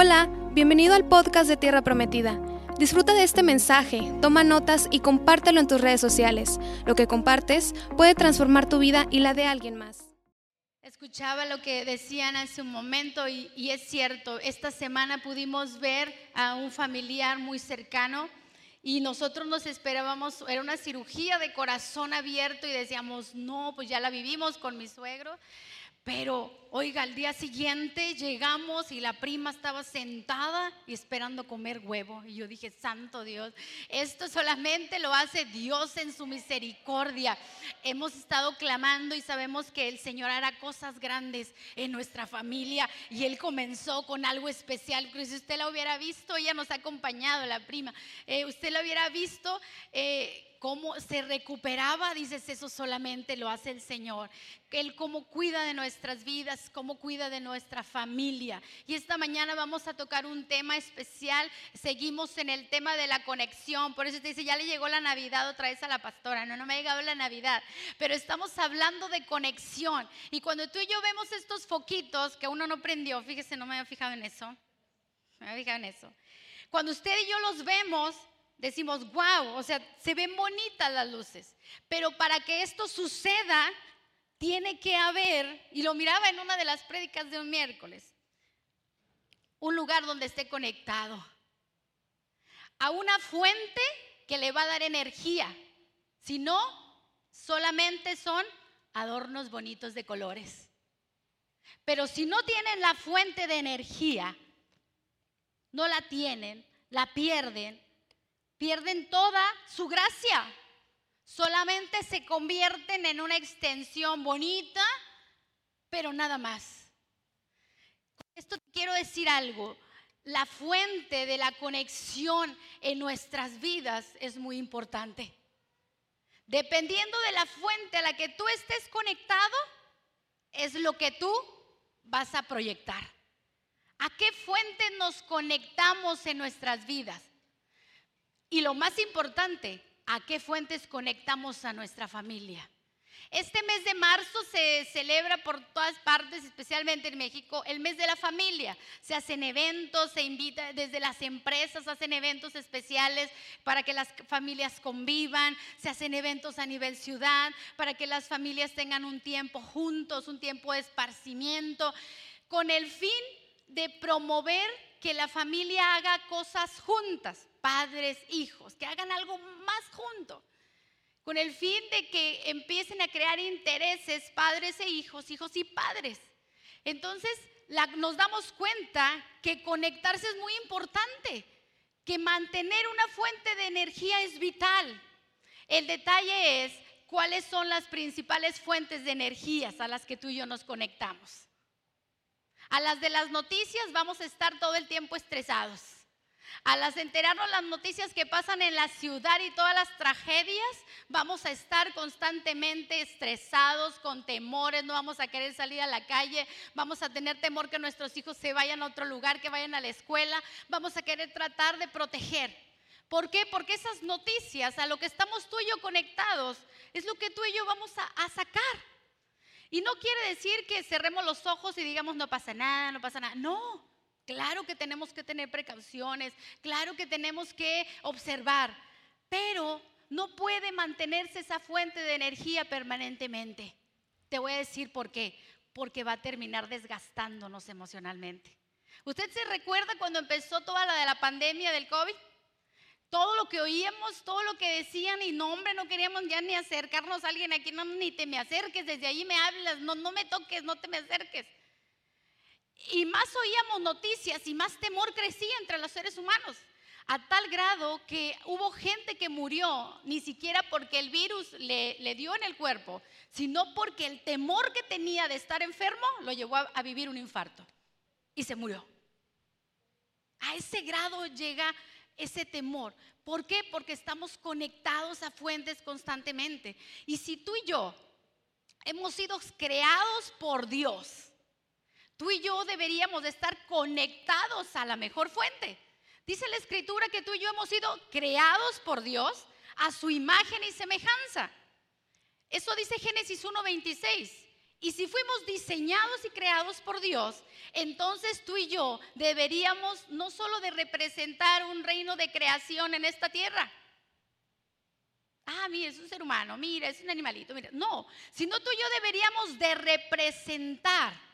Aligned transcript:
Hola, 0.00 0.28
bienvenido 0.52 0.94
al 0.94 1.08
podcast 1.08 1.48
de 1.48 1.56
Tierra 1.56 1.82
Prometida. 1.82 2.40
Disfruta 2.78 3.14
de 3.14 3.24
este 3.24 3.42
mensaje, 3.42 4.00
toma 4.22 4.44
notas 4.44 4.86
y 4.92 5.00
compártelo 5.00 5.58
en 5.58 5.66
tus 5.66 5.80
redes 5.80 6.00
sociales. 6.00 6.60
Lo 6.86 6.94
que 6.94 7.08
compartes 7.08 7.74
puede 7.96 8.14
transformar 8.14 8.68
tu 8.68 8.78
vida 8.78 9.08
y 9.10 9.18
la 9.18 9.34
de 9.34 9.46
alguien 9.46 9.74
más. 9.74 10.04
Escuchaba 10.82 11.46
lo 11.46 11.60
que 11.62 11.84
decían 11.84 12.36
hace 12.36 12.62
un 12.62 12.70
momento 12.70 13.26
y, 13.26 13.50
y 13.56 13.70
es 13.70 13.88
cierto, 13.88 14.38
esta 14.38 14.70
semana 14.70 15.20
pudimos 15.20 15.80
ver 15.80 16.14
a 16.32 16.54
un 16.54 16.70
familiar 16.70 17.40
muy 17.40 17.58
cercano 17.58 18.28
y 18.84 19.00
nosotros 19.00 19.48
nos 19.48 19.66
esperábamos, 19.66 20.44
era 20.46 20.60
una 20.60 20.76
cirugía 20.76 21.40
de 21.40 21.52
corazón 21.52 22.12
abierto 22.12 22.68
y 22.68 22.70
decíamos, 22.70 23.34
no, 23.34 23.72
pues 23.74 23.88
ya 23.88 23.98
la 23.98 24.10
vivimos 24.10 24.58
con 24.58 24.78
mi 24.78 24.86
suegro. 24.86 25.36
Pero, 26.08 26.50
oiga, 26.70 27.02
al 27.02 27.14
día 27.14 27.34
siguiente 27.34 28.14
llegamos 28.14 28.90
y 28.92 28.98
la 28.98 29.12
prima 29.12 29.50
estaba 29.50 29.84
sentada 29.84 30.72
y 30.86 30.94
esperando 30.94 31.46
comer 31.46 31.82
huevo. 31.84 32.24
Y 32.24 32.36
yo 32.36 32.48
dije, 32.48 32.70
Santo 32.70 33.24
Dios, 33.24 33.52
esto 33.90 34.26
solamente 34.26 35.00
lo 35.00 35.12
hace 35.12 35.44
Dios 35.44 35.98
en 35.98 36.14
su 36.14 36.26
misericordia. 36.26 37.36
Hemos 37.82 38.16
estado 38.16 38.56
clamando 38.56 39.14
y 39.14 39.20
sabemos 39.20 39.70
que 39.70 39.86
el 39.86 39.98
Señor 39.98 40.30
hará 40.30 40.58
cosas 40.60 40.98
grandes 40.98 41.52
en 41.76 41.92
nuestra 41.92 42.26
familia. 42.26 42.88
Y 43.10 43.24
Él 43.24 43.36
comenzó 43.36 44.06
con 44.06 44.24
algo 44.24 44.48
especial. 44.48 45.10
Si 45.12 45.34
usted 45.36 45.58
la 45.58 45.68
hubiera 45.68 45.98
visto, 45.98 46.38
ella 46.38 46.54
nos 46.54 46.70
ha 46.70 46.76
acompañado, 46.76 47.44
la 47.44 47.60
prima. 47.60 47.92
Eh, 48.26 48.46
usted 48.46 48.70
la 48.70 48.80
hubiera 48.80 49.10
visto. 49.10 49.60
Eh, 49.92 50.47
cómo 50.58 50.98
se 51.00 51.22
recuperaba, 51.22 52.14
dices, 52.14 52.48
eso 52.48 52.68
solamente 52.68 53.36
lo 53.36 53.48
hace 53.48 53.70
el 53.70 53.80
Señor. 53.80 54.28
Él 54.70 54.94
cómo 54.94 55.24
cuida 55.24 55.62
de 55.62 55.74
nuestras 55.74 56.24
vidas, 56.24 56.70
cómo 56.72 56.98
cuida 56.98 57.30
de 57.30 57.40
nuestra 57.40 57.82
familia. 57.82 58.60
Y 58.86 58.94
esta 58.94 59.16
mañana 59.16 59.54
vamos 59.54 59.86
a 59.86 59.94
tocar 59.94 60.26
un 60.26 60.46
tema 60.46 60.76
especial. 60.76 61.50
Seguimos 61.74 62.36
en 62.38 62.50
el 62.50 62.68
tema 62.68 62.96
de 62.96 63.06
la 63.06 63.24
conexión. 63.24 63.94
Por 63.94 64.06
eso 64.06 64.20
te 64.20 64.28
dice, 64.28 64.44
ya 64.44 64.56
le 64.56 64.66
llegó 64.66 64.88
la 64.88 65.00
Navidad 65.00 65.48
otra 65.48 65.68
vez 65.68 65.82
a 65.82 65.88
la 65.88 66.00
pastora. 66.00 66.44
No, 66.44 66.56
no 66.56 66.66
me 66.66 66.74
ha 66.74 66.78
llegado 66.78 67.02
la 67.02 67.14
Navidad. 67.14 67.62
Pero 67.98 68.14
estamos 68.14 68.58
hablando 68.58 69.08
de 69.08 69.24
conexión. 69.26 70.08
Y 70.30 70.40
cuando 70.40 70.68
tú 70.68 70.78
y 70.78 70.86
yo 70.86 71.00
vemos 71.02 71.30
estos 71.32 71.66
foquitos 71.66 72.36
que 72.36 72.48
uno 72.48 72.66
no 72.66 72.82
prendió, 72.82 73.22
fíjese, 73.22 73.56
no 73.56 73.66
me 73.66 73.76
había 73.76 73.86
fijado 73.86 74.12
en 74.12 74.24
eso. 74.24 74.54
Me 75.38 75.48
había 75.48 75.64
fijado 75.64 75.78
en 75.78 75.84
eso. 75.84 76.12
Cuando 76.70 76.92
usted 76.92 77.16
y 77.22 77.30
yo 77.30 77.38
los 77.40 77.64
vemos, 77.64 78.16
decimos, 78.58 79.10
wow, 79.12 79.54
o 79.54 79.62
sea, 79.62 79.80
se 80.00 80.14
ven 80.14 80.36
bonitas 80.36 80.92
las 80.92 81.08
luces. 81.08 81.56
Pero 81.88 82.10
para 82.16 82.40
que 82.40 82.62
esto 82.62 82.86
suceda, 82.86 83.70
tiene 84.36 84.78
que 84.78 84.94
haber, 84.94 85.68
y 85.72 85.82
lo 85.82 85.94
miraba 85.94 86.28
en 86.28 86.38
una 86.38 86.56
de 86.56 86.64
las 86.64 86.82
prédicas 86.82 87.30
de 87.30 87.40
un 87.40 87.48
miércoles, 87.48 88.14
un 89.60 89.74
lugar 89.74 90.04
donde 90.04 90.26
esté 90.26 90.48
conectado 90.48 91.24
a 92.78 92.90
una 92.90 93.18
fuente 93.18 93.80
que 94.28 94.38
le 94.38 94.52
va 94.52 94.62
a 94.62 94.66
dar 94.66 94.82
energía. 94.82 95.52
Si 96.20 96.38
no, 96.38 96.60
solamente 97.32 98.14
son 98.14 98.44
adornos 98.92 99.50
bonitos 99.50 99.94
de 99.94 100.04
colores. 100.04 100.68
Pero 101.84 102.06
si 102.06 102.26
no 102.26 102.40
tienen 102.44 102.80
la 102.80 102.94
fuente 102.94 103.46
de 103.46 103.58
energía, 103.58 104.36
no 105.72 105.88
la 105.88 106.00
tienen, 106.02 106.64
la 106.90 107.12
pierden 107.12 107.82
pierden 108.58 109.08
toda 109.08 109.42
su 109.74 109.88
gracia. 109.88 110.44
Solamente 111.24 112.02
se 112.02 112.24
convierten 112.24 113.06
en 113.06 113.20
una 113.20 113.36
extensión 113.36 114.24
bonita, 114.24 114.84
pero 115.90 116.12
nada 116.12 116.38
más. 116.38 116.84
esto 118.34 118.56
quiero 118.72 118.92
decir 118.92 119.28
algo. 119.28 119.76
La 120.24 120.44
fuente 120.44 121.26
de 121.26 121.38
la 121.38 121.52
conexión 121.52 122.56
en 122.82 122.98
nuestras 122.98 123.60
vidas 123.60 124.06
es 124.20 124.36
muy 124.36 124.58
importante. 124.58 125.34
Dependiendo 126.46 127.18
de 127.20 127.32
la 127.32 127.46
fuente 127.46 127.96
a 127.96 128.02
la 128.02 128.16
que 128.16 128.28
tú 128.30 128.46
estés 128.48 128.88
conectado, 128.88 129.56
es 130.52 130.74
lo 130.74 130.96
que 130.96 131.10
tú 131.12 131.32
vas 132.04 132.34
a 132.34 132.42
proyectar. 132.42 133.02
¿A 133.98 134.10
qué 134.10 134.32
fuente 134.32 134.90
nos 134.98 135.22
conectamos 135.22 136.24
en 136.26 136.38
nuestras 136.38 136.86
vidas? 136.86 137.22
Y 138.50 138.62
lo 138.62 138.74
más 138.74 138.98
importante, 138.98 139.80
¿a 140.06 140.20
qué 140.20 140.40
fuentes 140.40 140.86
conectamos 140.86 141.64
a 141.64 141.72
nuestra 141.72 142.08
familia? 142.08 142.68
Este 143.30 143.62
mes 143.64 143.84
de 143.84 143.92
marzo 143.92 144.38
se 144.50 144.86
celebra 144.86 145.36
por 145.38 145.60
todas 145.74 145.94
partes, 145.96 146.44
especialmente 146.44 147.08
en 147.08 147.18
México, 147.18 147.62
el 147.66 147.78
mes 147.78 147.98
de 147.98 148.06
la 148.06 148.16
familia. 148.16 148.74
Se 149.02 149.14
hacen 149.14 149.42
eventos, 149.42 150.12
se 150.12 150.22
invita 150.22 150.72
desde 150.72 150.98
las 150.98 151.20
empresas, 151.20 151.86
hacen 151.88 152.14
eventos 152.14 152.54
especiales 152.54 153.30
para 153.64 153.82
que 153.82 153.92
las 153.92 154.08
familias 154.28 154.80
convivan, 154.80 155.54
se 155.76 155.90
hacen 155.90 156.14
eventos 156.14 156.58
a 156.58 156.64
nivel 156.64 156.96
ciudad 156.96 157.52
para 157.76 157.92
que 157.92 158.06
las 158.06 158.28
familias 158.28 158.72
tengan 158.72 159.04
un 159.04 159.20
tiempo 159.20 159.60
juntos, 159.60 160.26
un 160.26 160.40
tiempo 160.40 160.72
de 160.72 160.78
esparcimiento, 160.78 161.92
con 162.48 162.70
el 162.70 162.86
fin 162.86 163.10
de 163.66 163.90
promover 163.90 164.70
que 165.00 165.12
la 165.12 165.28
familia 165.28 165.96
haga 165.96 166.18
cosas 166.28 166.80
juntas 166.80 167.47
padres, 167.60 168.18
hijos, 168.30 168.74
que 168.74 168.86
hagan 168.86 169.10
algo 169.12 169.38
más 169.38 169.84
junto, 169.92 170.44
con 171.22 171.36
el 171.36 171.52
fin 171.52 171.82
de 171.90 172.08
que 172.08 172.50
empiecen 172.50 173.00
a 173.02 173.08
crear 173.08 173.38
intereses 173.38 174.30
padres 174.30 174.80
e 174.80 174.88
hijos, 174.88 175.30
hijos 175.30 175.54
y 175.56 175.64
padres. 175.64 176.18
Entonces 176.84 177.30
nos 177.96 178.16
damos 178.16 178.52
cuenta 178.52 179.24
que 179.42 179.62
conectarse 179.62 180.26
es 180.26 180.36
muy 180.36 180.54
importante, 180.62 181.44
que 182.04 182.18
mantener 182.18 182.88
una 182.88 183.08
fuente 183.08 183.54
de 183.56 183.66
energía 183.66 184.22
es 184.22 184.38
vital. 184.38 185.02
El 185.66 185.86
detalle 185.86 186.64
es 186.64 186.72
cuáles 187.06 187.44
son 187.44 187.68
las 187.68 187.84
principales 187.84 188.60
fuentes 188.60 189.04
de 189.04 189.10
energías 189.10 189.80
a 189.80 189.88
las 189.88 190.06
que 190.06 190.16
tú 190.16 190.28
y 190.28 190.36
yo 190.36 190.46
nos 190.46 190.64
conectamos. 190.64 191.46
A 192.70 192.80
las 192.80 193.00
de 193.00 193.10
las 193.10 193.30
noticias 193.30 193.92
vamos 193.92 194.20
a 194.20 194.24
estar 194.24 194.58
todo 194.58 194.74
el 194.74 194.88
tiempo 194.88 195.16
estresados. 195.16 195.97
A 196.64 196.76
las 196.76 196.96
enterarnos 196.96 197.48
las 197.50 197.62
noticias 197.64 198.12
que 198.12 198.26
pasan 198.26 198.62
en 198.62 198.74
la 198.74 198.88
ciudad 198.88 199.40
y 199.40 199.50
todas 199.52 199.74
las 199.74 199.96
tragedias, 199.96 200.84
vamos 201.08 201.44
a 201.46 201.50
estar 201.50 201.92
constantemente 201.94 203.00
estresados, 203.00 203.98
con 204.00 204.24
temores, 204.24 204.84
no 204.84 204.92
vamos 204.92 205.20
a 205.20 205.28
querer 205.28 205.54
salir 205.54 205.80
a 205.80 205.86
la 205.86 206.06
calle, 206.06 206.46
vamos 206.74 207.02
a 207.02 207.08
tener 207.08 207.40
temor 207.40 207.70
que 207.70 207.78
nuestros 207.78 208.16
hijos 208.16 208.36
se 208.36 208.52
vayan 208.52 208.82
a 208.82 208.86
otro 208.86 209.04
lugar, 209.04 209.40
que 209.40 209.48
vayan 209.48 209.74
a 209.74 209.80
la 209.80 209.88
escuela, 209.88 210.42
vamos 210.68 210.96
a 210.96 211.02
querer 211.02 211.32
tratar 211.32 211.78
de 211.78 211.88
proteger. 211.88 212.56
¿Por 213.08 213.30
qué? 213.30 213.46
Porque 213.46 213.74
esas 213.74 214.02
noticias, 214.02 214.78
a 214.78 214.86
lo 214.86 214.98
que 214.98 215.06
estamos 215.06 215.48
tú 215.48 215.56
y 215.60 215.70
yo 215.70 215.80
conectados, 215.80 216.58
es 216.92 217.04
lo 217.06 217.14
que 217.14 217.30
tú 217.30 217.42
y 217.44 217.52
yo 217.54 217.64
vamos 217.64 217.90
a, 217.96 218.04
a 218.24 218.28
sacar. 218.28 218.62
Y 219.70 219.80
no 219.80 219.92
quiere 219.94 220.28
decir 220.28 220.66
que 220.66 220.82
cerremos 220.82 221.24
los 221.24 221.44
ojos 221.46 221.76
y 221.78 221.84
digamos 221.84 222.16
no 222.16 222.28
pasa 222.28 222.54
nada, 222.54 222.92
no 222.92 223.00
pasa 223.00 223.20
nada. 223.20 223.34
No, 223.34 223.82
Claro 224.28 224.62
que 224.64 224.76
tenemos 224.76 225.14
que 225.14 225.24
tener 225.24 225.50
precauciones, 225.50 226.34
claro 226.60 226.94
que 226.94 227.06
tenemos 227.06 227.54
que 227.54 227.86
observar, 228.02 228.76
pero 229.30 229.80
no 230.10 230.36
puede 230.36 230.70
mantenerse 230.70 231.38
esa 231.38 231.58
fuente 231.60 231.98
de 231.98 232.16
energía 232.16 232.66
permanentemente. 232.66 233.74
Te 234.28 234.38
voy 234.38 234.52
a 234.52 234.58
decir 234.58 234.92
por 234.92 235.10
qué. 235.10 235.34
Porque 235.72 236.04
va 236.04 236.12
a 236.12 236.20
terminar 236.20 236.68
desgastándonos 236.68 237.70
emocionalmente. 237.70 238.54
¿Usted 239.06 239.30
se 239.30 239.42
recuerda 239.46 239.94
cuando 239.98 240.18
empezó 240.18 240.60
toda 240.60 240.84
la 240.84 240.94
de 240.96 241.06
la 241.06 241.18
pandemia 241.18 241.72
del 241.72 241.88
COVID? 241.88 242.14
Todo 243.08 243.34
lo 243.36 243.48
que 243.48 243.62
oíamos, 243.62 244.24
todo 244.24 244.42
lo 244.42 244.58
que 244.58 244.74
decían 244.74 245.22
y 245.22 245.32
no, 245.32 245.54
hombre, 245.54 245.72
no 245.72 245.88
queríamos 245.88 246.22
ya 246.28 246.42
ni 246.42 246.54
acercarnos 246.54 247.24
a 247.24 247.28
alguien 247.28 247.54
aquí, 247.54 247.72
no, 247.72 247.86
ni 247.86 248.12
te 248.12 248.26
me 248.26 248.38
acerques, 248.38 248.84
desde 248.84 249.06
ahí 249.06 249.24
me 249.24 249.36
hablas, 249.36 249.78
no, 249.78 249.94
no 249.94 250.12
me 250.12 250.26
toques, 250.26 250.64
no 250.64 250.76
te 250.76 250.88
me 250.88 250.98
acerques. 250.98 251.46
Y 252.92 253.04
más 253.06 253.28
oíamos 253.34 253.80
noticias 253.80 254.46
y 254.46 254.54
más 254.54 254.78
temor 254.78 255.12
crecía 255.14 255.54
entre 255.60 255.78
los 255.78 255.90
seres 255.90 256.16
humanos, 256.16 256.56
a 257.06 257.26
tal 257.26 257.48
grado 257.50 258.00
que 258.06 258.36
hubo 258.46 258.70
gente 258.70 259.16
que 259.16 259.28
murió, 259.28 260.00
ni 260.04 260.20
siquiera 260.20 260.62
porque 260.70 260.98
el 260.98 261.10
virus 261.10 261.52
le, 261.54 262.14
dio 262.14 262.34
en 262.34 262.44
el 262.44 262.56
cuerpo, 262.56 263.02
sino 263.30 263.74
porque 263.74 264.06
el 264.06 264.22
temor 264.22 264.72
que 264.72 264.82
tenía 264.82 265.26
de 265.26 265.34
estar 265.34 265.62
enfermo 265.62 266.06
lo 266.22 266.32
llevó 266.32 266.56
a, 266.56 266.70
a 266.74 266.82
vivir 266.82 267.08
un 267.08 267.16
infarto 267.16 267.66
y 268.34 268.44
se 268.44 268.54
murió. 268.54 268.86
A 270.40 270.54
ese 270.54 270.82
grado 270.82 271.26
llega 271.26 271.74
ese 272.16 272.44
temor. 272.44 272.94
¿Por 273.24 273.46
qué? 273.46 273.64
Porque 273.70 273.92
estamos 273.92 274.38
conectados 274.38 275.22
a 275.22 275.30
fuentes 275.30 275.82
constantemente. 275.82 276.76
Y 277.06 277.16
si 277.16 277.36
tú 277.38 277.52
y 277.56 277.66
yo 277.66 277.94
hemos 278.84 279.14
sido 279.14 279.40
creados 279.56 280.32
por 280.38 280.66
Dios, 280.66 281.27
Tú 282.18 282.30
y 282.32 282.40
yo 282.40 282.64
deberíamos 282.64 283.22
de 283.22 283.28
estar 283.28 283.56
conectados 283.66 284.74
a 284.74 284.84
la 284.84 284.96
mejor 284.96 285.30
fuente. 285.30 285.78
Dice 286.26 286.46
la 286.48 286.56
escritura 286.56 287.08
que 287.08 287.22
tú 287.22 287.32
y 287.32 287.38
yo 287.38 287.48
hemos 287.48 287.68
sido 287.68 287.88
creados 288.10 288.80
por 288.80 289.02
Dios 289.02 289.46
a 289.76 289.92
su 289.92 290.10
imagen 290.10 290.62
y 290.64 290.72
semejanza. 290.72 291.50
Eso 292.50 292.74
dice 292.74 292.98
Génesis 292.98 293.44
1.26. 293.44 294.30
Y 294.80 294.92
si 294.92 295.06
fuimos 295.06 295.46
diseñados 295.46 296.24
y 296.24 296.30
creados 296.30 296.80
por 296.80 297.00
Dios, 297.00 297.42
entonces 297.72 298.44
tú 298.44 298.56
y 298.56 298.66
yo 298.66 298.98
deberíamos 299.14 300.08
no 300.08 300.30
solo 300.30 300.58
de 300.58 300.72
representar 300.72 301.66
un 301.66 301.84
reino 301.84 302.16
de 302.16 302.32
creación 302.32 302.94
en 302.94 303.04
esta 303.04 303.28
tierra. 303.28 303.72
Ah, 305.46 305.68
mira, 305.70 305.88
es 305.88 305.98
un 305.98 306.08
ser 306.08 306.20
humano, 306.20 306.58
mira, 306.58 306.88
es 306.88 307.00
un 307.00 307.10
animalito, 307.10 307.54
mira. 307.54 307.70
No, 307.72 308.06
sino 308.32 308.58
tú 308.58 308.70
y 308.72 308.80
yo 308.80 308.88
deberíamos 309.00 309.58
de 309.58 309.74
representar 309.76 311.27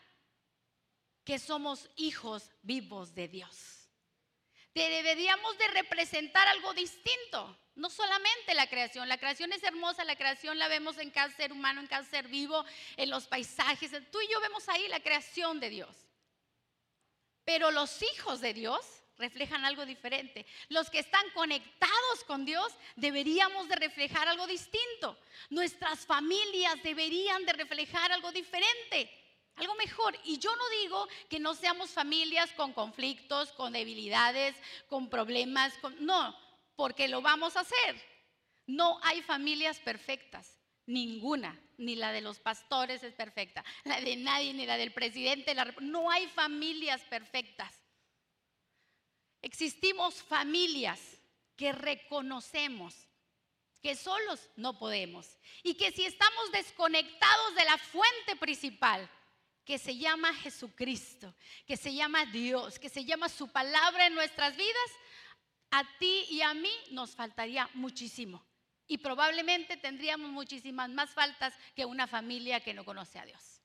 que 1.25 1.39
somos 1.39 1.89
hijos 1.97 2.51
vivos 2.63 3.15
de 3.15 3.29
Dios. 3.29 3.85
Deberíamos 4.75 5.57
de 5.57 5.69
representar 5.69 6.47
algo 6.49 6.75
distinto. 6.75 7.57
No 7.77 7.91
solamente 7.91 8.55
la 8.55 8.69
creación, 8.69 9.09
la 9.09 9.19
creación 9.19 9.53
es 9.53 9.63
hermosa, 9.63 10.05
la 10.05 10.17
creación 10.17 10.59
la 10.59 10.69
vemos 10.69 10.99
en 10.99 11.11
cada 11.11 11.33
ser 11.35 11.53
humano, 11.53 11.81
en 11.81 11.87
cada 11.87 12.05
ser 12.05 12.29
vivo, 12.29 12.65
en 12.97 13.11
los 13.11 13.27
paisajes. 13.27 13.91
Tú 14.11 14.21
y 14.21 14.33
yo 14.33 14.41
vemos 14.41 14.69
ahí 14.69 14.87
la 14.89 15.01
creación 15.01 15.61
de 15.61 15.71
Dios. 15.71 15.97
Pero 17.45 17.71
los 17.71 18.03
hijos 18.03 18.41
de 18.41 18.55
Dios 18.55 18.85
reflejan 19.17 19.65
algo 19.65 19.87
diferente. 19.87 20.47
Los 20.69 20.91
que 20.91 20.99
están 20.99 21.29
conectados 21.31 22.25
con 22.27 22.45
Dios 22.45 22.73
deberíamos 22.97 23.69
de 23.69 23.77
reflejar 23.77 24.29
algo 24.29 24.47
distinto. 24.47 25.19
Nuestras 25.51 26.07
familias 26.07 26.83
deberían 26.83 27.45
de 27.45 27.53
reflejar 27.53 28.13
algo 28.13 28.33
diferente, 28.33 29.24
algo 29.57 29.75
mejor. 29.77 30.19
Y 30.25 30.39
yo 30.39 30.55
no 30.55 30.69
digo 30.81 31.09
que 31.29 31.41
no 31.41 31.55
seamos 31.55 31.91
familias 31.91 32.53
con 32.53 32.73
conflictos, 32.73 33.53
con 33.53 33.73
debilidades, 33.73 34.57
con 34.89 35.09
problemas, 35.09 35.75
no, 36.01 36.37
porque 36.77 37.09
lo 37.09 37.23
vamos 37.23 37.57
a 37.57 37.61
hacer. 37.61 38.03
No 38.67 38.99
hay 39.03 39.23
familias 39.23 39.79
perfectas, 39.81 40.59
ninguna, 40.87 41.61
ni 41.77 41.97
la 41.97 42.13
de 42.13 42.23
los 42.23 42.41
pastores 42.41 43.03
es 43.03 43.15
perfecta, 43.15 43.65
la 43.85 44.01
de 44.01 44.17
nadie, 44.17 44.55
ni 44.55 44.65
la 44.67 44.77
del 44.77 44.93
presidente, 44.93 45.55
no 45.81 46.11
hay 46.11 46.27
familias 46.29 47.03
perfectas. 47.03 47.75
Existimos 49.43 50.23
familias 50.23 51.01
que 51.57 51.73
reconocemos 51.73 52.95
que 53.83 53.95
solos 53.95 54.49
no 54.57 54.79
podemos 54.79 55.37
y 55.63 55.75
que 55.75 55.93
si 55.93 56.07
estamos 56.07 56.51
desconectados 56.53 57.55
de 57.55 57.65
la 57.67 57.77
fuente 57.77 58.37
principal, 58.37 59.11
que 59.65 59.79
se 59.79 59.97
llama 59.97 60.35
Jesucristo, 60.35 61.35
que 61.67 61.77
se 61.77 61.95
llama 61.95 62.27
Dios, 62.27 62.79
que 62.79 62.89
se 62.89 63.05
llama 63.05 63.29
su 63.29 63.49
palabra 63.49 64.07
en 64.07 64.15
nuestras 64.15 64.57
vidas, 64.57 64.91
a 65.71 65.85
ti 65.99 66.27
y 66.31 66.43
a 66.43 66.55
mí 66.55 66.71
nos 66.91 67.15
faltaría 67.17 67.69
muchísimo. 67.75 68.45
Y 68.87 68.99
probablemente 68.99 69.77
tendríamos 69.77 70.31
muchísimas 70.31 70.91
más 70.91 71.11
faltas 71.11 71.55
que 71.75 71.87
una 71.87 72.07
familia 72.07 72.61
que 72.61 72.75
no 72.75 72.85
conoce 72.85 73.19
a 73.19 73.25
Dios. 73.25 73.63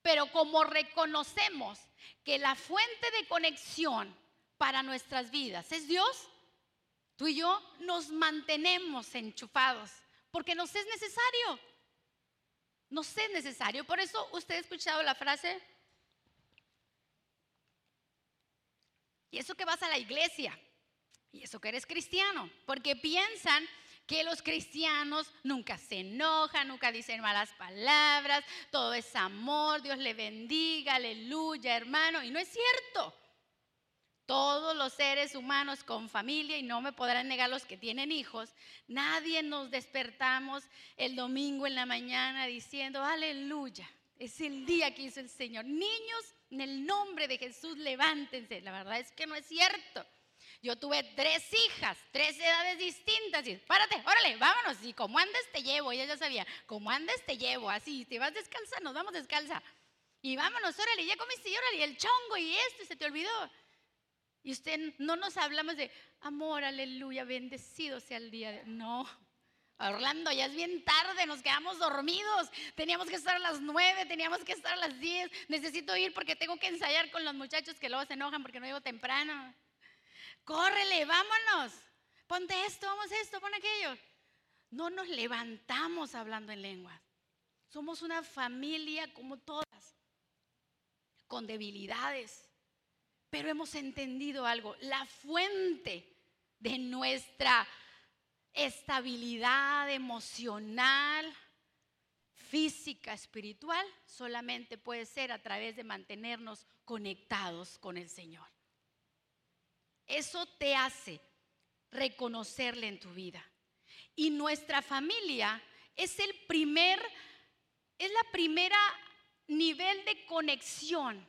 Pero 0.00 0.30
como 0.32 0.64
reconocemos 0.64 1.78
que 2.24 2.38
la 2.38 2.54
fuente 2.54 3.10
de 3.20 3.26
conexión 3.28 4.16
para 4.56 4.82
nuestras 4.82 5.30
vidas 5.30 5.70
es 5.72 5.86
Dios, 5.86 6.28
tú 7.16 7.26
y 7.26 7.36
yo 7.36 7.62
nos 7.80 8.08
mantenemos 8.08 9.14
enchufados 9.14 9.90
porque 10.30 10.54
nos 10.54 10.74
es 10.74 10.86
necesario. 10.86 11.60
Nos 12.88 13.16
es 13.16 13.30
necesario. 13.30 13.84
Por 13.84 14.00
eso 14.00 14.28
usted 14.32 14.56
ha 14.56 14.58
escuchado 14.58 15.02
la 15.02 15.14
frase, 15.14 15.60
Y 19.36 19.38
eso 19.38 19.54
que 19.54 19.66
vas 19.66 19.82
a 19.82 19.88
la 19.90 19.98
iglesia. 19.98 20.58
Y 21.30 21.42
eso 21.42 21.60
que 21.60 21.68
eres 21.68 21.84
cristiano. 21.84 22.50
Porque 22.64 22.96
piensan 22.96 23.68
que 24.06 24.24
los 24.24 24.40
cristianos 24.40 25.30
nunca 25.42 25.76
se 25.76 25.96
enojan, 25.96 26.68
nunca 26.68 26.90
dicen 26.90 27.20
malas 27.20 27.50
palabras, 27.58 28.42
todo 28.70 28.94
es 28.94 29.14
amor, 29.14 29.82
Dios 29.82 29.98
le 29.98 30.14
bendiga, 30.14 30.94
aleluya, 30.94 31.76
hermano. 31.76 32.22
Y 32.22 32.30
no 32.30 32.38
es 32.38 32.48
cierto. 32.48 33.14
Todos 34.26 34.76
los 34.76 34.92
seres 34.92 35.34
humanos 35.34 35.84
con 35.84 36.08
familia, 36.08 36.58
y 36.58 36.62
no 36.62 36.80
me 36.80 36.92
podrán 36.92 37.28
negar 37.28 37.48
los 37.48 37.64
que 37.64 37.76
tienen 37.76 38.10
hijos, 38.10 38.50
nadie 38.88 39.42
nos 39.42 39.70
despertamos 39.70 40.64
el 40.96 41.14
domingo 41.14 41.66
en 41.66 41.76
la 41.76 41.86
mañana 41.86 42.46
diciendo, 42.46 43.02
aleluya, 43.02 43.88
es 44.18 44.40
el 44.40 44.66
día 44.66 44.94
que 44.94 45.02
hizo 45.02 45.20
el 45.20 45.28
Señor. 45.28 45.64
Niños 45.64 46.34
en 46.50 46.60
el 46.60 46.86
nombre 46.86 47.28
de 47.28 47.38
Jesús, 47.38 47.76
levántense. 47.78 48.60
La 48.62 48.72
verdad 48.72 48.98
es 48.98 49.12
que 49.12 49.26
no 49.26 49.34
es 49.34 49.46
cierto. 49.46 50.04
Yo 50.62 50.76
tuve 50.76 51.02
tres 51.14 51.48
hijas, 51.52 51.98
tres 52.12 52.38
edades 52.38 52.78
distintas. 52.78 53.46
Y 53.46 53.56
párate, 53.56 53.96
órale, 54.04 54.36
vámonos. 54.36 54.82
Y 54.82 54.92
como 54.92 55.18
andes 55.18 55.52
te 55.52 55.62
llevo, 55.62 55.92
ella 55.92 56.06
ya 56.06 56.16
sabía, 56.16 56.46
como 56.66 56.90
andes 56.90 57.24
te 57.26 57.36
llevo, 57.36 57.70
así, 57.70 58.04
te 58.06 58.18
vas 58.18 58.32
descalza, 58.32 58.80
nos 58.80 58.94
vamos 58.94 59.12
descalza. 59.12 59.62
Y 60.22 60.34
vámonos, 60.34 60.78
órale, 60.78 61.04
ya 61.04 61.16
comiste, 61.16 61.50
y 61.50 61.56
órale, 61.56 61.76
y 61.76 61.82
el 61.82 61.96
chongo 61.96 62.36
y 62.38 62.56
esto, 62.56 62.84
se 62.86 62.96
te 62.96 63.04
olvidó. 63.04 63.30
Y 64.46 64.52
usted 64.52 64.94
no 64.98 65.16
nos 65.16 65.36
hablamos 65.38 65.76
de 65.76 65.90
amor, 66.20 66.62
aleluya, 66.62 67.24
bendecido 67.24 67.98
sea 67.98 68.18
el 68.18 68.30
día 68.30 68.52
de. 68.52 68.64
No, 68.64 69.04
Orlando, 69.76 70.30
ya 70.30 70.46
es 70.46 70.54
bien 70.54 70.84
tarde, 70.84 71.26
nos 71.26 71.42
quedamos 71.42 71.80
dormidos. 71.80 72.48
Teníamos 72.76 73.08
que 73.08 73.16
estar 73.16 73.34
a 73.34 73.40
las 73.40 73.60
nueve, 73.60 74.06
teníamos 74.06 74.44
que 74.44 74.52
estar 74.52 74.72
a 74.74 74.76
las 74.76 75.00
diez. 75.00 75.32
Necesito 75.48 75.96
ir 75.96 76.14
porque 76.14 76.36
tengo 76.36 76.56
que 76.60 76.68
ensayar 76.68 77.10
con 77.10 77.24
los 77.24 77.34
muchachos 77.34 77.74
que 77.80 77.88
luego 77.88 78.04
se 78.04 78.12
enojan 78.12 78.40
porque 78.42 78.60
no 78.60 78.66
llego 78.66 78.80
temprano. 78.80 79.52
Córrele, 80.44 81.04
vámonos. 81.06 81.72
Ponte 82.28 82.54
esto, 82.66 82.86
vamos 82.86 83.10
esto, 83.20 83.40
pon 83.40 83.52
aquello. 83.52 83.98
No 84.70 84.90
nos 84.90 85.08
levantamos 85.08 86.14
hablando 86.14 86.52
en 86.52 86.62
lengua. 86.62 87.02
Somos 87.66 88.00
una 88.00 88.22
familia 88.22 89.12
como 89.12 89.38
todas, 89.38 89.96
con 91.26 91.48
debilidades. 91.48 92.45
Pero 93.30 93.48
hemos 93.48 93.74
entendido 93.74 94.46
algo. 94.46 94.76
La 94.80 95.04
fuente 95.06 96.06
de 96.58 96.78
nuestra 96.78 97.66
estabilidad 98.52 99.90
emocional, 99.90 101.32
física, 102.32 103.12
espiritual, 103.12 103.86
solamente 104.06 104.78
puede 104.78 105.04
ser 105.06 105.32
a 105.32 105.42
través 105.42 105.76
de 105.76 105.84
mantenernos 105.84 106.66
conectados 106.84 107.78
con 107.78 107.96
el 107.96 108.08
Señor. 108.08 108.48
Eso 110.06 110.46
te 110.58 110.74
hace 110.74 111.20
reconocerle 111.90 112.88
en 112.88 113.00
tu 113.00 113.12
vida. 113.12 113.44
Y 114.14 114.30
nuestra 114.30 114.80
familia 114.80 115.62
es 115.94 116.18
el 116.18 116.32
primer, 116.46 117.00
es 117.98 118.10
la 118.10 118.30
primera 118.30 118.78
nivel 119.48 120.04
de 120.04 120.24
conexión. 120.26 121.26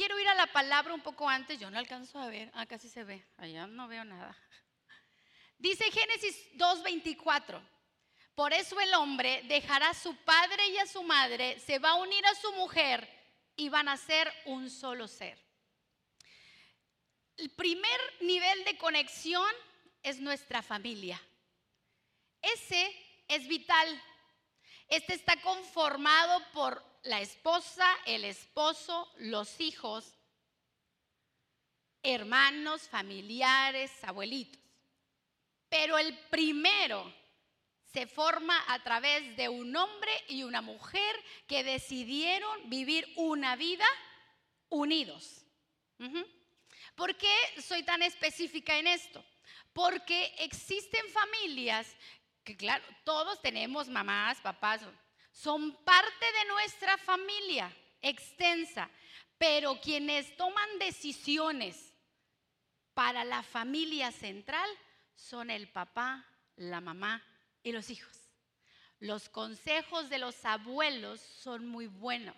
Quiero 0.00 0.18
ir 0.18 0.28
a 0.28 0.34
la 0.34 0.46
palabra 0.46 0.94
un 0.94 1.02
poco 1.02 1.28
antes, 1.28 1.60
yo 1.60 1.70
no 1.70 1.78
alcanzo 1.78 2.18
a 2.18 2.30
ver, 2.30 2.50
acá 2.54 2.78
sí 2.78 2.88
se 2.88 3.04
ve, 3.04 3.22
allá 3.36 3.66
no 3.66 3.86
veo 3.86 4.02
nada. 4.02 4.34
Dice 5.58 5.84
Génesis 5.90 6.54
2.24, 6.54 7.60
por 8.34 8.54
eso 8.54 8.80
el 8.80 8.94
hombre 8.94 9.42
dejará 9.42 9.90
a 9.90 9.94
su 9.94 10.16
padre 10.24 10.68
y 10.70 10.78
a 10.78 10.86
su 10.86 11.02
madre, 11.02 11.58
se 11.58 11.78
va 11.78 11.90
a 11.90 11.94
unir 11.96 12.24
a 12.24 12.34
su 12.34 12.50
mujer 12.54 13.06
y 13.56 13.68
van 13.68 13.90
a 13.90 13.98
ser 13.98 14.32
un 14.46 14.70
solo 14.70 15.06
ser. 15.06 15.38
El 17.36 17.50
primer 17.50 18.00
nivel 18.22 18.64
de 18.64 18.78
conexión 18.78 19.52
es 20.02 20.18
nuestra 20.18 20.62
familia. 20.62 21.20
Ese 22.40 22.90
es 23.28 23.46
vital. 23.46 24.02
Este 24.88 25.12
está 25.12 25.38
conformado 25.42 26.42
por 26.54 26.89
la 27.02 27.20
esposa, 27.20 27.86
el 28.06 28.24
esposo, 28.24 29.10
los 29.18 29.60
hijos, 29.60 30.14
hermanos, 32.02 32.88
familiares, 32.88 33.92
abuelitos. 34.04 34.60
Pero 35.68 35.98
el 35.98 36.18
primero 36.28 37.12
se 37.92 38.06
forma 38.06 38.62
a 38.68 38.82
través 38.82 39.36
de 39.36 39.48
un 39.48 39.74
hombre 39.74 40.12
y 40.28 40.42
una 40.42 40.60
mujer 40.60 41.16
que 41.46 41.64
decidieron 41.64 42.68
vivir 42.68 43.12
una 43.16 43.56
vida 43.56 43.86
unidos. 44.68 45.44
¿Por 46.94 47.16
qué 47.16 47.34
soy 47.62 47.82
tan 47.82 48.02
específica 48.02 48.78
en 48.78 48.86
esto? 48.86 49.24
Porque 49.72 50.34
existen 50.38 51.06
familias 51.08 51.86
que, 52.44 52.56
claro, 52.56 52.84
todos 53.04 53.40
tenemos 53.40 53.88
mamás, 53.88 54.40
papás, 54.40 54.82
son 55.30 55.74
parte 55.84 56.26
de 56.38 56.48
nuestra 56.48 56.98
familia 56.98 57.74
extensa, 58.02 58.90
pero 59.38 59.80
quienes 59.80 60.36
toman 60.36 60.78
decisiones 60.78 61.94
para 62.94 63.24
la 63.24 63.42
familia 63.42 64.12
central 64.12 64.68
son 65.14 65.50
el 65.50 65.68
papá, 65.68 66.26
la 66.56 66.80
mamá 66.80 67.22
y 67.62 67.72
los 67.72 67.90
hijos. 67.90 68.16
Los 68.98 69.28
consejos 69.28 70.10
de 70.10 70.18
los 70.18 70.44
abuelos 70.44 71.20
son 71.20 71.66
muy 71.66 71.86
buenos, 71.86 72.36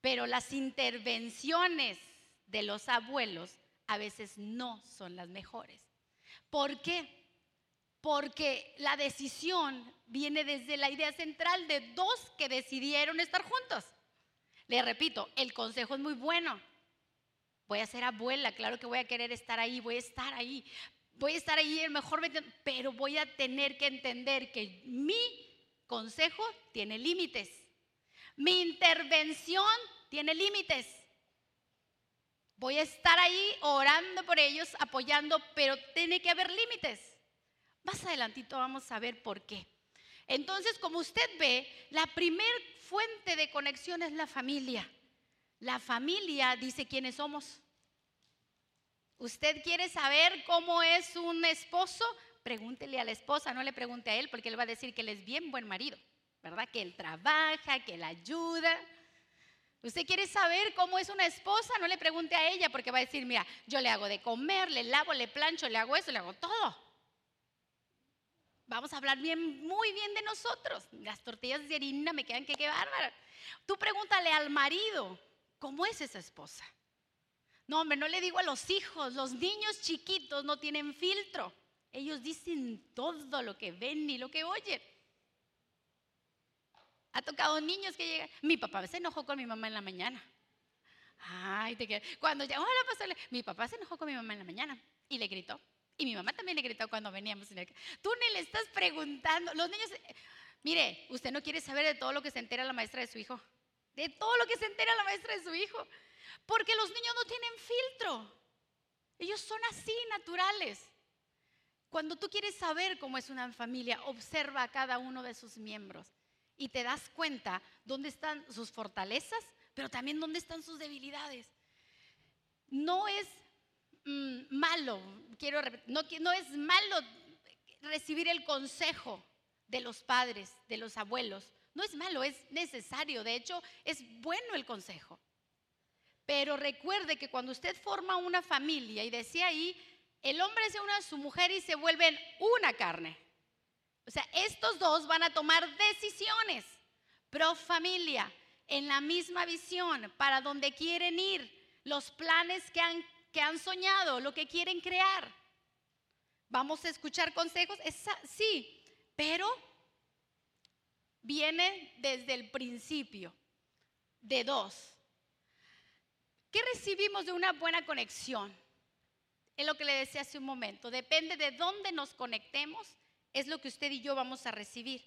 pero 0.00 0.26
las 0.26 0.52
intervenciones 0.52 1.98
de 2.46 2.62
los 2.62 2.88
abuelos 2.88 3.58
a 3.86 3.98
veces 3.98 4.38
no 4.38 4.82
son 4.84 5.16
las 5.16 5.28
mejores. 5.28 5.80
¿Por 6.48 6.80
qué? 6.80 7.25
Porque 8.06 8.72
la 8.78 8.96
decisión 8.96 9.92
viene 10.06 10.44
desde 10.44 10.76
la 10.76 10.88
idea 10.88 11.12
central 11.12 11.66
de 11.66 11.80
dos 11.94 12.32
que 12.38 12.48
decidieron 12.48 13.18
estar 13.18 13.42
juntos. 13.42 13.84
Le 14.68 14.80
repito, 14.80 15.28
el 15.34 15.52
consejo 15.52 15.94
es 15.94 16.00
muy 16.00 16.14
bueno. 16.14 16.60
Voy 17.66 17.80
a 17.80 17.86
ser 17.86 18.04
abuela, 18.04 18.52
claro 18.52 18.78
que 18.78 18.86
voy 18.86 18.98
a 18.98 19.08
querer 19.08 19.32
estar 19.32 19.58
ahí, 19.58 19.80
voy 19.80 19.96
a 19.96 19.98
estar 19.98 20.32
ahí, 20.34 20.64
voy 21.14 21.32
a 21.32 21.36
estar 21.36 21.58
ahí 21.58 21.80
el 21.80 21.90
mejor, 21.90 22.20
pero 22.62 22.92
voy 22.92 23.18
a 23.18 23.26
tener 23.34 23.76
que 23.76 23.88
entender 23.88 24.52
que 24.52 24.82
mi 24.84 25.18
consejo 25.88 26.44
tiene 26.72 27.00
límites. 27.00 27.50
Mi 28.36 28.60
intervención 28.60 29.74
tiene 30.10 30.32
límites. 30.32 30.86
Voy 32.54 32.78
a 32.78 32.82
estar 32.82 33.18
ahí 33.18 33.50
orando 33.62 34.22
por 34.22 34.38
ellos, 34.38 34.76
apoyando, 34.78 35.42
pero 35.56 35.76
tiene 35.92 36.22
que 36.22 36.30
haber 36.30 36.52
límites. 36.52 37.15
Más 37.86 38.04
adelantito 38.04 38.58
vamos 38.58 38.90
a 38.90 38.98
ver 38.98 39.22
por 39.22 39.42
qué. 39.42 39.64
Entonces, 40.26 40.76
como 40.80 40.98
usted 40.98 41.30
ve, 41.38 41.64
la 41.90 42.04
primer 42.08 42.44
fuente 42.80 43.36
de 43.36 43.48
conexión 43.52 44.02
es 44.02 44.10
la 44.10 44.26
familia. 44.26 44.90
La 45.60 45.78
familia 45.78 46.56
dice 46.56 46.88
quiénes 46.88 47.14
somos. 47.14 47.60
¿Usted 49.18 49.62
quiere 49.62 49.88
saber 49.88 50.42
cómo 50.46 50.82
es 50.82 51.14
un 51.14 51.44
esposo? 51.44 52.04
Pregúntele 52.42 52.98
a 52.98 53.04
la 53.04 53.12
esposa, 53.12 53.54
no 53.54 53.62
le 53.62 53.72
pregunte 53.72 54.10
a 54.10 54.16
él, 54.16 54.28
porque 54.30 54.48
él 54.48 54.58
va 54.58 54.64
a 54.64 54.74
decir 54.74 54.92
que 54.92 55.02
él 55.02 55.10
es 55.10 55.24
bien 55.24 55.52
buen 55.52 55.68
marido, 55.68 55.96
¿verdad? 56.42 56.68
Que 56.68 56.82
él 56.82 56.96
trabaja, 56.96 57.84
que 57.84 57.94
él 57.94 58.02
ayuda. 58.02 58.76
Usted 59.82 60.04
quiere 60.04 60.26
saber 60.26 60.74
cómo 60.74 60.98
es 60.98 61.08
una 61.08 61.24
esposa, 61.24 61.72
no 61.78 61.86
le 61.86 61.98
pregunte 61.98 62.34
a 62.34 62.50
ella, 62.50 62.68
porque 62.68 62.90
va 62.90 62.98
a 62.98 63.02
decir, 63.02 63.24
mira, 63.24 63.46
yo 63.68 63.80
le 63.80 63.90
hago 63.90 64.08
de 64.08 64.20
comer, 64.20 64.72
le 64.72 64.82
lavo, 64.82 65.12
le 65.12 65.28
plancho, 65.28 65.68
le 65.68 65.78
hago 65.78 65.94
eso, 65.94 66.10
le 66.10 66.18
hago 66.18 66.34
todo. 66.34 66.85
Vamos 68.66 68.92
a 68.92 68.96
hablar 68.96 69.18
bien, 69.18 69.66
muy 69.66 69.92
bien 69.92 70.12
de 70.14 70.22
nosotros. 70.22 70.88
Las 70.92 71.22
tortillas 71.22 71.68
de 71.68 71.76
harina 71.76 72.12
me 72.12 72.24
quedan 72.24 72.44
que 72.44 72.54
qué 72.54 72.68
bárbara. 72.68 73.12
Tú 73.64 73.76
pregúntale 73.76 74.32
al 74.32 74.50
marido, 74.50 75.18
¿cómo 75.58 75.86
es 75.86 76.00
esa 76.00 76.18
esposa? 76.18 76.64
No, 77.68 77.80
hombre, 77.80 77.96
no 77.96 78.08
le 78.08 78.20
digo 78.20 78.38
a 78.38 78.42
los 78.42 78.68
hijos, 78.70 79.14
los 79.14 79.32
niños 79.32 79.80
chiquitos 79.82 80.44
no 80.44 80.58
tienen 80.58 80.94
filtro. 80.94 81.52
Ellos 81.92 82.22
dicen 82.22 82.92
todo 82.94 83.42
lo 83.42 83.56
que 83.56 83.72
ven 83.72 84.10
y 84.10 84.18
lo 84.18 84.30
que 84.30 84.44
oyen. 84.44 84.82
Ha 87.12 87.22
tocado 87.22 87.60
niños 87.60 87.96
que 87.96 88.06
llegan. 88.06 88.30
Mi 88.42 88.56
papá 88.56 88.86
se 88.86 88.98
enojó 88.98 89.24
con 89.24 89.38
mi 89.38 89.46
mamá 89.46 89.68
en 89.68 89.74
la 89.74 89.80
mañana. 89.80 90.22
Ay, 91.18 91.76
te 91.76 92.02
Cuando 92.18 92.44
ya, 92.44 92.60
hola, 92.60 92.80
pasarle. 92.90 93.16
Mi 93.30 93.42
papá 93.42 93.66
se 93.68 93.76
enojó 93.76 93.96
con 93.96 94.06
mi 94.06 94.14
mamá 94.14 94.34
en 94.34 94.40
la 94.40 94.44
mañana 94.44 94.78
y 95.08 95.18
le 95.18 95.26
gritó. 95.26 95.60
Y 95.98 96.04
mi 96.04 96.14
mamá 96.14 96.32
también 96.32 96.56
le 96.56 96.62
gritó 96.62 96.88
cuando 96.88 97.10
veníamos. 97.10 97.48
Tú 97.48 98.10
ni 98.20 98.34
le 98.34 98.40
estás 98.40 98.64
preguntando. 98.74 99.52
Los 99.54 99.70
niños, 99.70 99.90
mire, 100.62 101.06
usted 101.10 101.30
no 101.30 101.42
quiere 101.42 101.60
saber 101.60 101.86
de 101.86 101.94
todo 101.94 102.12
lo 102.12 102.22
que 102.22 102.30
se 102.30 102.38
entera 102.38 102.64
la 102.64 102.72
maestra 102.72 103.00
de 103.00 103.06
su 103.06 103.18
hijo. 103.18 103.40
De 103.94 104.08
todo 104.10 104.36
lo 104.36 104.46
que 104.46 104.56
se 104.56 104.66
entera 104.66 104.94
la 104.94 105.04
maestra 105.04 105.36
de 105.36 105.42
su 105.42 105.54
hijo. 105.54 105.86
Porque 106.44 106.74
los 106.76 106.88
niños 106.90 107.14
no 107.14 107.24
tienen 107.24 107.52
filtro. 107.58 108.36
Ellos 109.18 109.40
son 109.40 109.60
así, 109.70 109.92
naturales. 110.10 110.78
Cuando 111.88 112.16
tú 112.16 112.28
quieres 112.28 112.54
saber 112.56 112.98
cómo 112.98 113.16
es 113.16 113.30
una 113.30 113.50
familia, 113.52 114.02
observa 114.04 114.62
a 114.62 114.70
cada 114.70 114.98
uno 114.98 115.22
de 115.22 115.34
sus 115.34 115.56
miembros 115.56 116.06
y 116.58 116.68
te 116.68 116.82
das 116.82 117.10
cuenta 117.10 117.62
dónde 117.84 118.08
están 118.08 118.44
sus 118.52 118.70
fortalezas, 118.70 119.44
pero 119.74 119.88
también 119.88 120.20
dónde 120.20 120.38
están 120.38 120.62
sus 120.62 120.78
debilidades. 120.78 121.46
No 122.68 123.08
es 123.08 123.26
mm, 124.06 124.56
malo, 124.56 125.00
quiero 125.38 125.60
no, 125.86 126.02
no 126.20 126.32
es 126.32 126.50
malo 126.50 126.96
recibir 127.82 128.28
el 128.28 128.44
consejo 128.44 129.24
de 129.66 129.80
los 129.80 130.02
padres, 130.02 130.50
de 130.68 130.78
los 130.78 130.96
abuelos. 130.96 131.52
No 131.74 131.84
es 131.84 131.94
malo, 131.94 132.22
es 132.22 132.36
necesario. 132.50 133.22
De 133.22 133.34
hecho, 133.34 133.62
es 133.84 133.98
bueno 134.20 134.54
el 134.54 134.64
consejo. 134.64 135.20
Pero 136.24 136.56
recuerde 136.56 137.16
que 137.16 137.28
cuando 137.28 137.52
usted 137.52 137.76
forma 137.82 138.16
una 138.16 138.42
familia, 138.42 139.04
y 139.04 139.10
decía 139.10 139.48
ahí, 139.48 139.76
el 140.22 140.40
hombre 140.40 140.70
se 140.70 140.80
une 140.80 140.92
a 140.92 141.02
su 141.02 141.18
mujer 141.18 141.50
y 141.50 141.60
se 141.60 141.74
vuelven 141.74 142.18
una 142.40 142.72
carne. 142.72 143.16
O 144.06 144.10
sea, 144.10 144.26
estos 144.32 144.78
dos 144.78 145.06
van 145.06 145.22
a 145.22 145.32
tomar 145.32 145.64
decisiones 145.76 146.64
pro 147.30 147.54
familia, 147.54 148.32
en 148.68 148.88
la 148.88 149.00
misma 149.00 149.44
visión, 149.44 150.12
para 150.16 150.40
donde 150.40 150.72
quieren 150.72 151.18
ir, 151.18 151.78
los 151.84 152.10
planes 152.12 152.68
que 152.72 152.80
han, 152.80 153.04
que 153.36 153.42
han 153.42 153.58
soñado, 153.58 154.18
lo 154.18 154.32
que 154.32 154.48
quieren 154.48 154.80
crear. 154.80 155.30
Vamos 156.48 156.82
a 156.86 156.88
escuchar 156.88 157.34
consejos, 157.34 157.78
sí, 158.24 158.82
pero 159.14 159.46
viene 161.20 161.92
desde 161.98 162.32
el 162.32 162.50
principio 162.50 163.34
de 164.22 164.42
dos. 164.42 164.90
¿Qué 166.50 166.60
recibimos 166.72 167.26
de 167.26 167.32
una 167.32 167.52
buena 167.52 167.84
conexión? 167.84 168.58
Es 169.54 169.66
lo 169.66 169.74
que 169.74 169.84
le 169.84 169.92
decía 169.92 170.22
hace 170.22 170.38
un 170.38 170.44
momento. 170.44 170.90
Depende 170.90 171.36
de 171.36 171.50
dónde 171.50 171.92
nos 171.92 172.14
conectemos, 172.14 172.96
es 173.34 173.48
lo 173.48 173.60
que 173.60 173.68
usted 173.68 173.90
y 173.90 174.00
yo 174.00 174.14
vamos 174.14 174.46
a 174.46 174.50
recibir. 174.50 175.04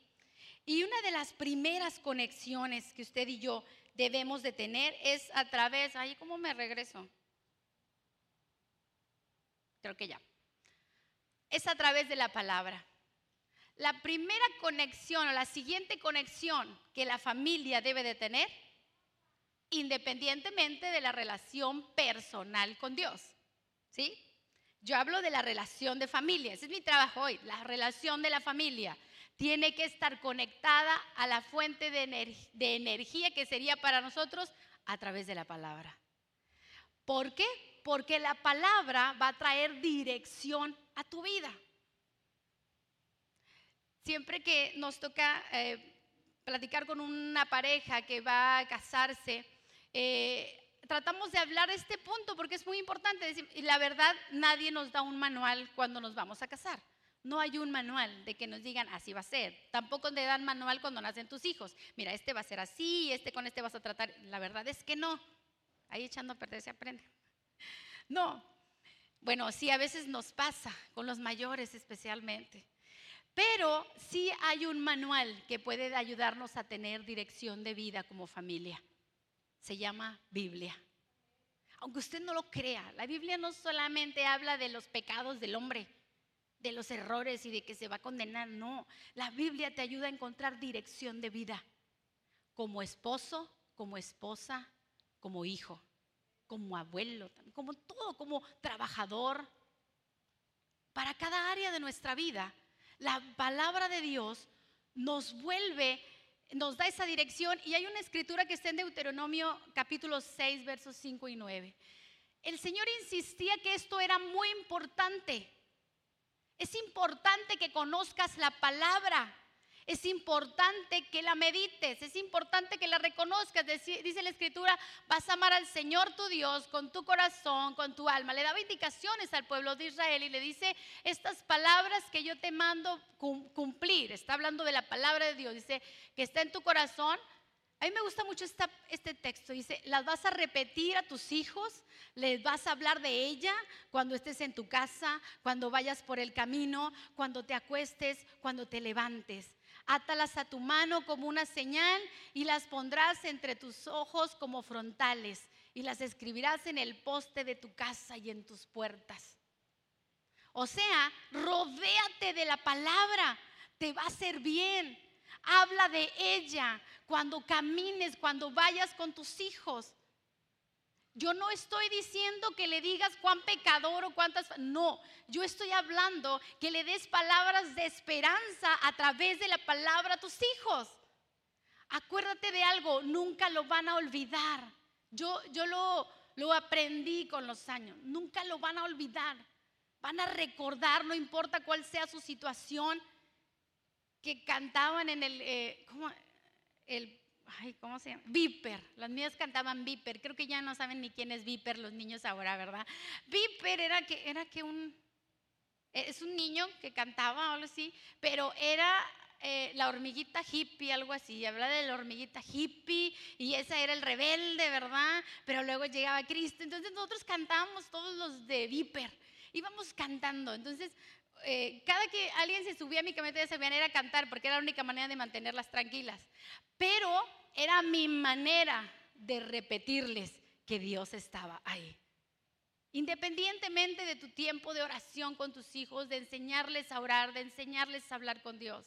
Y 0.67 0.83
una 0.83 1.01
de 1.01 1.09
las 1.09 1.33
primeras 1.33 2.00
conexiones 2.00 2.93
que 2.93 3.01
usted 3.01 3.27
y 3.27 3.39
yo 3.39 3.63
debemos 3.95 4.43
de 4.43 4.53
tener 4.53 4.95
es 5.01 5.31
a 5.33 5.50
través, 5.50 5.95
ay, 5.95 6.15
¿cómo 6.17 6.38
me 6.38 6.53
regreso? 6.53 7.09
Creo 9.81 9.95
que 9.95 10.07
ya. 10.07 10.21
Es 11.50 11.67
a 11.67 11.75
través 11.75 12.07
de 12.09 12.15
la 12.15 12.29
palabra. 12.29 12.86
La 13.75 13.93
primera 14.01 14.45
conexión 14.59 15.27
o 15.27 15.31
la 15.31 15.45
siguiente 15.45 16.00
conexión 16.00 16.77
que 16.93 17.05
la 17.05 17.17
familia 17.17 17.81
debe 17.81 18.03
de 18.03 18.15
tener 18.15 18.50
independientemente 19.69 20.88
de 20.88 21.01
la 21.01 21.12
relación 21.12 21.93
personal 21.93 22.77
con 22.77 22.95
Dios. 22.95 23.21
¿Sí? 23.89 24.13
Yo 24.81 24.95
hablo 24.98 25.21
de 25.21 25.29
la 25.29 25.41
relación 25.41 26.00
de 26.00 26.07
familia, 26.07 26.53
ese 26.53 26.65
es 26.65 26.71
mi 26.71 26.81
trabajo 26.81 27.21
hoy, 27.21 27.39
la 27.43 27.63
relación 27.63 28.21
de 28.21 28.29
la 28.29 28.39
familia. 28.39 28.98
Tiene 29.36 29.74
que 29.74 29.86
estar 29.86 30.19
conectada 30.19 30.95
a 31.15 31.27
la 31.27 31.41
fuente 31.41 31.91
de, 31.91 32.36
de 32.53 32.75
energía 32.75 33.31
que 33.31 33.45
sería 33.45 33.77
para 33.77 34.01
nosotros 34.01 34.51
a 34.86 34.98
través 34.98 35.27
de 35.27 35.36
la 35.36 35.45
palabra. 35.45 35.98
¿Por 37.10 37.34
qué? 37.34 37.48
Porque 37.84 38.20
la 38.20 38.36
palabra 38.36 39.16
va 39.20 39.30
a 39.30 39.34
traer 39.34 39.82
dirección 39.82 40.78
a 40.94 41.04
tu 41.04 41.24
vida. 41.24 41.51
Siempre 44.06 44.44
que 44.44 44.74
nos 44.78 45.00
toca 45.00 45.44
eh, 45.51 45.80
platicar 46.44 46.86
con 46.86 47.00
una 47.00 47.48
pareja 47.48 48.04
que 48.04 48.22
va 48.22 48.60
a 48.60 48.68
casarse, 48.68 49.44
eh, 49.92 50.56
tratamos 50.88 51.32
de 51.32 51.39
hablar 51.39 51.72
este 51.72 51.98
punto 51.98 52.36
porque 52.36 52.54
es 52.54 52.68
muy 52.68 52.78
importante. 52.78 53.48
Y 53.56 53.63
la 53.63 53.80
verdad, 53.80 54.16
nadie 54.30 54.70
nos 54.70 54.92
da 54.92 55.01
un 55.01 55.18
manual 55.18 55.68
cuando 55.74 56.00
nos 56.00 56.13
vamos 56.13 56.44
a 56.44 56.48
casar. 56.48 56.80
No 57.24 57.39
hay 57.39 57.58
un 57.58 57.72
manual 57.72 58.24
de 58.24 58.36
que 58.36 58.46
nos 58.46 58.62
digan 58.62 58.88
así 58.89 59.13
va 59.13 59.22
a 59.22 59.24
ser. 59.24 59.60
Tampoco 59.72 60.13
te 60.13 60.24
dan 60.25 60.46
manual 60.46 60.80
cuando 60.80 61.01
nacen 61.01 61.28
tus 61.28 61.44
hijos. 61.46 61.75
Mira, 61.96 62.13
este 62.13 62.34
va 62.34 62.42
a 62.42 62.44
ser 62.44 62.60
así, 62.60 63.12
este 63.12 63.32
con 63.32 63.48
este 63.48 63.63
vas 63.63 63.74
a 63.74 63.80
tratar. 63.80 64.13
La 64.25 64.38
verdad 64.38 64.68
es 64.68 64.84
que 64.84 64.96
no. 64.96 65.20
Ahí 65.89 66.03
echando 66.03 66.34
a 66.34 66.38
perder 66.38 66.62
se 66.62 66.69
aprende. 66.69 67.03
No. 68.08 68.43
Bueno, 69.22 69.51
sí, 69.51 69.69
a 69.69 69.77
veces 69.77 70.08
nos 70.08 70.31
pasa, 70.31 70.75
con 70.93 71.05
los 71.05 71.19
mayores 71.19 71.75
especialmente. 71.75 72.65
Pero 73.36 73.86
sí 74.10 74.31
hay 74.41 74.65
un 74.65 74.79
manual 74.79 75.43
que 75.48 75.60
puede 75.60 75.93
ayudarnos 75.93 76.58
a 76.58 76.63
tener 76.63 77.05
dirección 77.05 77.63
de 77.63 77.75
vida 77.75 78.03
como 78.03 78.25
familia 78.25 78.81
se 79.62 79.77
llama 79.77 80.19
Biblia. 80.29 80.75
Aunque 81.79 82.00
usted 82.00 82.22
no 82.22 82.34
lo 82.34 82.50
crea, 82.50 82.91
la 82.93 83.05
Biblia 83.05 83.38
no 83.38 83.53
solamente 83.53 84.25
habla 84.25 84.58
de 84.58 84.69
los 84.69 84.88
pecados 84.88 85.39
del 85.39 85.55
hombre, 85.55 85.88
de 86.60 86.72
los 86.72 86.91
errores 86.91 87.46
y 87.46 87.51
de 87.51 87.63
que 87.63 87.75
se 87.75 87.88
va 87.88 87.98
a 87.98 88.01
condenar, 88.01 88.48
no. 88.48 88.86
La 89.13 89.29
Biblia 89.31 89.74
te 89.74 89.81
ayuda 89.81 90.08
a 90.08 90.10
encontrar 90.10 90.60
dirección 90.60 91.22
de 91.22 91.29
vida, 91.29 91.63
como 92.53 92.81
esposo, 92.81 93.50
como 93.75 93.98
esposa, 93.98 94.69
como 95.20 95.46
hijo, 95.46 95.84
como 96.48 96.78
abuelo, 96.78 97.32
como 97.54 97.74
todo, 97.74 98.18
como 98.18 98.44
trabajador. 98.62 99.48
Para 100.94 101.14
cada 101.14 101.52
área 101.52 101.72
de 101.72 101.80
nuestra 101.80 102.16
vida, 102.16 102.54
la 102.98 103.22
palabra 103.36 103.88
de 103.90 104.02
Dios 104.02 104.48
nos 104.96 105.40
vuelve 105.42 106.02
nos 106.52 106.78
da 106.78 106.88
esa 106.88 107.06
dirección 107.06 107.60
y 107.64 107.76
hay 107.76 107.86
una 107.86 108.00
escritura 108.00 108.46
que 108.46 108.56
está 108.56 108.70
en 108.70 108.78
Deuteronomio 108.78 109.60
capítulo 109.74 110.20
6, 110.20 110.66
versos 110.66 110.96
5 110.98 111.28
y 111.28 111.36
9. 111.36 111.76
El 112.42 112.58
Señor 112.58 112.88
insistía 113.02 113.56
que 113.62 113.76
esto 113.76 114.00
era 114.00 114.18
muy 114.18 114.50
importante. 114.60 115.48
Es 116.58 116.74
importante 116.76 117.58
que 117.58 117.72
conozcas 117.72 118.38
la 118.38 118.50
palabra. 118.52 119.36
Es 119.89 120.05
importante 120.05 121.03
que 121.10 121.24
la 121.24 121.34
medites, 121.34 122.00
es 122.03 122.15
importante 122.15 122.77
que 122.77 122.88
la 122.88 123.00
reconozcas. 123.00 123.65
Dice 123.65 124.22
la 124.22 124.29
escritura, 124.29 124.77
vas 125.08 125.27
a 125.27 125.34
amar 125.34 125.51
al 125.51 125.65
Señor 125.65 126.15
tu 126.15 126.27
Dios 126.27 126.67
con 126.67 126.91
tu 126.91 127.03
corazón, 127.03 127.74
con 127.74 127.96
tu 127.96 128.08
alma. 128.08 128.36
Le 128.36 128.43
daba 128.43 128.62
indicaciones 128.62 129.34
al 129.34 129.48
pueblo 129.48 129.75
de 129.75 129.88
Israel 129.88 130.22
y 130.22 130.29
le 130.29 130.39
dice, 130.41 130.75
estas 131.03 131.41
palabras 131.41 132.03
que 132.12 132.24
yo 132.24 132.39
te 132.39 132.51
mando 132.51 133.01
cumplir, 133.17 134.12
está 134.12 134.36
hablando 134.36 134.63
de 134.63 134.74
la 134.74 134.88
palabra 134.88 135.25
de 135.25 135.34
Dios, 135.34 135.55
dice 135.55 135.81
que 136.15 136.22
está 136.22 136.43
en 136.43 136.51
tu 136.51 136.62
corazón, 136.62 137.17
a 137.79 137.86
mí 137.86 137.91
me 137.91 138.01
gusta 138.01 138.24
mucho 138.25 138.46
este 138.89 139.13
texto. 139.15 139.53
Dice, 139.53 139.81
las 139.86 140.05
vas 140.05 140.24
a 140.24 140.29
repetir 140.29 140.98
a 140.98 141.08
tus 141.08 141.31
hijos, 141.31 141.81
les 142.13 142.43
vas 142.43 142.67
a 142.67 142.74
hablar 142.74 143.01
de 143.01 143.25
ella 143.25 143.55
cuando 143.89 144.13
estés 144.13 144.39
en 144.41 144.53
tu 144.53 144.69
casa, 144.69 145.19
cuando 145.41 145.72
vayas 145.72 146.03
por 146.03 146.19
el 146.19 146.31
camino, 146.31 146.93
cuando 147.15 147.43
te 147.43 147.55
acuestes, 147.55 148.19
cuando 148.39 148.67
te 148.67 148.81
levantes. 148.81 149.55
Átalas 149.91 150.38
a 150.38 150.46
tu 150.46 150.60
mano 150.60 151.03
como 151.03 151.25
una 151.25 151.48
señal 151.48 152.00
y 152.36 152.43
las 152.43 152.62
pondrás 152.65 153.25
entre 153.25 153.55
tus 153.55 153.88
ojos 153.88 154.36
como 154.36 154.62
frontales 154.62 155.50
y 155.74 155.81
las 155.81 156.00
escribirás 156.00 156.67
en 156.67 156.77
el 156.77 156.96
poste 157.01 157.43
de 157.43 157.55
tu 157.55 157.74
casa 157.74 158.15
y 158.15 158.29
en 158.29 158.46
tus 158.46 158.67
puertas. 158.67 159.39
O 160.51 160.67
sea, 160.67 161.12
rodéate 161.31 162.34
de 162.36 162.46
la 162.46 162.58
palabra, 162.58 163.36
te 163.79 163.91
va 163.91 164.03
a 164.03 164.08
hacer 164.10 164.38
bien. 164.41 164.96
Habla 165.41 165.89
de 165.89 166.08
ella 166.19 166.79
cuando 167.08 167.41
camines, 167.41 168.15
cuando 168.15 168.51
vayas 168.51 168.93
con 168.93 169.12
tus 169.12 169.39
hijos. 169.39 169.96
Yo 171.13 171.34
no 171.34 171.50
estoy 171.50 171.89
diciendo 171.89 172.51
que 172.51 172.68
le 172.68 172.82
digas 172.82 173.12
cuán 173.22 173.42
pecador 173.42 174.06
o 174.06 174.13
cuántas... 174.13 174.46
No, 174.58 175.00
yo 175.28 175.44
estoy 175.44 175.72
hablando 175.72 176.39
que 176.60 176.72
le 176.72 176.84
des 176.84 177.08
palabras 177.08 177.75
de 177.75 177.86
esperanza 177.86 178.80
a 178.84 178.96
través 178.96 179.39
de 179.39 179.48
la 179.48 179.58
palabra 179.60 180.16
a 180.16 180.20
tus 180.20 180.38
hijos. 180.56 180.88
Acuérdate 181.89 182.51
de 182.51 182.63
algo, 182.63 183.01
nunca 183.01 183.50
lo 183.50 183.63
van 183.63 183.89
a 183.89 183.96
olvidar. 183.96 184.72
Yo, 185.10 185.42
yo 185.51 185.66
lo, 185.66 186.08
lo 186.36 186.54
aprendí 186.54 187.28
con 187.28 187.48
los 187.48 187.68
años, 187.68 187.98
nunca 188.04 188.44
lo 188.46 188.60
van 188.60 188.78
a 188.78 188.84
olvidar. 188.84 189.38
Van 190.01 190.20
a 190.20 190.28
recordar, 190.28 191.04
no 191.04 191.13
importa 191.13 191.60
cuál 191.62 191.84
sea 191.84 192.08
su 192.08 192.22
situación, 192.22 193.01
que 194.22 194.44
cantaban 194.46 195.10
en 195.10 195.24
el, 195.24 195.42
eh, 195.42 195.86
¿cómo? 195.89 196.10
el 196.86 197.20
ay, 197.60 197.74
¿cómo 197.75 198.00
se 198.00 198.10
llama? 198.12 198.24
Viper. 198.25 198.82
Las 198.96 199.10
mías 199.10 199.36
cantaban 199.36 199.86
Viper. 199.86 200.22
Creo 200.22 200.36
que 200.36 200.48
ya 200.48 200.62
no 200.62 200.75
saben 200.75 201.01
ni 201.01 201.10
quién 201.12 201.32
es 201.32 201.44
Viper 201.44 201.77
los 201.77 201.94
niños 201.94 202.25
ahora, 202.25 202.58
¿verdad? 202.58 202.86
Viper 203.27 203.79
era 203.79 204.01
que, 204.03 204.29
era 204.29 204.46
que 204.46 204.63
un, 204.63 204.96
es 205.94 206.22
un 206.22 206.36
niño 206.36 206.68
que 206.82 206.94
cantaba 206.94 207.50
o 207.50 207.53
algo 207.53 207.65
así, 207.65 207.94
pero 208.20 208.53
era 208.60 209.06
eh, 209.41 209.72
la 209.75 209.89
hormiguita 209.89 210.41
hippie, 210.50 210.91
algo 210.91 211.13
así. 211.13 211.46
Habla 211.46 211.70
de 211.70 211.88
la 211.88 211.94
hormiguita 211.96 212.41
hippie 212.41 213.15
y 213.38 213.56
esa 213.56 213.79
era 213.79 213.94
el 213.94 214.01
rebelde, 214.01 214.70
¿verdad? 214.70 215.24
Pero 215.46 215.63
luego 215.63 215.86
llegaba 215.86 216.24
Cristo. 216.24 216.63
Entonces 216.63 216.91
nosotros 216.91 217.24
cantábamos 217.24 217.89
todos 217.89 218.15
los 218.18 218.48
de 218.48 218.68
Viper. 218.68 219.12
Íbamos 219.53 219.94
cantando. 219.94 220.53
Entonces 220.53 220.91
eh, 221.46 221.82
cada 221.86 222.06
que 222.08 222.29
alguien 222.32 222.63
se 222.65 222.75
subía 222.75 223.00
a 223.00 223.03
mi 223.03 223.13
camioneta 223.13 223.44
ya 223.44 223.48
sabían 223.48 223.72
era 223.72 223.89
cantar 223.89 224.29
porque 224.29 224.48
era 224.48 224.58
la 224.58 224.63
única 224.63 224.84
manera 224.84 225.08
de 225.08 225.15
mantenerlas 225.15 225.72
tranquilas. 225.72 226.20
Pero 226.77 227.10
era 227.60 227.82
mi 227.82 228.08
manera 228.08 228.89
de 229.13 229.42
repetirles 229.42 230.32
que 230.66 230.80
Dios 230.80 231.13
estaba 231.13 231.62
ahí. 231.66 231.98
Independientemente 232.94 234.06
de 234.06 234.16
tu 234.16 234.30
tiempo 234.30 234.74
de 234.74 234.82
oración 234.82 235.36
con 235.36 235.51
tus 235.51 235.75
hijos, 235.75 236.08
de 236.08 236.18
enseñarles 236.18 236.89
a 236.94 237.01
orar, 237.01 237.34
de 237.34 237.42
enseñarles 237.42 238.10
a 238.10 238.16
hablar 238.16 238.42
con 238.42 238.58
Dios. 238.60 238.86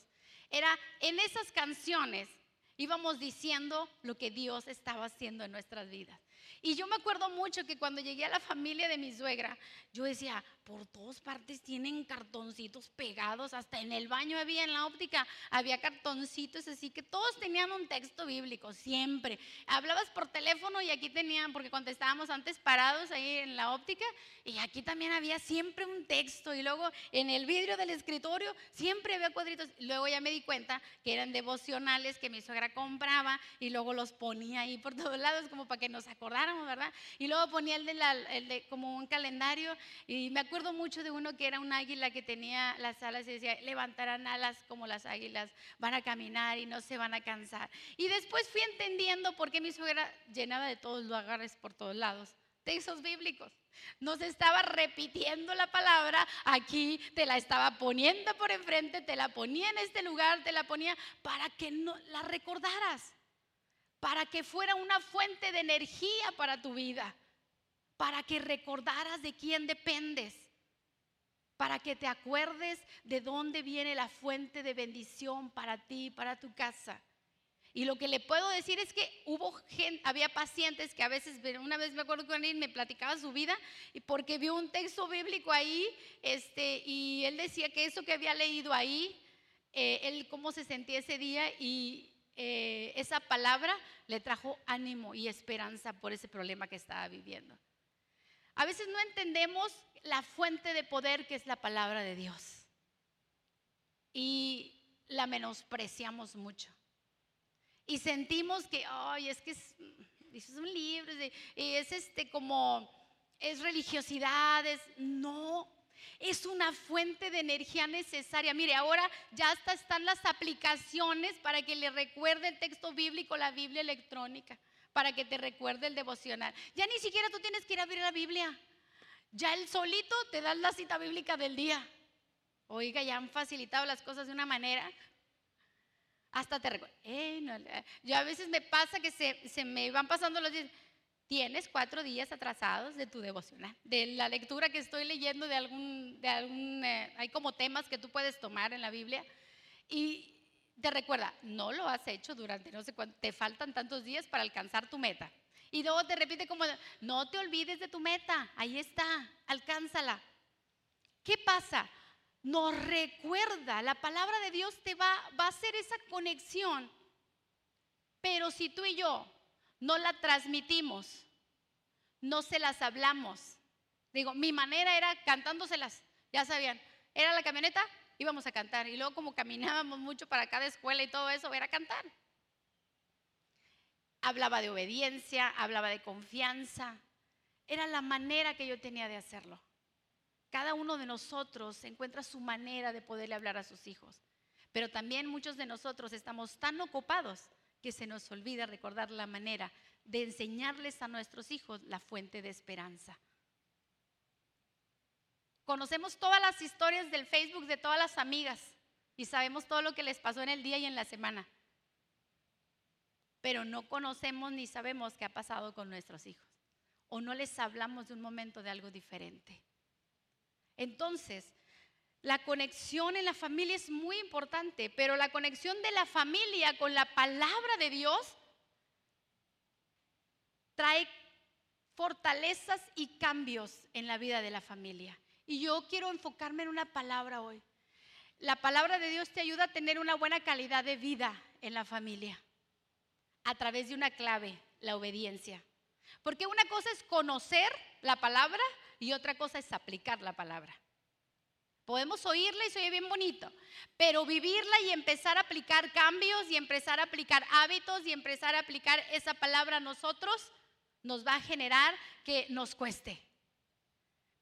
Era 0.49 0.79
en 1.00 1.19
esas 1.21 1.52
canciones 1.52 2.31
íbamos 2.79 3.21
diciendo 3.21 3.91
lo 4.00 4.17
que 4.17 4.31
Dios 4.31 4.67
estaba 4.67 5.05
haciendo 5.05 5.45
en 5.45 5.52
nuestras 5.52 5.91
vidas. 5.91 6.19
Y 6.62 6.75
yo 6.75 6.87
me 6.87 6.97
acuerdo 6.97 7.29
mucho 7.29 7.67
que 7.67 7.76
cuando 7.76 8.00
llegué 8.00 8.25
a 8.25 8.31
la 8.31 8.41
familia 8.41 8.88
de 8.88 8.97
mi 8.97 9.12
suegra, 9.12 9.59
yo 9.93 10.05
decía, 10.05 10.43
por 10.64 10.87
todas 10.87 11.21
partes 11.21 11.62
tienen 11.62 12.04
cartoncitos 12.04 12.88
pegados, 12.90 13.54
hasta 13.54 13.81
en 13.81 13.92
el 13.92 14.09
baño 14.09 14.38
había, 14.38 14.64
en 14.64 14.73
la 14.73 14.87
óptica, 14.87 15.26
había 15.50 15.81
cartoncitos, 15.81 16.69
así 16.69 16.90
que 16.90 17.02
todos 17.02 17.38
tenían 17.38 17.71
un 17.73 17.87
texto 17.88 18.26
bíblico, 18.26 18.73
siempre. 18.73 19.38
Hablabas 19.66 20.09
por 20.11 20.28
teléfono 20.28 20.81
y 20.81 20.90
aquí 20.90 21.11
tenían, 21.11 21.52
porque 21.52 21.71
contestábamos 21.71 22.31
antes 22.31 22.59
parados 22.59 23.11
ahí 23.11 23.38
en 23.38 23.57
la 23.57 23.75
óptica, 23.75 24.04
y 24.45 24.59
aquí 24.59 24.83
también 24.83 25.12
había 25.12 25.38
siempre 25.38 25.87
un 25.87 26.07
texto, 26.07 26.54
y 26.54 26.62
luego 26.62 26.90
en 27.11 27.31
el 27.31 27.47
vidrio 27.47 27.77
del 27.77 27.90
escritorio 27.90 28.55
siempre 28.72 29.14
había 29.14 29.31
cuadritos. 29.31 29.68
Luego 29.79 30.09
ya 30.09 30.20
me 30.20 30.31
di 30.31 30.42
cuenta 30.42 30.81
que 31.05 31.14
eran 31.14 31.33
devocionales 31.33 32.18
que 32.18 32.31
mi 32.31 32.40
suegra 32.40 32.72
compraba 32.72 33.40
y 33.59 33.70
luego 33.70 33.92
los 33.94 34.12
ponía 34.12 34.61
ahí 34.62 34.79
por 34.79 34.94
todos 34.94 35.18
lados 35.18 35.48
como 35.48 35.66
para 35.66 35.79
que 35.79 35.88
nos 35.88 36.07
acordáramos, 36.07 36.66
¿verdad? 36.66 36.92
Y 37.18 37.29
luego 37.29 37.51
ponía 37.51 37.77
el 37.77 37.87
de, 37.87 37.94
la, 37.94 38.12
el 38.12 38.48
de 38.48 38.66
como 38.68 38.96
un 38.96 39.07
calendario 39.07 39.77
y 40.07 40.31
me 40.31 40.40
acuerdo 40.53 40.75
mucho 40.75 41.03
de 41.03 41.11
uno 41.11 41.35
que 41.35 41.47
era 41.47 41.61
un 41.61 41.73
águila 41.73 42.11
que 42.11 42.21
tenía 42.21 42.77
las 42.77 43.03
alas 43.03 43.23
y 43.23 43.33
decía, 43.33 43.59
levantarán 43.62 44.27
alas 44.27 44.62
como 44.69 44.87
las 44.87 45.07
águilas, 45.07 45.51
van 45.79 45.95
a 45.95 46.03
caminar 46.03 46.59
y 46.59 46.67
no 46.67 46.83
se 46.83 46.99
van 46.99 47.15
a 47.15 47.23
cansar. 47.23 47.71
Y 47.97 48.07
después 48.09 48.47
fui 48.51 48.61
entendiendo 48.61 49.35
por 49.35 49.51
qué 49.51 49.62
mi 49.62 49.73
suegra 49.73 50.07
llenaba 50.31 50.67
de 50.67 50.77
todos 50.77 51.05
los 51.05 51.17
agarres 51.17 51.57
por 51.57 51.73
todos 51.73 51.97
lados, 51.97 52.37
textos 52.65 53.01
bíblicos. 53.01 53.51
Nos 53.99 54.21
estaba 54.21 54.61
repitiendo 54.61 55.55
la 55.55 55.69
palabra, 55.69 56.29
aquí 56.45 57.01
te 57.15 57.25
la 57.25 57.38
estaba 57.38 57.79
poniendo 57.79 58.37
por 58.37 58.51
enfrente, 58.51 59.01
te 59.01 59.17
la 59.17 59.31
ponía 59.31 59.71
en 59.71 59.79
este 59.79 60.03
lugar, 60.03 60.45
te 60.45 60.53
la 60.53 60.65
ponía 60.65 60.95
para 61.23 61.49
que 61.49 61.71
no 61.71 61.97
la 62.09 62.21
recordaras, 62.25 63.15
para 64.01 64.27
que 64.27 64.45
fuera 64.45 64.75
una 64.75 65.01
fuente 65.01 65.51
de 65.51 65.61
energía 65.61 66.31
para 66.37 66.61
tu 66.61 66.75
vida 66.75 67.17
para 68.03 68.25
que 68.25 68.41
recordaras 68.41 69.23
de 69.23 69.33
quién 69.33 69.69
dependes, 69.69 70.35
para 71.62 71.79
que 71.79 71.94
te 71.94 72.09
acuerdes 72.09 72.81
de 73.05 73.20
dónde 73.20 73.62
viene 73.62 73.94
la 73.94 74.09
fuente 74.09 74.64
de 74.64 74.75
bendición 74.75 75.48
para 75.51 75.79
ti, 75.87 76.11
para 76.11 76.35
tu 76.40 76.53
casa. 76.57 77.01
Y 77.72 77.85
lo 77.85 77.94
que 77.94 78.09
le 78.09 78.18
puedo 78.18 78.48
decir 78.48 78.81
es 78.81 78.92
que 78.92 79.09
hubo 79.27 79.53
gente, 79.68 80.01
había 80.03 80.29
pacientes 80.29 80.92
que 80.92 81.05
a 81.05 81.09
veces, 81.09 81.38
una 81.61 81.77
vez 81.77 81.92
me 81.92 82.03
acuerdo 82.03 82.27
que 82.27 82.35
él 82.35 82.57
me 82.57 82.68
platicaba 82.68 83.16
su 83.16 83.31
vida 83.31 83.57
y 83.92 84.01
porque 84.01 84.38
vio 84.38 84.57
un 84.57 84.72
texto 84.72 85.07
bíblico 85.07 85.53
ahí, 85.53 85.87
este, 86.20 86.83
y 86.85 87.27
él 87.27 87.37
decía 87.37 87.68
que 87.68 87.85
eso 87.85 88.03
que 88.03 88.14
había 88.14 88.35
leído 88.35 88.72
ahí, 88.72 89.25
eh, 89.72 90.01
él 90.03 90.27
cómo 90.27 90.51
se 90.51 90.64
sentía 90.64 90.98
ese 90.98 91.16
día 91.16 91.44
y 91.61 92.11
eh, 92.35 92.92
esa 92.96 93.20
palabra 93.20 93.72
le 94.09 94.18
trajo 94.18 94.59
ánimo 94.66 95.14
y 95.14 95.29
esperanza 95.29 95.92
por 95.92 96.12
ese 96.12 96.27
problema 96.27 96.66
que 96.66 96.75
estaba 96.75 97.07
viviendo. 97.07 97.57
A 98.55 98.67
veces 98.67 98.87
no 98.88 98.99
entendemos 99.01 99.73
la 100.03 100.23
fuente 100.23 100.75
de 100.75 100.85
poder 100.85 101.27
que 101.27 101.35
es 101.35 101.47
la 101.47 101.57
palabra 101.57 102.03
de 102.03 102.17
Dios. 102.17 102.67
Y 104.12 104.79
la 105.09 105.27
menospreciamos 105.27 106.35
mucho. 106.35 106.71
Y 107.87 107.99
sentimos 107.99 108.67
que, 108.67 108.85
ay, 108.87 109.29
es 109.29 109.41
que 109.41 109.53
es, 109.53 109.75
es 110.33 110.49
un 110.51 110.73
libro, 110.73 111.12
es 111.57 111.93
este 111.93 112.31
como, 112.31 112.91
es 113.41 113.61
religiosidad, 113.61 114.65
es, 114.67 114.81
no, 114.99 115.67
es 116.19 116.47
una 116.47 116.73
fuente 116.73 117.31
de 117.31 117.41
energía 117.41 117.87
necesaria. 117.87 118.55
Mire, 118.55 118.75
ahora 118.75 119.11
ya 119.33 119.51
hasta 119.51 119.73
están 119.73 120.05
las 120.05 120.25
aplicaciones 120.25 121.33
para 121.38 121.62
que 121.62 121.75
le 121.75 121.91
recuerde 121.91 122.49
el 122.49 122.59
texto 122.59 122.93
bíblico, 122.93 123.37
la 123.37 123.51
Biblia 123.51 123.81
electrónica 123.81 124.59
para 124.92 125.12
que 125.12 125.24
te 125.24 125.38
recuerde 125.38 125.87
el 125.87 125.94
devocional. 125.94 126.55
Ya 126.74 126.87
ni 126.87 126.98
siquiera 126.98 127.28
tú 127.31 127.40
tienes 127.40 127.64
que 127.64 127.74
ir 127.74 127.81
a 127.81 127.85
abrir 127.85 128.00
la 128.00 128.11
Biblia. 128.11 128.59
Ya 129.31 129.55
el 129.55 129.66
solito 129.68 130.14
te 130.31 130.40
da 130.40 130.55
la 130.55 130.72
cita 130.72 130.98
bíblica 130.98 131.37
del 131.37 131.57
día. 131.57 131.87
Oiga, 132.66 133.02
ya 133.02 133.16
han 133.16 133.31
facilitado 133.31 133.87
las 133.87 134.02
cosas 134.02 134.26
de 134.26 134.33
una 134.33 134.46
manera. 134.46 134.90
Hasta 136.33 136.61
te 136.61 136.70
recuerdo. 136.70 136.94
Eh, 137.05 137.85
yo 138.02 138.16
a 138.16 138.24
veces 138.24 138.48
me 138.48 138.61
pasa 138.61 139.00
que 139.00 139.11
se, 139.11 139.64
me 139.64 139.90
van 139.90 140.09
pasando 140.09 140.40
los 140.40 140.52
días. 140.52 140.70
Tienes 141.28 141.68
cuatro 141.68 142.02
días 142.02 142.31
atrasados 142.31 142.94
de 142.94 143.07
tu 143.07 143.20
devocional, 143.20 143.74
de 143.85 144.07
la 144.07 144.28
lectura 144.28 144.68
que 144.68 144.78
estoy 144.78 145.05
leyendo 145.05 145.48
de 145.48 145.55
algún, 145.55 146.20
de 146.20 146.28
algún 146.28 146.85
eh, 146.85 147.11
hay 147.16 147.31
como 147.31 147.52
temas 147.52 147.88
que 147.88 147.96
tú 147.96 148.11
puedes 148.11 148.38
tomar 148.38 148.74
en 148.74 148.83
la 148.83 148.90
Biblia. 148.90 149.24
Y, 149.88 150.41
te 150.80 150.90
recuerda, 150.90 151.32
no 151.42 151.72
lo 151.72 151.88
has 151.88 152.06
hecho 152.08 152.35
durante 152.35 152.72
no 152.72 152.82
sé 152.82 152.94
cuánto, 152.94 153.18
te 153.20 153.32
faltan 153.32 153.74
tantos 153.74 154.04
días 154.04 154.26
para 154.26 154.42
alcanzar 154.42 154.88
tu 154.88 154.98
meta. 154.98 155.30
Y 155.70 155.82
luego 155.82 156.04
te 156.04 156.16
repite 156.16 156.46
como, 156.46 156.64
no 157.00 157.30
te 157.30 157.38
olvides 157.38 157.80
de 157.80 157.88
tu 157.88 157.98
meta, 157.98 158.50
ahí 158.56 158.78
está, 158.78 159.04
alcánzala. 159.46 160.22
¿Qué 161.24 161.38
pasa? 161.38 161.88
Nos 162.42 162.76
recuerda, 162.85 163.80
la 163.82 163.94
palabra 163.94 164.38
de 164.40 164.50
Dios 164.50 164.76
te 164.82 164.94
va, 164.94 165.14
va 165.38 165.46
a 165.46 165.48
hacer 165.48 165.74
esa 165.76 165.96
conexión. 166.11 166.90
Pero 168.20 168.50
si 168.50 168.68
tú 168.68 168.85
y 168.85 168.96
yo 168.96 169.26
no 169.80 169.96
la 169.98 170.12
transmitimos, 170.20 171.26
no 172.20 172.42
se 172.42 172.58
las 172.58 172.82
hablamos. 172.82 173.58
Digo, 174.12 174.35
mi 174.35 174.52
manera 174.52 174.96
era 174.96 175.14
cantándoselas, 175.24 176.02
ya 176.32 176.44
sabían, 176.44 176.80
era 177.14 177.32
la 177.35 177.42
camioneta, 177.42 177.82
íbamos 178.22 178.46
a 178.46 178.52
cantar. 178.52 178.88
Y 178.88 178.96
luego 178.96 179.14
como 179.14 179.35
caminábamos 179.35 179.98
mucho 179.98 180.26
para 180.26 180.46
cada 180.48 180.66
escuela 180.66 181.02
y 181.02 181.08
todo 181.08 181.28
eso, 181.28 181.52
era 181.52 181.68
cantar. 181.68 182.04
Hablaba 184.20 184.62
de 184.62 184.70
obediencia, 184.70 185.48
hablaba 185.48 185.88
de 185.88 186.00
confianza. 186.00 186.98
Era 187.66 187.87
la 187.87 188.00
manera 188.00 188.56
que 188.56 188.66
yo 188.66 188.80
tenía 188.80 189.08
de 189.08 189.16
hacerlo. 189.16 189.61
Cada 190.50 190.74
uno 190.74 190.98
de 190.98 191.06
nosotros 191.06 191.82
encuentra 191.85 192.22
su 192.22 192.38
manera 192.38 192.92
de 192.92 193.02
poderle 193.02 193.35
hablar 193.35 193.56
a 193.56 193.64
sus 193.64 193.87
hijos. 193.87 194.22
Pero 194.70 194.90
también 194.90 195.26
muchos 195.26 195.56
de 195.56 195.66
nosotros 195.66 196.12
estamos 196.12 196.58
tan 196.58 196.80
ocupados 196.80 197.50
que 197.80 197.92
se 197.92 198.06
nos 198.06 198.30
olvida 198.30 198.66
recordar 198.66 199.11
la 199.11 199.26
manera 199.26 199.72
de 200.04 200.22
enseñarles 200.22 201.02
a 201.02 201.08
nuestros 201.08 201.50
hijos 201.50 201.82
la 201.85 201.98
fuente 201.98 202.42
de 202.42 202.48
esperanza. 202.48 203.18
Conocemos 205.64 206.18
todas 206.18 206.40
las 206.40 206.61
historias 206.61 207.11
del 207.11 207.27
Facebook 207.27 207.66
de 207.66 207.77
todas 207.77 207.98
las 207.98 208.18
amigas 208.18 208.61
y 209.16 209.27
sabemos 209.27 209.66
todo 209.66 209.83
lo 209.83 209.94
que 209.94 210.03
les 210.03 210.18
pasó 210.18 210.42
en 210.42 210.48
el 210.48 210.62
día 210.62 210.79
y 210.79 210.87
en 210.87 210.94
la 210.94 211.05
semana. 211.05 211.48
Pero 213.40 213.64
no 213.64 213.88
conocemos 213.88 214.53
ni 214.53 214.66
sabemos 214.66 215.16
qué 215.16 215.25
ha 215.25 215.33
pasado 215.33 215.75
con 215.75 215.88
nuestros 215.90 216.27
hijos. 216.27 216.46
O 217.09 217.20
no 217.20 217.35
les 217.35 217.59
hablamos 217.59 218.09
de 218.09 218.14
un 218.14 218.22
momento 218.22 218.62
de 218.62 218.70
algo 218.70 218.90
diferente. 218.90 219.62
Entonces, 220.77 221.53
la 222.22 222.38
conexión 222.44 223.16
en 223.16 223.25
la 223.25 223.35
familia 223.35 223.77
es 223.77 223.90
muy 223.90 224.18
importante, 224.18 224.90
pero 224.90 225.16
la 225.16 225.31
conexión 225.31 225.81
de 225.83 225.90
la 225.90 226.07
familia 226.07 226.79
con 226.79 226.94
la 226.94 227.05
palabra 227.14 227.77
de 227.79 227.90
Dios 227.90 228.35
trae 230.75 231.07
fortalezas 231.94 232.81
y 232.94 233.18
cambios 233.18 233.87
en 233.92 234.07
la 234.07 234.18
vida 234.18 234.40
de 234.40 234.51
la 234.51 234.61
familia. 234.61 235.18
Y 235.46 235.61
yo 235.61 235.87
quiero 235.88 236.11
enfocarme 236.11 236.62
en 236.62 236.68
una 236.68 236.92
palabra 236.92 237.42
hoy. 237.42 237.62
La 238.38 238.57
palabra 238.57 238.98
de 238.98 239.09
Dios 239.09 239.31
te 239.31 239.40
ayuda 239.40 239.64
a 239.64 239.72
tener 239.72 239.98
una 239.98 240.14
buena 240.14 240.40
calidad 240.40 240.85
de 240.85 240.96
vida 240.96 241.40
en 241.61 241.74
la 241.74 241.85
familia 241.85 242.40
a 243.44 243.55
través 243.55 243.88
de 243.88 243.94
una 243.94 244.11
clave, 244.11 244.59
la 244.81 244.96
obediencia. 244.96 245.62
Porque 246.22 246.46
una 246.46 246.64
cosa 246.66 246.90
es 246.90 247.02
conocer 247.05 247.70
la 248.00 248.16
palabra 248.16 248.62
y 248.98 249.12
otra 249.12 249.37
cosa 249.37 249.59
es 249.59 249.72
aplicar 249.72 250.20
la 250.22 250.33
palabra. 250.33 250.76
Podemos 251.85 252.24
oírla 252.26 252.64
y 252.66 252.70
se 252.70 252.78
oye 252.78 252.90
bien 252.90 253.09
bonito, 253.09 253.50
pero 253.96 254.24
vivirla 254.24 254.81
y 254.83 254.90
empezar 254.90 255.37
a 255.37 255.40
aplicar 255.40 255.92
cambios 255.92 256.48
y 256.48 256.57
empezar 256.57 257.00
a 257.00 257.05
aplicar 257.05 257.44
hábitos 257.50 258.07
y 258.07 258.12
empezar 258.12 258.55
a 258.55 258.61
aplicar 258.61 259.02
esa 259.11 259.35
palabra 259.35 259.78
a 259.78 259.81
nosotros 259.81 260.52
nos 261.02 261.26
va 261.26 261.35
a 261.35 261.40
generar 261.40 261.94
que 262.24 262.46
nos 262.50 262.76
cueste. 262.76 263.20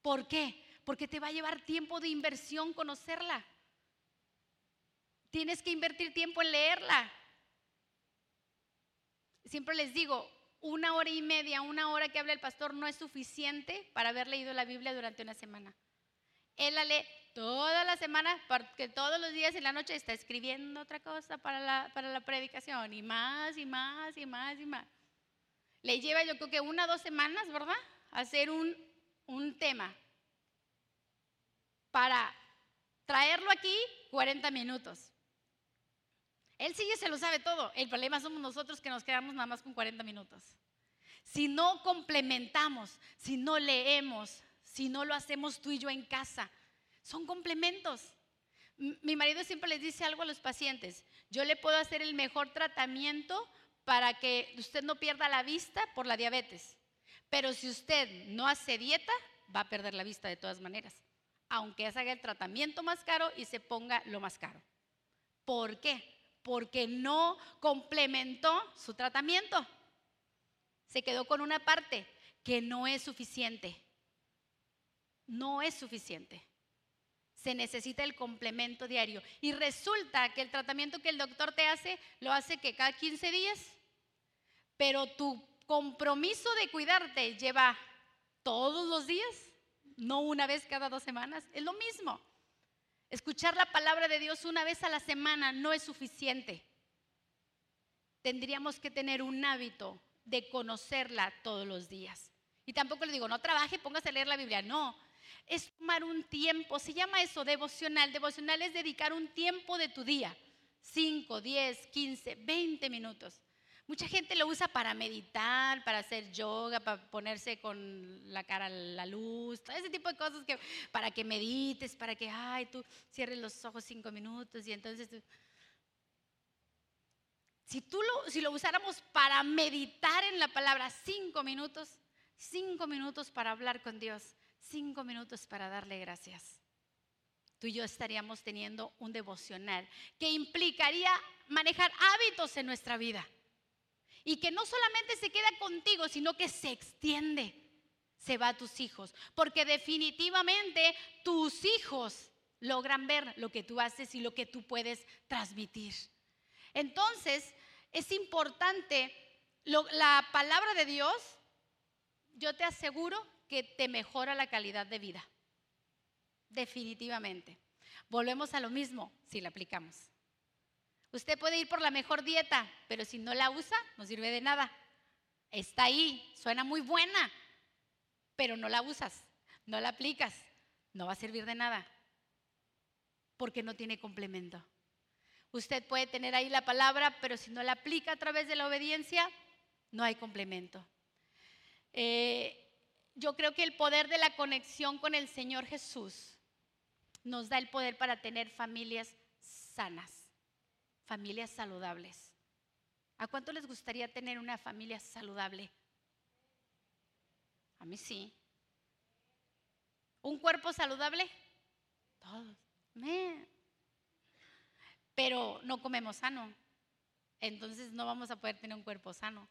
¿Por 0.02 0.28
qué? 0.28 0.69
Porque 0.90 1.07
te 1.07 1.20
va 1.20 1.29
a 1.29 1.31
llevar 1.31 1.61
tiempo 1.61 2.00
de 2.00 2.09
inversión 2.09 2.72
conocerla. 2.72 3.46
Tienes 5.31 5.62
que 5.62 5.70
invertir 5.70 6.12
tiempo 6.12 6.42
en 6.42 6.50
leerla. 6.50 7.12
Siempre 9.44 9.76
les 9.76 9.94
digo, 9.94 10.29
una 10.61 10.94
hora 10.94 11.09
y 11.09 11.22
media, 11.22 11.62
una 11.62 11.90
hora 11.90 12.09
que 12.09 12.18
habla 12.18 12.33
el 12.33 12.40
pastor 12.40 12.74
no 12.74 12.88
es 12.88 12.96
suficiente 12.96 13.88
para 13.92 14.09
haber 14.09 14.26
leído 14.26 14.53
la 14.53 14.64
Biblia 14.64 14.92
durante 14.92 15.22
una 15.22 15.35
semana. 15.35 15.72
Él 16.57 16.74
la 16.74 16.85
lee 16.85 17.07
toda 17.35 17.85
la 17.85 17.96
semana, 17.96 18.37
porque 18.48 18.88
todos 18.88 19.20
los 19.20 19.33
días 19.33 19.55
en 19.55 19.62
la 19.62 19.72
noche 19.72 19.94
está 19.94 20.12
escribiendo 20.12 20.81
otra 20.81 20.98
cosa 20.98 21.38
para 21.38 21.61
la, 21.61 21.92
para 21.94 22.12
la 22.12 22.22
predicación, 22.22 22.92
y 22.92 23.03
más, 23.03 23.57
y 23.57 23.64
más, 23.64 24.16
y 24.16 24.26
más, 24.26 24.59
y 24.59 24.66
más. 24.66 24.88
Le 25.83 26.00
lleva 26.00 26.24
yo 26.24 26.37
creo 26.37 26.50
que 26.50 26.61
una 26.61 26.87
o 26.87 26.88
dos 26.88 27.00
semanas, 27.00 27.46
¿verdad? 27.53 27.79
Hacer 28.11 28.50
un, 28.50 28.76
un 29.26 29.57
tema. 29.57 29.94
Para 31.90 32.35
traerlo 33.07 33.50
aquí, 33.50 33.76
40 34.11 34.50
minutos. 34.50 35.12
Él 36.59 36.74
sí 36.74 36.87
se 36.98 37.09
lo 37.09 37.16
sabe 37.16 37.38
todo. 37.38 37.72
El 37.74 37.88
problema 37.88 38.20
somos 38.20 38.40
nosotros 38.40 38.81
que 38.81 38.90
nos 38.90 39.03
quedamos 39.03 39.35
nada 39.35 39.46
más 39.46 39.62
con 39.62 39.72
40 39.72 40.03
minutos. 40.05 40.42
Si 41.24 41.48
no 41.48 41.83
complementamos, 41.83 42.98
si 43.16 43.37
no 43.37 43.59
leemos, 43.59 44.42
si 44.62 44.88
no 44.88 45.05
lo 45.05 45.14
hacemos 45.14 45.61
tú 45.61 45.70
y 45.70 45.79
yo 45.79 45.88
en 45.88 46.05
casa, 46.05 46.50
son 47.03 47.26
complementos. 47.26 48.03
Mi 48.76 49.16
marido 49.16 49.42
siempre 49.44 49.68
les 49.68 49.81
dice 49.81 50.05
algo 50.05 50.22
a 50.22 50.26
los 50.26 50.40
pacientes. 50.40 51.05
Yo 51.31 51.44
le 51.44 51.57
puedo 51.57 51.76
hacer 51.76 52.03
el 52.03 52.14
mejor 52.14 52.53
tratamiento 52.53 53.48
para 53.85 54.18
que 54.18 54.55
usted 54.59 54.83
no 54.83 54.96
pierda 54.96 55.29
la 55.29 55.42
vista 55.42 55.83
por 55.94 56.07
la 56.07 56.16
diabetes. 56.16 56.76
Pero 57.29 57.53
si 57.53 57.68
usted 57.68 58.26
no 58.26 58.46
hace 58.46 58.76
dieta, 58.76 59.12
va 59.55 59.61
a 59.61 59.68
perder 59.68 59.94
la 59.94 60.05
vista 60.05 60.29
de 60.29 60.37
todas 60.37 60.61
maneras. 60.61 60.94
Aunque 61.50 61.92
se 61.92 61.98
haga 61.98 62.12
el 62.12 62.20
tratamiento 62.20 62.82
más 62.82 63.04
caro 63.04 63.30
y 63.36 63.44
se 63.44 63.60
ponga 63.60 64.02
lo 64.06 64.18
más 64.20 64.38
caro. 64.38 64.62
¿Por 65.44 65.78
qué? 65.80 66.02
porque 66.42 66.86
no 66.86 67.36
complementó 67.60 68.62
su 68.76 68.94
tratamiento. 68.94 69.66
Se 70.86 71.02
quedó 71.02 71.24
con 71.24 71.40
una 71.40 71.58
parte 71.60 72.06
que 72.42 72.60
no 72.60 72.86
es 72.86 73.02
suficiente. 73.02 73.76
No 75.26 75.62
es 75.62 75.74
suficiente. 75.74 76.42
Se 77.34 77.54
necesita 77.54 78.04
el 78.04 78.14
complemento 78.14 78.88
diario. 78.88 79.22
Y 79.40 79.52
resulta 79.52 80.32
que 80.34 80.42
el 80.42 80.50
tratamiento 80.50 81.00
que 81.00 81.10
el 81.10 81.18
doctor 81.18 81.52
te 81.52 81.66
hace 81.66 81.98
lo 82.20 82.32
hace 82.32 82.58
que 82.58 82.74
cada 82.74 82.92
15 82.92 83.30
días, 83.30 83.58
pero 84.76 85.06
tu 85.06 85.42
compromiso 85.66 86.52
de 86.54 86.68
cuidarte 86.68 87.36
lleva 87.36 87.78
todos 88.42 88.88
los 88.88 89.06
días, 89.06 89.49
no 90.00 90.20
una 90.20 90.46
vez 90.46 90.64
cada 90.68 90.88
dos 90.88 91.02
semanas. 91.02 91.44
Es 91.52 91.62
lo 91.62 91.72
mismo. 91.74 92.20
Escuchar 93.10 93.54
la 93.56 93.70
palabra 93.70 94.08
de 94.08 94.18
Dios 94.18 94.44
una 94.44 94.64
vez 94.64 94.82
a 94.82 94.88
la 94.88 95.00
semana 95.00 95.52
no 95.52 95.72
es 95.72 95.82
suficiente. 95.82 96.64
Tendríamos 98.22 98.80
que 98.80 98.90
tener 98.90 99.22
un 99.22 99.44
hábito 99.44 100.00
de 100.24 100.48
conocerla 100.48 101.32
todos 101.42 101.66
los 101.66 101.88
días. 101.88 102.30
Y 102.66 102.72
tampoco 102.72 103.04
le 103.04 103.12
digo, 103.12 103.28
no 103.28 103.40
trabaje, 103.40 103.78
póngase 103.78 104.10
a 104.10 104.12
leer 104.12 104.28
la 104.28 104.36
Biblia. 104.36 104.62
No, 104.62 104.96
es 105.46 105.76
tomar 105.76 106.04
un 106.04 106.24
tiempo. 106.24 106.78
Se 106.78 106.94
llama 106.94 107.22
eso 107.22 107.44
devocional. 107.44 108.12
Devocional 108.12 108.62
es 108.62 108.72
dedicar 108.72 109.12
un 109.12 109.28
tiempo 109.28 109.76
de 109.76 109.88
tu 109.88 110.04
día. 110.04 110.36
5, 110.80 111.40
10, 111.40 111.86
15, 111.88 112.34
20 112.36 112.90
minutos. 112.90 113.40
Mucha 113.90 114.07
gente 114.07 114.37
lo 114.37 114.46
usa 114.46 114.68
para 114.68 114.94
meditar, 114.94 115.83
para 115.83 115.98
hacer 115.98 116.31
yoga, 116.31 116.79
para 116.79 117.11
ponerse 117.11 117.59
con 117.59 118.33
la 118.33 118.44
cara 118.44 118.66
a 118.66 118.68
la 118.68 119.05
luz, 119.05 119.64
todo 119.64 119.74
ese 119.74 119.90
tipo 119.90 120.09
de 120.09 120.14
cosas 120.14 120.44
que 120.44 120.61
para 120.92 121.11
que 121.11 121.24
medites, 121.24 121.96
para 121.96 122.14
que, 122.14 122.31
ay, 122.31 122.66
tú 122.66 122.85
cierres 123.11 123.38
los 123.38 123.64
ojos 123.64 123.85
cinco 123.85 124.12
minutos 124.12 124.64
y 124.68 124.72
entonces 124.72 125.09
Si 127.64 127.81
tú 127.81 128.00
lo, 128.00 128.31
si 128.31 128.40
lo 128.40 128.53
usáramos 128.53 129.03
para 129.11 129.42
meditar 129.42 130.22
en 130.22 130.38
la 130.38 130.46
palabra 130.46 130.88
cinco 130.88 131.42
minutos, 131.42 131.98
cinco 132.37 132.87
minutos 132.87 133.33
para 133.33 133.50
hablar 133.50 133.83
con 133.83 133.98
Dios, 133.98 134.37
cinco 134.61 135.03
minutos 135.03 135.48
para 135.48 135.68
darle 135.68 135.98
gracias. 135.98 136.61
Tú 137.59 137.66
y 137.66 137.72
yo 137.72 137.83
estaríamos 137.83 138.44
teniendo 138.44 138.94
un 139.00 139.11
devocional 139.11 139.88
que 140.16 140.31
implicaría 140.31 141.11
manejar 141.48 141.90
hábitos 141.98 142.57
en 142.57 142.66
nuestra 142.66 142.96
vida. 142.96 143.26
Y 144.24 144.37
que 144.37 144.50
no 144.50 144.64
solamente 144.66 145.16
se 145.16 145.30
queda 145.30 145.48
contigo, 145.59 146.09
sino 146.09 146.35
que 146.35 146.48
se 146.48 146.70
extiende, 146.70 147.54
se 148.18 148.38
va 148.38 148.48
a 148.48 148.56
tus 148.56 148.80
hijos. 148.80 149.14
Porque 149.35 149.64
definitivamente 149.64 150.94
tus 151.24 151.64
hijos 151.64 152.30
logran 152.61 153.06
ver 153.06 153.33
lo 153.37 153.50
que 153.50 153.62
tú 153.62 153.80
haces 153.80 154.14
y 154.14 154.20
lo 154.20 154.35
que 154.35 154.46
tú 154.46 154.66
puedes 154.66 155.06
transmitir. 155.26 155.94
Entonces, 156.74 157.54
es 157.92 158.12
importante, 158.12 159.14
la 159.64 160.28
palabra 160.33 160.74
de 160.74 160.85
Dios, 160.85 161.14
yo 162.35 162.54
te 162.54 162.64
aseguro 162.64 163.18
que 163.48 163.62
te 163.62 163.88
mejora 163.88 164.35
la 164.35 164.48
calidad 164.48 164.87
de 164.87 164.98
vida. 164.98 165.28
Definitivamente. 166.48 167.59
Volvemos 168.09 168.54
a 168.54 168.61
lo 168.61 168.70
mismo 168.70 169.12
si 169.28 169.40
la 169.40 169.48
aplicamos. 169.48 170.10
Usted 171.12 171.38
puede 171.38 171.59
ir 171.59 171.68
por 171.68 171.81
la 171.81 171.90
mejor 171.90 172.23
dieta, 172.23 172.70
pero 172.87 173.05
si 173.05 173.18
no 173.18 173.35
la 173.35 173.51
usa, 173.51 173.77
no 173.96 174.07
sirve 174.07 174.31
de 174.31 174.40
nada. 174.40 174.70
Está 175.51 175.85
ahí, 175.85 176.33
suena 176.37 176.62
muy 176.62 176.81
buena, 176.81 177.31
pero 178.37 178.57
no 178.57 178.68
la 178.68 178.83
usas, 178.83 179.25
no 179.66 179.81
la 179.81 179.88
aplicas, 179.88 180.35
no 180.92 181.07
va 181.07 181.12
a 181.12 181.16
servir 181.16 181.44
de 181.46 181.57
nada, 181.57 181.87
porque 183.37 183.64
no 183.64 183.75
tiene 183.75 183.99
complemento. 183.99 184.64
Usted 185.51 185.85
puede 185.85 186.07
tener 186.07 186.37
ahí 186.37 186.49
la 186.49 186.64
palabra, 186.64 187.16
pero 187.20 187.37
si 187.37 187.51
no 187.51 187.61
la 187.64 187.73
aplica 187.73 188.12
a 188.12 188.16
través 188.16 188.46
de 188.46 188.55
la 188.55 188.68
obediencia, 188.68 189.29
no 189.90 190.05
hay 190.05 190.14
complemento. 190.14 190.87
Eh, 191.92 192.57
yo 193.16 193.35
creo 193.35 193.53
que 193.53 193.64
el 193.64 193.75
poder 193.75 194.07
de 194.07 194.18
la 194.18 194.37
conexión 194.37 194.99
con 194.99 195.16
el 195.16 195.27
Señor 195.27 195.66
Jesús 195.66 196.38
nos 197.25 197.49
da 197.49 197.59
el 197.59 197.68
poder 197.68 197.99
para 197.99 198.23
tener 198.23 198.49
familias 198.51 199.12
sanas 199.40 200.19
familias 201.11 201.51
saludables. 201.51 202.33
¿A 203.18 203.27
cuánto 203.27 203.51
les 203.51 203.66
gustaría 203.66 204.07
tener 204.12 204.38
una 204.38 204.57
familia 204.59 205.01
saludable? 205.01 205.68
A 207.81 207.85
mí 207.85 207.96
sí. 207.96 208.33
¿Un 210.23 210.38
cuerpo 210.38 210.73
saludable? 210.73 211.29
Todos. 212.20 212.57
pero 215.16 215.61
no 215.64 215.83
comemos 215.83 216.18
sano. 216.18 216.55
Entonces 217.40 217.90
no 217.90 218.07
vamos 218.07 218.31
a 218.31 218.37
poder 218.37 218.61
tener 218.61 218.77
un 218.77 218.85
cuerpo 218.85 219.12
sano. 219.12 219.49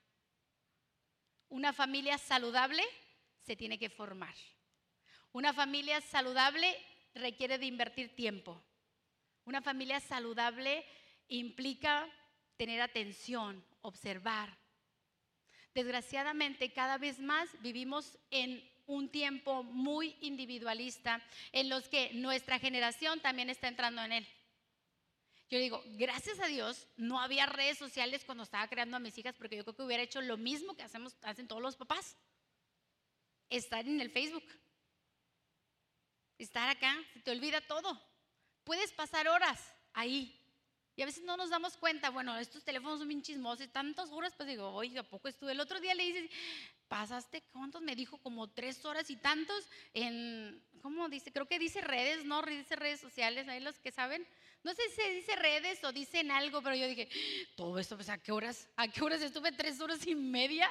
Una 1.50 1.74
familia 1.74 2.18
saludable 2.18 2.84
se 3.42 3.58
tiene 3.58 3.78
que 3.78 3.90
formar. 3.90 4.36
Una 5.34 5.52
familia 5.52 6.00
saludable 6.00 6.74
requiere 7.14 7.58
de 7.58 7.66
invertir 7.66 8.16
tiempo. 8.16 8.64
Una 9.44 9.62
familia 9.62 10.00
saludable 10.00 10.86
implica 11.30 12.08
tener 12.58 12.82
atención, 12.82 13.64
observar. 13.82 14.58
Desgraciadamente, 15.74 16.74
cada 16.74 16.98
vez 16.98 17.20
más 17.20 17.50
vivimos 17.62 18.18
en 18.32 18.70
un 18.86 19.10
tiempo 19.10 19.64
muy 19.64 20.18
individualista 20.22 21.24
en 21.52 21.70
los 21.70 21.88
que 21.88 22.12
nuestra 22.14 22.60
generación 22.60 23.22
también 23.22 23.50
está 23.50 23.68
entrando 23.68 24.04
en 24.04 24.12
él. 24.12 24.28
Yo 25.50 25.58
digo, 25.58 25.82
gracias 25.86 26.40
a 26.40 26.48
Dios 26.48 26.88
no 26.98 27.20
había 27.20 27.46
redes 27.46 27.78
sociales 27.78 28.24
cuando 28.26 28.44
estaba 28.44 28.68
creando 28.68 28.98
a 28.98 29.00
mis 29.00 29.18
hijas 29.18 29.36
porque 29.36 29.58
yo 29.58 29.64
creo 29.64 29.76
que 29.76 29.84
hubiera 29.84 30.04
hecho 30.04 30.22
lo 30.22 30.38
mismo 30.38 30.76
que 30.76 30.84
hacemos, 30.84 31.16
hacen 31.22 31.48
todos 31.48 31.62
los 31.62 31.76
papás. 31.76 32.18
Estar 33.50 33.88
en 33.88 34.00
el 34.02 34.12
Facebook. 34.12 34.46
Estar 36.38 36.70
acá, 36.70 36.96
se 37.14 37.20
te 37.22 37.32
olvida 37.32 37.62
todo. 37.62 38.00
Puedes 38.64 38.92
pasar 38.92 39.28
horas 39.28 39.60
ahí. 39.94 40.39
Y 41.00 41.02
a 41.02 41.06
veces 41.06 41.24
no 41.24 41.38
nos 41.38 41.50
damos 41.50 41.78
cuenta, 41.78 42.10
bueno, 42.10 42.38
estos 42.38 42.62
teléfonos 42.62 43.00
son 43.00 43.08
bien 43.08 43.22
chismosos, 43.22 43.72
tantas 43.72 44.12
horas, 44.12 44.34
pues 44.36 44.50
digo, 44.50 44.70
oye, 44.74 45.00
¿a 45.00 45.04
poco 45.04 45.30
estuve? 45.30 45.54
El 45.54 45.62
otro 45.62 45.80
día 45.80 45.96
le 45.96 46.04
dices, 46.04 46.30
pasaste, 46.90 47.42
¿cuántos? 47.54 47.82
Me 47.82 47.96
dijo 47.96 48.18
como 48.18 48.50
tres 48.50 48.84
horas 48.84 49.10
y 49.10 49.16
tantos 49.16 49.70
en, 49.94 50.62
¿cómo 50.82 51.08
dice? 51.08 51.32
Creo 51.32 51.48
que 51.48 51.58
dice 51.58 51.80
redes, 51.80 52.26
¿no? 52.26 52.42
Dice 52.42 52.76
redes 52.76 53.00
sociales, 53.00 53.48
ahí 53.48 53.62
los 53.62 53.80
que 53.80 53.94
saben. 53.94 54.28
No 54.62 54.74
sé 54.74 54.82
si 54.90 55.10
dice 55.14 55.38
redes 55.38 55.82
o 55.86 55.94
dicen 55.94 56.32
algo, 56.32 56.62
pero 56.62 56.76
yo 56.76 56.86
dije, 56.86 57.08
todo 57.56 57.80
esto, 57.80 57.96
pues, 57.96 58.10
¿a 58.10 58.18
qué 58.18 58.34
horas? 58.34 58.68
¿A 58.76 58.90
qué 58.90 59.02
horas 59.02 59.22
estuve 59.22 59.54
tres 59.54 59.80
horas 59.80 60.06
y 60.06 60.16
media? 60.16 60.70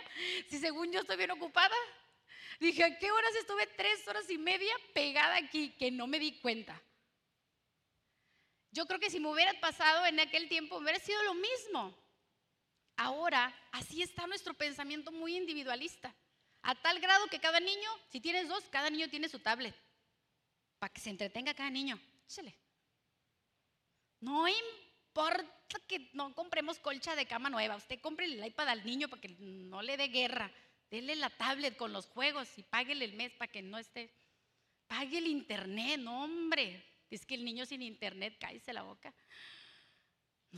Si 0.50 0.58
según 0.58 0.92
yo 0.92 1.00
estoy 1.00 1.16
bien 1.16 1.30
ocupada. 1.30 1.74
Dije, 2.60 2.84
¿a 2.84 2.98
qué 2.98 3.10
horas 3.10 3.34
estuve 3.36 3.66
tres 3.66 4.06
horas 4.06 4.28
y 4.28 4.36
media 4.36 4.74
pegada 4.92 5.36
aquí 5.36 5.70
que 5.78 5.90
no 5.90 6.06
me 6.06 6.18
di 6.18 6.38
cuenta? 6.38 6.78
Yo 8.78 8.86
creo 8.86 9.00
que 9.00 9.10
si 9.10 9.18
me 9.18 9.28
hubiera 9.28 9.52
pasado 9.58 10.06
en 10.06 10.20
aquel 10.20 10.48
tiempo, 10.48 10.76
hubiera 10.76 11.00
sido 11.00 11.20
lo 11.24 11.34
mismo. 11.34 11.92
Ahora, 12.96 13.52
así 13.72 14.02
está 14.02 14.24
nuestro 14.28 14.54
pensamiento 14.54 15.10
muy 15.10 15.36
individualista. 15.36 16.14
A 16.62 16.76
tal 16.76 17.00
grado 17.00 17.26
que 17.26 17.40
cada 17.40 17.58
niño, 17.58 17.90
si 18.08 18.20
tienes 18.20 18.46
dos, 18.46 18.62
cada 18.70 18.88
niño 18.88 19.08
tiene 19.10 19.28
su 19.28 19.40
tablet. 19.40 19.74
Para 20.78 20.92
que 20.92 21.00
se 21.00 21.10
entretenga 21.10 21.54
cada 21.54 21.70
niño. 21.70 21.98
Échale. 22.24 22.54
No 24.20 24.46
importa 24.46 25.80
que 25.88 26.10
no 26.12 26.32
compremos 26.36 26.78
colcha 26.78 27.16
de 27.16 27.26
cama 27.26 27.50
nueva. 27.50 27.74
Usted 27.74 27.98
compre 28.00 28.26
el 28.26 28.46
iPad 28.46 28.68
al 28.68 28.86
niño 28.86 29.08
para 29.08 29.20
que 29.20 29.30
no 29.30 29.82
le 29.82 29.96
dé 29.96 30.06
guerra. 30.06 30.52
Dele 30.88 31.16
la 31.16 31.30
tablet 31.30 31.76
con 31.76 31.92
los 31.92 32.06
juegos 32.06 32.56
y 32.56 32.62
páguele 32.62 33.06
el 33.06 33.14
mes 33.14 33.32
para 33.32 33.50
que 33.50 33.60
no 33.60 33.76
esté. 33.76 34.14
Pague 34.86 35.18
el 35.18 35.26
internet, 35.26 35.98
no, 35.98 36.22
hombre. 36.22 36.84
Es 37.10 37.24
que 37.24 37.34
el 37.34 37.44
niño 37.44 37.66
sin 37.66 37.82
internet 37.82 38.36
cállese 38.38 38.72
la 38.72 38.82
boca. 38.82 39.14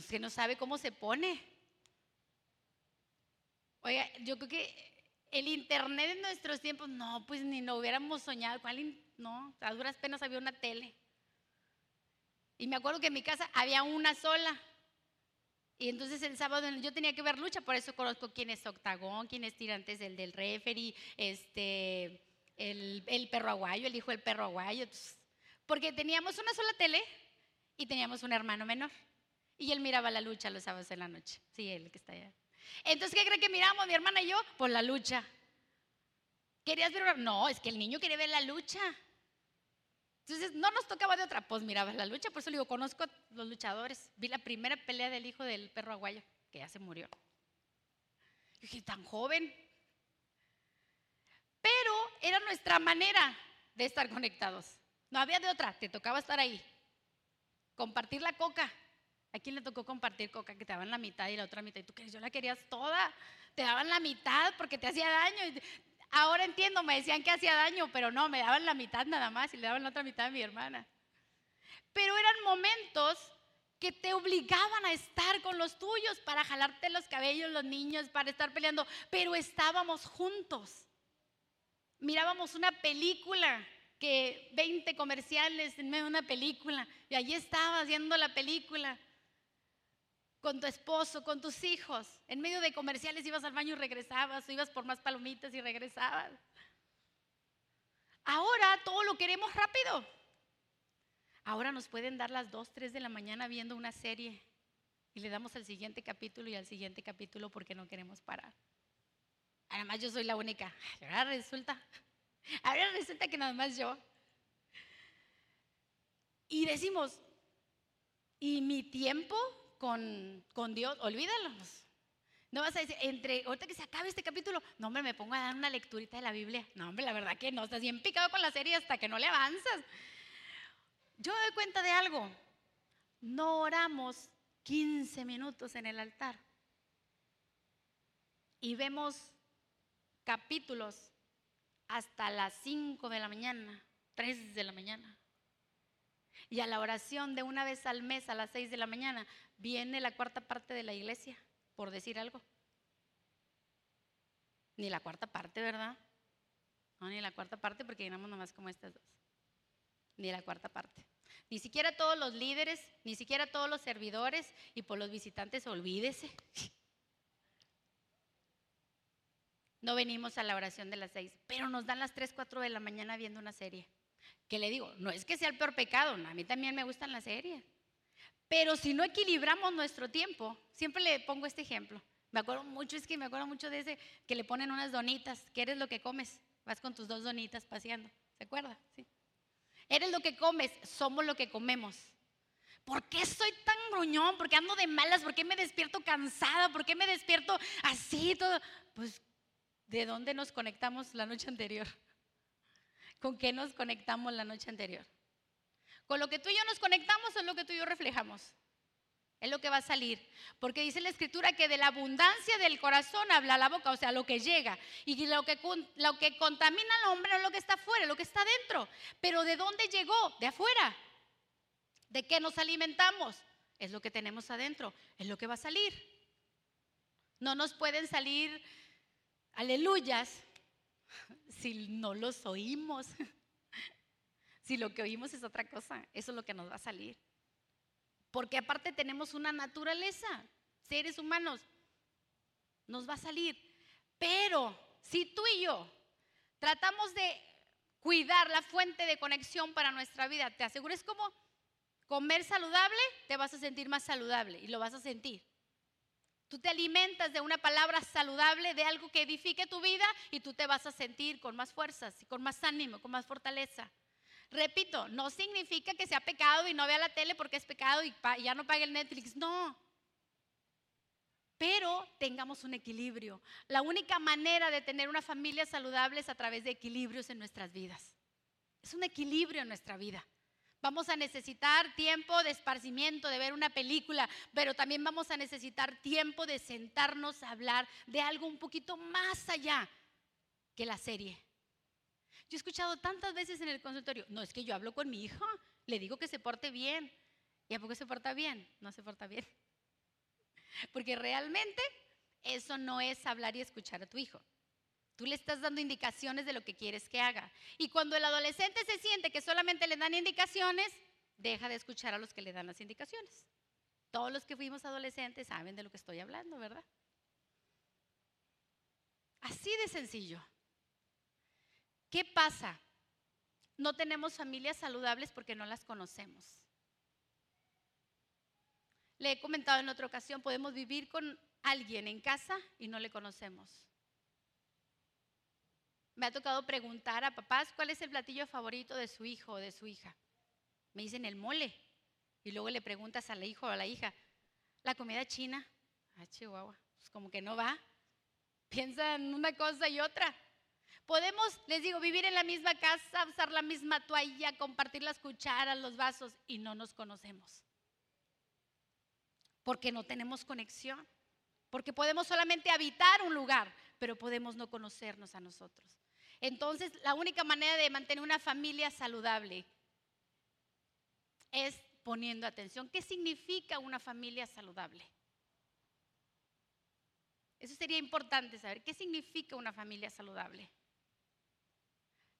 Que 0.09 0.19
no 0.19 0.29
sabe 0.29 0.57
cómo 0.57 0.77
se 0.77 0.91
pone. 0.91 1.41
Oiga, 3.81 4.07
yo 4.19 4.37
creo 4.37 4.49
que 4.49 4.91
el 5.31 5.47
internet 5.47 6.11
en 6.11 6.21
nuestros 6.21 6.59
tiempos, 6.59 6.89
no, 6.89 7.25
pues 7.25 7.41
ni 7.41 7.61
lo 7.61 7.77
hubiéramos 7.77 8.21
soñado. 8.21 8.61
¿Cuál? 8.61 8.97
No, 9.17 9.55
a 9.61 9.73
duras 9.73 9.95
penas 9.95 10.21
había 10.21 10.37
una 10.37 10.51
tele. 10.51 10.93
Y 12.57 12.67
me 12.67 12.75
acuerdo 12.75 12.99
que 12.99 13.07
en 13.07 13.13
mi 13.13 13.23
casa 13.23 13.49
había 13.53 13.83
una 13.83 14.13
sola. 14.13 14.59
Y 15.79 15.89
entonces 15.89 16.21
el 16.21 16.37
sábado 16.37 16.69
yo 16.79 16.93
tenía 16.93 17.15
que 17.15 17.23
ver 17.23 17.39
lucha, 17.39 17.61
por 17.61 17.75
eso 17.75 17.95
conozco 17.95 18.31
quién 18.31 18.51
es 18.51 18.63
Octagón, 18.67 19.25
quién 19.25 19.43
es 19.43 19.57
Tirantes, 19.57 19.99
el 19.99 20.15
del 20.15 20.31
referee, 20.31 20.93
este, 21.17 22.21
el, 22.55 23.03
el 23.07 23.29
perro 23.29 23.49
aguayo, 23.49 23.87
el 23.87 23.95
hijo 23.95 24.11
del 24.11 24.21
perro 24.21 24.43
aguayo. 24.43 24.85
Porque 25.71 25.93
teníamos 25.93 26.37
una 26.37 26.53
sola 26.53 26.73
tele 26.73 27.01
y 27.77 27.85
teníamos 27.85 28.23
un 28.23 28.33
hermano 28.33 28.65
menor. 28.65 28.91
Y 29.57 29.71
él 29.71 29.79
miraba 29.79 30.11
la 30.11 30.19
lucha 30.19 30.49
los 30.49 30.65
sábados 30.65 30.91
en 30.91 30.99
la 30.99 31.07
noche. 31.07 31.39
Sí, 31.55 31.69
él 31.69 31.89
que 31.89 31.97
está 31.97 32.11
allá. 32.11 32.29
Entonces, 32.83 33.17
¿qué 33.17 33.25
cree 33.25 33.39
que 33.39 33.47
miramos 33.47 33.87
mi 33.87 33.93
hermana 33.93 34.21
y 34.21 34.27
yo? 34.27 34.37
Por 34.57 34.69
la 34.69 34.81
lucha. 34.81 35.25
¿Querías 36.65 36.91
ver? 36.91 37.17
No, 37.19 37.47
es 37.47 37.61
que 37.61 37.69
el 37.69 37.79
niño 37.79 38.01
quiere 38.01 38.17
ver 38.17 38.27
la 38.27 38.41
lucha. 38.41 38.81
Entonces, 40.27 40.53
no 40.55 40.69
nos 40.71 40.89
tocaba 40.89 41.15
de 41.15 41.23
otra. 41.23 41.39
Pues 41.47 41.61
miraba 41.61 41.93
la 41.93 42.05
lucha, 42.05 42.31
por 42.31 42.41
eso 42.41 42.49
le 42.49 42.55
digo, 42.55 42.67
conozco 42.67 43.05
a 43.05 43.09
los 43.29 43.47
luchadores. 43.47 44.11
Vi 44.17 44.27
la 44.27 44.39
primera 44.39 44.75
pelea 44.75 45.09
del 45.09 45.25
hijo 45.25 45.45
del 45.45 45.69
perro 45.69 45.93
aguayo, 45.93 46.21
que 46.51 46.59
ya 46.59 46.67
se 46.67 46.79
murió. 46.79 47.07
Y 48.57 48.63
dije, 48.63 48.81
tan 48.81 49.05
joven. 49.05 49.55
Pero 51.61 51.93
era 52.19 52.41
nuestra 52.41 52.77
manera 52.77 53.37
de 53.73 53.85
estar 53.85 54.09
conectados. 54.09 54.80
No 55.11 55.19
había 55.19 55.39
de 55.39 55.49
otra, 55.49 55.73
te 55.73 55.89
tocaba 55.89 56.19
estar 56.19 56.39
ahí. 56.39 56.59
Compartir 57.75 58.21
la 58.21 58.33
coca. 58.33 58.71
¿A 59.33 59.39
quién 59.39 59.55
le 59.55 59.61
tocó 59.61 59.85
compartir 59.85 60.31
coca? 60.31 60.55
Que 60.55 60.65
te 60.65 60.73
daban 60.73 60.89
la 60.89 60.97
mitad 60.97 61.27
y 61.27 61.37
la 61.37 61.43
otra 61.43 61.61
mitad. 61.61 61.81
Y 61.81 61.83
tú 61.83 61.93
querías, 61.93 62.13
yo 62.13 62.19
la 62.19 62.29
querías 62.29 62.59
toda. 62.69 63.13
Te 63.53 63.61
daban 63.61 63.89
la 63.89 63.99
mitad 63.99 64.53
porque 64.57 64.77
te 64.77 64.87
hacía 64.87 65.09
daño. 65.09 65.61
Ahora 66.11 66.45
entiendo, 66.45 66.81
me 66.83 66.95
decían 66.95 67.23
que 67.23 67.31
hacía 67.31 67.53
daño, 67.55 67.89
pero 67.91 68.11
no, 68.11 68.29
me 68.29 68.39
daban 68.39 68.65
la 68.65 68.73
mitad 68.73 69.05
nada 69.05 69.29
más 69.29 69.53
y 69.53 69.57
le 69.57 69.67
daban 69.67 69.83
la 69.83 69.89
otra 69.89 70.03
mitad 70.03 70.27
a 70.27 70.31
mi 70.31 70.41
hermana. 70.41 70.85
Pero 71.93 72.17
eran 72.17 72.43
momentos 72.43 73.19
que 73.79 73.91
te 73.91 74.13
obligaban 74.13 74.85
a 74.85 74.93
estar 74.93 75.41
con 75.41 75.57
los 75.57 75.77
tuyos 75.77 76.19
para 76.19 76.43
jalarte 76.45 76.89
los 76.89 77.05
cabellos, 77.07 77.51
los 77.51 77.63
niños, 77.63 78.07
para 78.09 78.29
estar 78.29 78.53
peleando, 78.53 78.85
pero 79.09 79.35
estábamos 79.35 80.05
juntos. 80.05 80.87
Mirábamos 81.99 82.55
una 82.55 82.71
película 82.71 83.65
que 84.01 84.49
20 84.53 84.95
comerciales 84.95 85.77
en 85.77 85.91
medio 85.91 86.05
de 86.05 86.09
una 86.09 86.21
película 86.23 86.87
y 87.07 87.13
allí 87.13 87.35
estabas 87.35 87.85
viendo 87.85 88.17
la 88.17 88.33
película 88.33 88.99
con 90.39 90.59
tu 90.59 90.65
esposo, 90.65 91.23
con 91.23 91.39
tus 91.39 91.63
hijos. 91.63 92.07
En 92.27 92.41
medio 92.41 92.61
de 92.61 92.73
comerciales 92.73 93.23
ibas 93.27 93.43
al 93.43 93.53
baño 93.53 93.75
y 93.75 93.77
regresabas, 93.77 94.49
o 94.49 94.51
ibas 94.51 94.71
por 94.71 94.85
más 94.85 94.99
palomitas 95.01 95.53
y 95.53 95.61
regresabas. 95.61 96.31
Ahora 98.25 98.79
todo 98.83 99.03
lo 99.03 99.15
queremos 99.19 99.53
rápido. 99.53 100.03
Ahora 101.43 101.71
nos 101.71 101.87
pueden 101.87 102.17
dar 102.17 102.31
las 102.31 102.49
2, 102.49 102.73
3 102.73 102.93
de 102.93 103.01
la 103.01 103.09
mañana 103.09 103.47
viendo 103.47 103.75
una 103.75 103.91
serie 103.91 104.43
y 105.13 105.19
le 105.19 105.29
damos 105.29 105.55
al 105.55 105.65
siguiente 105.65 106.01
capítulo 106.01 106.49
y 106.49 106.55
al 106.55 106.65
siguiente 106.65 107.03
capítulo 107.03 107.51
porque 107.51 107.75
no 107.75 107.87
queremos 107.87 108.19
parar. 108.21 108.51
Además 109.69 110.01
yo 110.01 110.09
soy 110.09 110.23
la 110.23 110.35
única. 110.35 110.75
Ahora 111.01 111.25
resulta, 111.25 111.79
ahora 112.63 112.91
resulta 112.91 113.27
que 113.27 113.37
nada 113.37 113.53
más 113.53 113.77
yo. 113.77 113.97
Y 116.47 116.65
decimos, 116.65 117.19
¿y 118.39 118.61
mi 118.61 118.83
tiempo? 118.83 119.35
con, 119.81 120.45
con 120.53 120.75
Dios, 120.75 120.95
olvídalos. 121.01 121.83
No 122.51 122.61
vas 122.61 122.75
a 122.75 122.81
decir, 122.81 122.95
entre, 123.01 123.43
ahorita 123.45 123.65
que 123.65 123.73
se 123.73 123.81
acabe 123.81 124.09
este 124.09 124.21
capítulo, 124.21 124.61
no, 124.77 124.87
hombre, 124.87 125.01
me 125.01 125.15
pongo 125.15 125.33
a 125.33 125.39
dar 125.39 125.55
una 125.55 125.71
lecturita 125.71 126.17
de 126.17 126.21
la 126.21 126.31
Biblia. 126.31 126.63
No, 126.75 126.89
hombre, 126.89 127.03
la 127.03 127.13
verdad 127.13 127.35
que 127.35 127.51
no, 127.51 127.63
estás 127.63 127.81
bien 127.81 127.99
picado 127.99 128.29
con 128.29 128.43
la 128.43 128.51
serie 128.51 128.75
hasta 128.75 128.99
que 128.99 129.07
no 129.07 129.17
le 129.17 129.25
avanzas. 129.25 129.83
Yo 131.17 131.33
me 131.33 131.39
doy 131.39 131.51
cuenta 131.55 131.81
de 131.81 131.89
algo. 131.89 132.29
No 133.21 133.61
oramos 133.61 134.29
15 134.61 135.25
minutos 135.25 135.73
en 135.73 135.87
el 135.87 135.99
altar. 135.99 136.39
Y 138.59 138.75
vemos 138.75 139.31
capítulos 140.23 141.11
hasta 141.91 142.29
las 142.29 142.53
5 142.63 143.09
de 143.09 143.19
la 143.19 143.27
mañana, 143.27 143.83
3 144.15 144.55
de 144.55 144.63
la 144.63 144.71
mañana. 144.71 145.17
Y 146.49 146.61
a 146.61 146.67
la 146.67 146.79
oración 146.79 147.35
de 147.35 147.43
una 147.43 147.65
vez 147.65 147.85
al 147.85 148.01
mes 148.01 148.29
a 148.29 148.35
las 148.35 148.49
6 148.51 148.71
de 148.71 148.77
la 148.77 148.87
mañana 148.87 149.27
viene 149.57 149.99
la 149.99 150.15
cuarta 150.15 150.41
parte 150.41 150.73
de 150.73 150.83
la 150.83 150.93
iglesia, 150.93 151.37
por 151.75 151.91
decir 151.91 152.17
algo. 152.17 152.41
Ni 154.77 154.89
la 154.89 155.01
cuarta 155.01 155.27
parte, 155.27 155.61
¿verdad? 155.61 155.97
No, 156.99 157.09
ni 157.09 157.19
la 157.19 157.31
cuarta 157.31 157.57
parte 157.57 157.83
porque 157.83 158.03
llenamos 158.03 158.29
nomás 158.29 158.53
como 158.53 158.69
estas 158.69 158.93
dos. 158.93 159.03
Ni 160.15 160.31
la 160.31 160.41
cuarta 160.41 160.69
parte. 160.69 161.05
Ni 161.49 161.59
siquiera 161.59 161.95
todos 161.97 162.17
los 162.17 162.33
líderes, 162.33 162.79
ni 163.03 163.15
siquiera 163.15 163.47
todos 163.47 163.69
los 163.69 163.81
servidores 163.81 164.49
y 164.73 164.83
por 164.83 164.97
los 164.97 165.11
visitantes, 165.11 165.67
olvídese. 165.67 166.31
No 169.81 169.95
venimos 169.95 170.37
a 170.37 170.43
la 170.43 170.55
oración 170.55 170.89
de 170.89 170.97
las 170.97 171.11
seis, 171.11 171.31
pero 171.47 171.67
nos 171.67 171.85
dan 171.85 171.99
las 171.99 172.13
tres, 172.13 172.33
cuatro 172.33 172.61
de 172.61 172.69
la 172.69 172.79
mañana 172.79 173.17
viendo 173.17 173.39
una 173.39 173.51
serie. 173.51 173.87
Que 174.47 174.59
le 174.59 174.69
digo, 174.69 174.93
no 174.97 175.09
es 175.09 175.25
que 175.25 175.37
sea 175.37 175.49
el 175.49 175.57
peor 175.57 175.75
pecado, 175.75 176.13
a 176.13 176.33
mí 176.33 176.43
también 176.43 176.75
me 176.75 176.83
gustan 176.83 177.11
las 177.11 177.23
series. 177.23 177.63
Pero 178.47 178.75
si 178.75 178.93
no 178.93 179.03
equilibramos 179.03 179.73
nuestro 179.73 180.09
tiempo, 180.09 180.57
siempre 180.73 181.01
le 181.01 181.19
pongo 181.21 181.45
este 181.45 181.61
ejemplo. 181.61 182.01
Me 182.31 182.41
acuerdo 182.41 182.63
mucho, 182.63 182.95
es 182.95 183.07
que 183.07 183.17
me 183.17 183.25
acuerdo 183.25 183.47
mucho 183.47 183.69
de 183.69 183.79
ese 183.79 183.99
que 184.27 184.35
le 184.35 184.43
ponen 184.43 184.71
unas 184.71 184.91
donitas, 184.91 185.49
que 185.51 185.63
eres 185.63 185.77
lo 185.77 185.87
que 185.87 186.01
comes. 186.01 186.39
Vas 186.65 186.79
con 186.79 186.93
tus 186.93 187.07
dos 187.07 187.23
donitas 187.23 187.65
paseando. 187.65 188.09
¿Se 188.37 188.43
acuerda? 188.43 188.77
Sí. 188.95 189.05
Eres 189.89 190.11
lo 190.11 190.19
que 190.19 190.35
comes, 190.35 190.71
somos 190.83 191.25
lo 191.25 191.35
que 191.35 191.49
comemos. 191.49 191.97
¿Por 192.85 193.03
qué 193.09 193.25
soy 193.25 193.51
tan 193.65 193.77
gruñón? 193.91 194.37
¿Por 194.37 194.49
qué 194.49 194.55
ando 194.55 194.75
de 194.75 194.87
malas? 194.87 195.21
¿Por 195.21 195.35
qué 195.35 195.43
me 195.43 195.55
despierto 195.55 196.01
cansada? 196.01 196.69
¿Por 196.69 196.85
qué 196.85 196.95
me 196.95 197.07
despierto 197.07 197.57
así 197.83 198.35
todo? 198.35 198.59
Pues, 198.93 199.21
¿de 199.91 200.05
dónde 200.05 200.33
nos 200.33 200.53
conectamos 200.53 201.13
la 201.13 201.25
noche 201.25 201.49
anterior? 201.49 201.87
¿Con 203.19 203.37
qué 203.37 203.51
nos 203.51 203.73
conectamos 203.73 204.31
la 204.33 204.45
noche 204.45 204.69
anterior? 204.69 205.05
Con 206.07 206.19
lo 206.19 206.29
que 206.29 206.39
tú 206.39 206.49
y 206.49 206.55
yo 206.55 206.63
nos 206.65 206.79
conectamos 206.79 207.35
es 207.35 207.43
lo 207.43 207.53
que 207.53 207.65
tú 207.65 207.73
y 207.73 207.77
yo 207.77 207.85
reflejamos. 207.85 208.53
Es 209.41 209.49
lo 209.49 209.59
que 209.59 209.69
va 209.69 209.77
a 209.77 209.81
salir. 209.81 210.17
Porque 210.59 210.81
dice 210.81 211.01
la 211.01 211.09
escritura 211.09 211.51
que 211.53 211.67
de 211.67 211.77
la 211.77 211.87
abundancia 211.87 212.57
del 212.57 212.79
corazón 212.79 213.29
habla 213.31 213.57
la 213.57 213.69
boca, 213.69 213.91
o 213.91 213.97
sea, 213.97 214.11
lo 214.11 214.25
que 214.25 214.39
llega. 214.39 214.77
Y 215.03 215.27
lo 215.27 215.43
que, 215.43 215.59
lo 215.95 216.17
que 216.17 216.37
contamina 216.37 216.95
al 217.03 217.11
hombre 217.11 217.31
no 217.31 217.37
es 217.37 217.43
lo 217.43 217.51
que 217.51 217.57
está 217.57 217.73
afuera, 217.73 218.05
lo 218.05 218.15
que 218.15 218.23
está 218.23 218.45
dentro. 218.59 218.87
Pero 219.19 219.43
¿de 219.43 219.57
dónde 219.57 219.83
llegó? 219.87 220.37
De 220.39 220.47
afuera. 220.47 220.95
¿De 222.07 222.23
qué 222.23 222.39
nos 222.39 222.57
alimentamos? 222.57 223.35
Es 223.77 223.91
lo 223.91 223.99
que 223.99 224.11
tenemos 224.11 224.49
adentro, 224.51 224.93
es 225.17 225.27
lo 225.27 225.37
que 225.37 225.47
va 225.47 225.55
a 225.55 225.57
salir. 225.57 225.93
No 227.39 227.55
nos 227.55 227.73
pueden 227.73 228.07
salir 228.07 228.63
aleluyas 229.53 230.43
si 231.49 231.87
no 231.89 232.13
los 232.13 232.45
oímos. 232.45 233.07
Si 234.63 234.77
lo 234.77 234.93
que 234.93 235.01
oímos 235.01 235.33
es 235.33 235.43
otra 235.43 235.67
cosa, 235.69 236.07
eso 236.13 236.31
es 236.31 236.35
lo 236.35 236.43
que 236.43 236.53
nos 236.53 236.69
va 236.69 236.75
a 236.75 236.79
salir. 236.79 237.17
Porque 238.29 238.57
aparte 238.57 238.93
tenemos 238.93 239.33
una 239.33 239.51
naturaleza, 239.51 240.27
seres 240.87 241.17
humanos, 241.17 241.59
nos 242.87 243.09
va 243.09 243.15
a 243.15 243.17
salir. 243.17 243.57
Pero 244.17 244.77
si 245.01 245.25
tú 245.25 245.41
y 245.55 245.63
yo 245.63 245.91
tratamos 246.59 247.13
de 247.13 247.41
cuidar 247.99 248.49
la 248.49 248.61
fuente 248.61 249.05
de 249.05 249.19
conexión 249.19 249.73
para 249.73 249.91
nuestra 249.91 250.27
vida, 250.27 250.49
te 250.51 250.63
aseguro 250.63 250.93
es 250.93 251.03
como 251.03 251.33
comer 252.07 252.43
saludable, 252.43 253.01
te 253.27 253.35
vas 253.35 253.53
a 253.53 253.57
sentir 253.57 253.89
más 253.89 254.03
saludable 254.03 254.59
y 254.59 254.67
lo 254.67 254.79
vas 254.79 254.93
a 254.93 255.01
sentir. 255.01 255.43
Tú 256.51 256.59
te 256.59 256.67
alimentas 256.67 257.31
de 257.31 257.39
una 257.39 257.57
palabra 257.57 258.01
saludable, 258.01 258.73
de 258.73 258.83
algo 258.83 259.09
que 259.09 259.21
edifique 259.21 259.67
tu 259.67 259.79
vida 259.79 260.03
y 260.31 260.41
tú 260.41 260.53
te 260.53 260.67
vas 260.67 260.85
a 260.85 260.91
sentir 260.91 261.39
con 261.39 261.55
más 261.55 261.71
fuerzas 261.71 262.13
con 262.27 262.43
más 262.43 262.61
ánimo, 262.65 263.01
con 263.01 263.09
más 263.09 263.25
fortaleza. 263.25 263.89
Repito, 264.49 265.07
no 265.07 265.29
significa 265.29 265.93
que 265.93 266.05
sea 266.05 266.19
pecado 266.19 266.67
y 266.67 266.73
no 266.73 266.85
vea 266.87 266.97
la 266.97 267.07
tele 267.07 267.35
porque 267.35 267.55
es 267.55 267.63
pecado 267.63 268.03
y 268.03 268.13
ya 268.43 268.53
no 268.53 268.65
pague 268.65 268.83
el 268.83 268.91
Netflix. 268.91 269.37
No. 269.37 269.77
Pero 271.57 272.05
tengamos 272.17 272.65
un 272.65 272.73
equilibrio. 272.73 273.41
La 273.69 273.81
única 273.81 274.19
manera 274.19 274.69
de 274.71 274.81
tener 274.81 275.07
una 275.07 275.21
familia 275.21 275.65
saludable 275.65 276.19
es 276.19 276.27
a 276.27 276.35
través 276.35 276.65
de 276.65 276.71
equilibrios 276.71 277.29
en 277.29 277.39
nuestras 277.39 277.71
vidas. 277.71 278.13
Es 278.81 278.93
un 278.93 279.05
equilibrio 279.05 279.61
en 279.61 279.69
nuestra 279.69 279.95
vida. 279.95 280.27
Vamos 280.81 281.09
a 281.09 281.15
necesitar 281.15 281.95
tiempo 281.95 282.41
de 282.43 282.51
esparcimiento, 282.51 283.27
de 283.27 283.37
ver 283.37 283.53
una 283.53 283.69
película, 283.69 284.27
pero 284.53 284.73
también 284.73 285.03
vamos 285.03 285.29
a 285.29 285.37
necesitar 285.37 286.01
tiempo 286.01 286.45
de 286.47 286.57
sentarnos 286.57 287.43
a 287.43 287.51
hablar 287.51 287.87
de 288.07 288.21
algo 288.21 288.47
un 288.47 288.57
poquito 288.57 288.97
más 288.97 289.47
allá 289.49 289.87
que 290.75 290.85
la 290.85 290.97
serie. 290.97 291.37
Yo 292.49 292.55
he 292.55 292.57
escuchado 292.57 292.97
tantas 292.97 293.33
veces 293.33 293.61
en 293.61 293.69
el 293.69 293.81
consultorio, 293.81 294.25
no, 294.29 294.41
es 294.41 294.51
que 294.51 294.63
yo 294.63 294.73
hablo 294.73 294.93
con 294.93 295.09
mi 295.09 295.23
hijo, 295.23 295.45
le 295.85 295.99
digo 295.99 296.17
que 296.17 296.27
se 296.27 296.39
porte 296.39 296.71
bien. 296.71 297.11
¿Y 297.67 297.73
a 297.75 297.79
poco 297.79 297.95
se 297.95 298.05
porta 298.05 298.33
bien? 298.33 298.67
No 298.81 298.91
se 298.91 299.03
porta 299.03 299.27
bien. 299.27 299.47
Porque 300.91 301.15
realmente 301.15 301.81
eso 302.43 302.77
no 302.77 302.99
es 302.99 303.25
hablar 303.25 303.55
y 303.55 303.61
escuchar 303.61 304.01
a 304.01 304.07
tu 304.07 304.17
hijo. 304.17 304.41
Tú 305.21 305.27
le 305.27 305.35
estás 305.35 305.61
dando 305.61 305.79
indicaciones 305.79 306.47
de 306.47 306.53
lo 306.53 306.63
que 306.63 306.75
quieres 306.75 307.07
que 307.07 307.21
haga. 307.21 307.51
Y 307.77 307.89
cuando 307.89 308.15
el 308.15 308.25
adolescente 308.25 308.83
se 308.87 308.97
siente 308.97 309.29
que 309.29 309.39
solamente 309.39 309.85
le 309.85 309.95
dan 309.95 310.15
indicaciones, 310.15 310.91
deja 311.37 311.69
de 311.69 311.75
escuchar 311.75 312.15
a 312.15 312.17
los 312.17 312.33
que 312.33 312.41
le 312.41 312.51
dan 312.51 312.65
las 312.65 312.81
indicaciones. 312.81 313.45
Todos 314.09 314.31
los 314.31 314.47
que 314.47 314.55
fuimos 314.55 314.83
adolescentes 314.83 315.45
saben 315.45 315.75
de 315.75 315.83
lo 315.83 315.91
que 315.91 315.97
estoy 315.97 316.19
hablando, 316.21 316.57
¿verdad? 316.57 316.83
Así 319.41 319.69
de 319.83 319.89
sencillo. 319.89 320.43
¿Qué 322.09 322.25
pasa? 322.25 322.81
No 323.77 323.93
tenemos 323.93 324.33
familias 324.33 324.77
saludables 324.77 325.31
porque 325.31 325.53
no 325.53 325.67
las 325.67 325.85
conocemos. 325.85 326.63
Le 329.19 329.33
he 329.33 329.39
comentado 329.39 329.81
en 329.81 329.89
otra 329.89 330.07
ocasión, 330.07 330.41
podemos 330.41 330.73
vivir 330.73 331.07
con 331.09 331.39
alguien 331.61 332.07
en 332.07 332.21
casa 332.21 332.57
y 332.79 332.87
no 332.87 332.99
le 332.99 333.11
conocemos. 333.11 333.90
Me 336.15 336.25
ha 336.25 336.31
tocado 336.31 336.65
preguntar 336.65 337.23
a 337.23 337.35
papás 337.35 337.71
cuál 337.75 337.89
es 337.89 338.01
el 338.01 338.09
platillo 338.09 338.45
favorito 338.47 338.95
de 338.95 339.07
su 339.07 339.25
hijo 339.25 339.53
o 339.53 339.57
de 339.57 339.71
su 339.71 339.87
hija. 339.87 340.15
Me 340.93 341.03
dicen 341.03 341.25
el 341.25 341.35
mole. 341.35 341.73
Y 342.43 342.51
luego 342.51 342.69
le 342.69 342.81
preguntas 342.81 343.29
al 343.29 343.43
hijo 343.43 343.67
o 343.67 343.69
a 343.69 343.75
la 343.75 343.85
hija, 343.85 344.13
la 344.83 344.95
comida 344.95 345.25
china. 345.25 345.67
Ah, 346.17 346.25
chihuahua, 346.27 346.77
pues 346.95 347.09
como 347.11 347.29
que 347.29 347.41
no 347.41 347.55
va. 347.55 347.77
Piensa 348.69 349.15
en 349.15 349.33
una 349.33 349.53
cosa 349.53 349.87
y 349.87 349.99
otra. 349.99 350.35
Podemos, 351.05 351.59
les 351.67 351.81
digo, 351.81 351.99
vivir 351.99 352.25
en 352.25 352.33
la 352.33 352.43
misma 352.43 352.73
casa, 352.75 353.25
usar 353.27 353.51
la 353.51 353.61
misma 353.61 354.05
toalla, 354.07 354.57
compartir 354.57 355.03
las 355.03 355.19
cucharas, 355.19 355.77
los 355.77 355.95
vasos 355.97 356.33
y 356.47 356.57
no 356.57 356.73
nos 356.73 356.93
conocemos. 356.93 357.63
Porque 359.63 359.91
no 359.91 360.03
tenemos 360.03 360.45
conexión. 360.45 361.05
Porque 361.69 361.93
podemos 361.93 362.27
solamente 362.27 362.69
habitar 362.69 363.21
un 363.21 363.33
lugar, 363.33 363.73
pero 363.97 364.17
podemos 364.17 364.55
no 364.55 364.69
conocernos 364.69 365.35
a 365.35 365.41
nosotros. 365.41 366.00
Entonces, 366.41 366.91
la 367.03 367.13
única 367.13 367.43
manera 367.43 367.77
de 367.77 367.89
mantener 367.89 368.23
una 368.23 368.39
familia 368.39 368.89
saludable 368.89 369.65
es 371.51 371.75
poniendo 372.03 372.47
atención. 372.47 372.89
¿Qué 372.89 373.01
significa 373.01 373.77
una 373.79 373.99
familia 373.99 374.47
saludable? 374.47 375.07
Eso 377.59 377.75
sería 377.75 377.99
importante 377.99 378.57
saber. 378.59 378.81
¿Qué 378.81 378.93
significa 378.93 379.55
una 379.55 379.71
familia 379.71 380.09
saludable? 380.09 380.67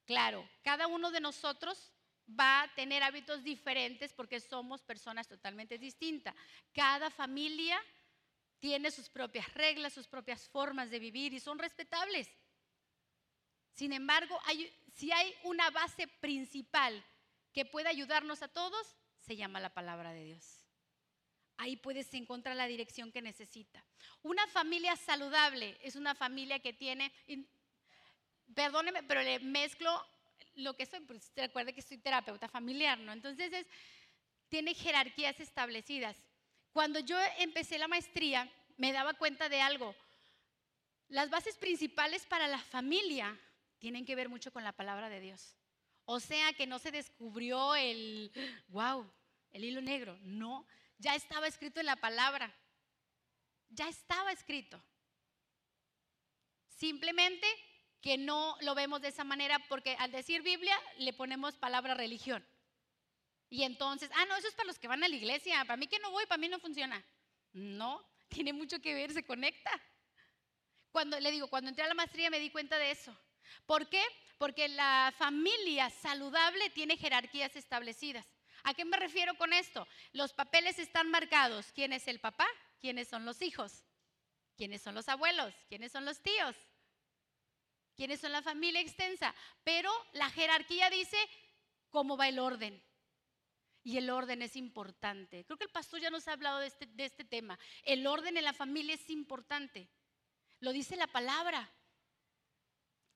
Claro, 0.06 0.50
cada 0.64 0.88
uno 0.88 1.12
de 1.12 1.20
nosotros 1.20 1.92
va 2.28 2.64
a 2.64 2.74
tener 2.74 3.04
hábitos 3.04 3.44
diferentes 3.44 4.14
porque 4.14 4.40
somos 4.40 4.82
personas 4.82 5.28
totalmente 5.28 5.78
distintas. 5.78 6.34
Cada 6.74 7.12
familia 7.12 7.80
tiene 8.60 8.90
sus 8.90 9.10
propias 9.10 9.54
reglas, 9.54 9.94
sus 9.94 10.08
propias 10.08 10.48
formas 10.50 10.90
de 10.90 11.00
vivir 11.00 11.34
y 11.34 11.40
son 11.40 11.60
respetables. 11.60 12.30
Sin 13.74 13.94
embargo, 13.94 14.40
si 14.96 15.12
hay 15.12 15.34
una 15.44 15.70
base 15.72 16.08
principal 16.08 17.04
que 17.54 17.66
puede 17.66 17.90
ayudarnos 17.90 18.42
a 18.42 18.48
todos, 18.48 18.96
se 19.20 19.36
llama 19.36 19.60
la 19.60 19.74
palabra 19.74 20.14
de 20.14 20.26
Dios. 20.26 20.66
Ahí 21.58 21.76
puedes 21.76 22.14
encontrar 22.14 22.56
la 22.56 22.66
dirección 22.66 23.12
que 23.12 23.22
necesita. 23.22 23.86
Una 24.24 24.48
familia 24.48 24.96
saludable 24.96 25.78
es 25.84 25.96
una 25.96 26.16
familia 26.16 26.60
que 26.60 26.74
tiene, 26.74 27.14
perdóneme, 28.56 29.04
pero 29.04 29.22
le 29.22 29.40
mezclo 29.40 30.04
lo 30.56 30.76
que 30.76 30.86
soy, 30.86 31.02
pues 31.02 31.32
recuerde 31.36 31.74
que 31.74 31.82
soy 31.82 31.98
terapeuta 31.98 32.48
familiar, 32.48 32.98
¿no? 33.00 33.14
Entonces 33.14 33.54
es, 33.54 33.68
tiene 34.50 34.74
jerarquías 34.74 35.40
establecidas. 35.40 36.18
Cuando 36.74 37.00
yo 37.00 37.18
empecé 37.38 37.78
la 37.78 37.88
maestría, 37.88 38.52
me 38.78 38.92
daba 38.92 39.14
cuenta 39.14 39.48
de 39.48 39.62
algo. 39.62 39.96
Las 41.10 41.30
bases 41.30 41.58
principales 41.58 42.26
para 42.26 42.48
la 42.48 42.60
familia 42.60 43.38
tienen 43.82 44.06
que 44.06 44.16
ver 44.16 44.30
mucho 44.30 44.54
con 44.54 44.64
la 44.64 44.74
palabra 44.74 45.10
de 45.10 45.20
Dios. 45.20 45.58
O 46.06 46.20
sea 46.20 46.54
que 46.54 46.68
no 46.68 46.78
se 46.78 46.92
descubrió 46.92 47.74
el, 47.76 48.32
wow, 48.68 49.12
el 49.52 49.64
hilo 49.64 49.82
negro. 49.82 50.18
No, 50.22 50.68
ya 51.00 51.16
estaba 51.16 51.48
escrito 51.48 51.80
en 51.80 51.88
la 51.88 51.96
palabra. 51.96 52.56
Ya 53.70 53.90
estaba 53.90 54.32
escrito. 54.32 54.82
Simplemente 56.68 57.48
que 58.02 58.18
no 58.20 58.56
lo 58.62 58.76
vemos 58.76 59.02
de 59.02 59.08
esa 59.08 59.24
manera 59.24 59.58
porque 59.68 59.96
al 59.98 60.12
decir 60.12 60.44
Biblia 60.44 60.78
le 61.00 61.14
ponemos 61.14 61.58
palabra 61.58 61.96
religión. 61.96 62.46
Y 63.50 63.64
entonces, 63.64 64.12
ah, 64.14 64.26
no, 64.26 64.36
eso 64.36 64.48
es 64.48 64.54
para 64.54 64.68
los 64.68 64.78
que 64.78 64.88
van 64.88 65.04
a 65.04 65.08
la 65.08 65.16
iglesia. 65.16 65.66
Para 65.66 65.78
mí 65.78 65.88
que 65.88 66.00
no 66.00 66.12
voy, 66.12 66.26
para 66.28 66.40
mí 66.40 66.50
no 66.50 66.60
funciona. 66.60 67.04
No, 67.52 68.00
tiene 68.30 68.54
mucho 68.54 68.80
que 68.80 68.94
ver, 68.94 69.12
se 69.12 69.26
conecta. 69.26 69.72
Cuando 70.92 71.20
le 71.20 71.32
digo, 71.32 71.48
cuando 71.48 71.70
entré 71.70 71.84
a 71.84 71.88
la 71.88 71.96
maestría 71.96 72.30
me 72.30 72.40
di 72.40 72.52
cuenta 72.52 72.78
de 72.78 72.92
eso. 72.92 73.18
¿Por 73.66 73.90
qué? 73.90 74.04
Porque 74.38 74.68
la 74.68 75.14
familia 75.18 75.90
saludable 75.90 76.70
tiene 76.72 76.98
jerarquías 76.98 77.56
establecidas. 77.56 78.26
¿A 78.64 78.74
qué 78.74 78.86
me 78.86 78.98
refiero 78.98 79.36
con 79.36 79.54
esto? 79.54 79.88
Los 80.14 80.34
papeles 80.34 80.80
están 80.80 81.10
marcados. 81.10 81.72
¿Quién 81.74 81.94
es 81.94 82.08
el 82.08 82.20
papá? 82.20 82.48
¿Quiénes 82.80 83.08
son 83.08 83.26
los 83.26 83.42
hijos? 83.42 83.86
¿Quiénes 84.56 84.82
son 84.82 84.96
los 84.96 85.10
abuelos? 85.10 85.54
¿Quiénes 85.68 85.92
son 85.92 86.06
los 86.06 86.22
tíos? 86.22 86.56
¿Quiénes 87.96 88.20
son 88.20 88.32
la 88.32 88.42
familia 88.42 88.82
extensa? 88.82 89.34
Pero 89.64 89.92
la 90.14 90.30
jerarquía 90.30 90.90
dice 90.90 91.18
cómo 91.90 92.18
va 92.18 92.28
el 92.28 92.40
orden. 92.40 92.84
Y 93.84 93.98
el 93.98 94.10
orden 94.10 94.42
es 94.42 94.56
importante. 94.56 95.44
Creo 95.46 95.58
que 95.58 95.64
el 95.64 95.72
pastor 95.72 96.00
ya 96.00 96.12
nos 96.12 96.28
ha 96.28 96.34
hablado 96.34 96.60
de 96.60 96.68
este, 96.68 96.86
de 96.86 97.06
este 97.06 97.24
tema. 97.24 97.58
El 97.84 98.06
orden 98.06 98.38
en 98.38 98.44
la 98.44 98.54
familia 98.54 98.94
es 98.94 99.10
importante. 99.10 99.90
Lo 100.60 100.72
dice 100.72 100.96
la 100.96 101.08
palabra. 101.08 101.72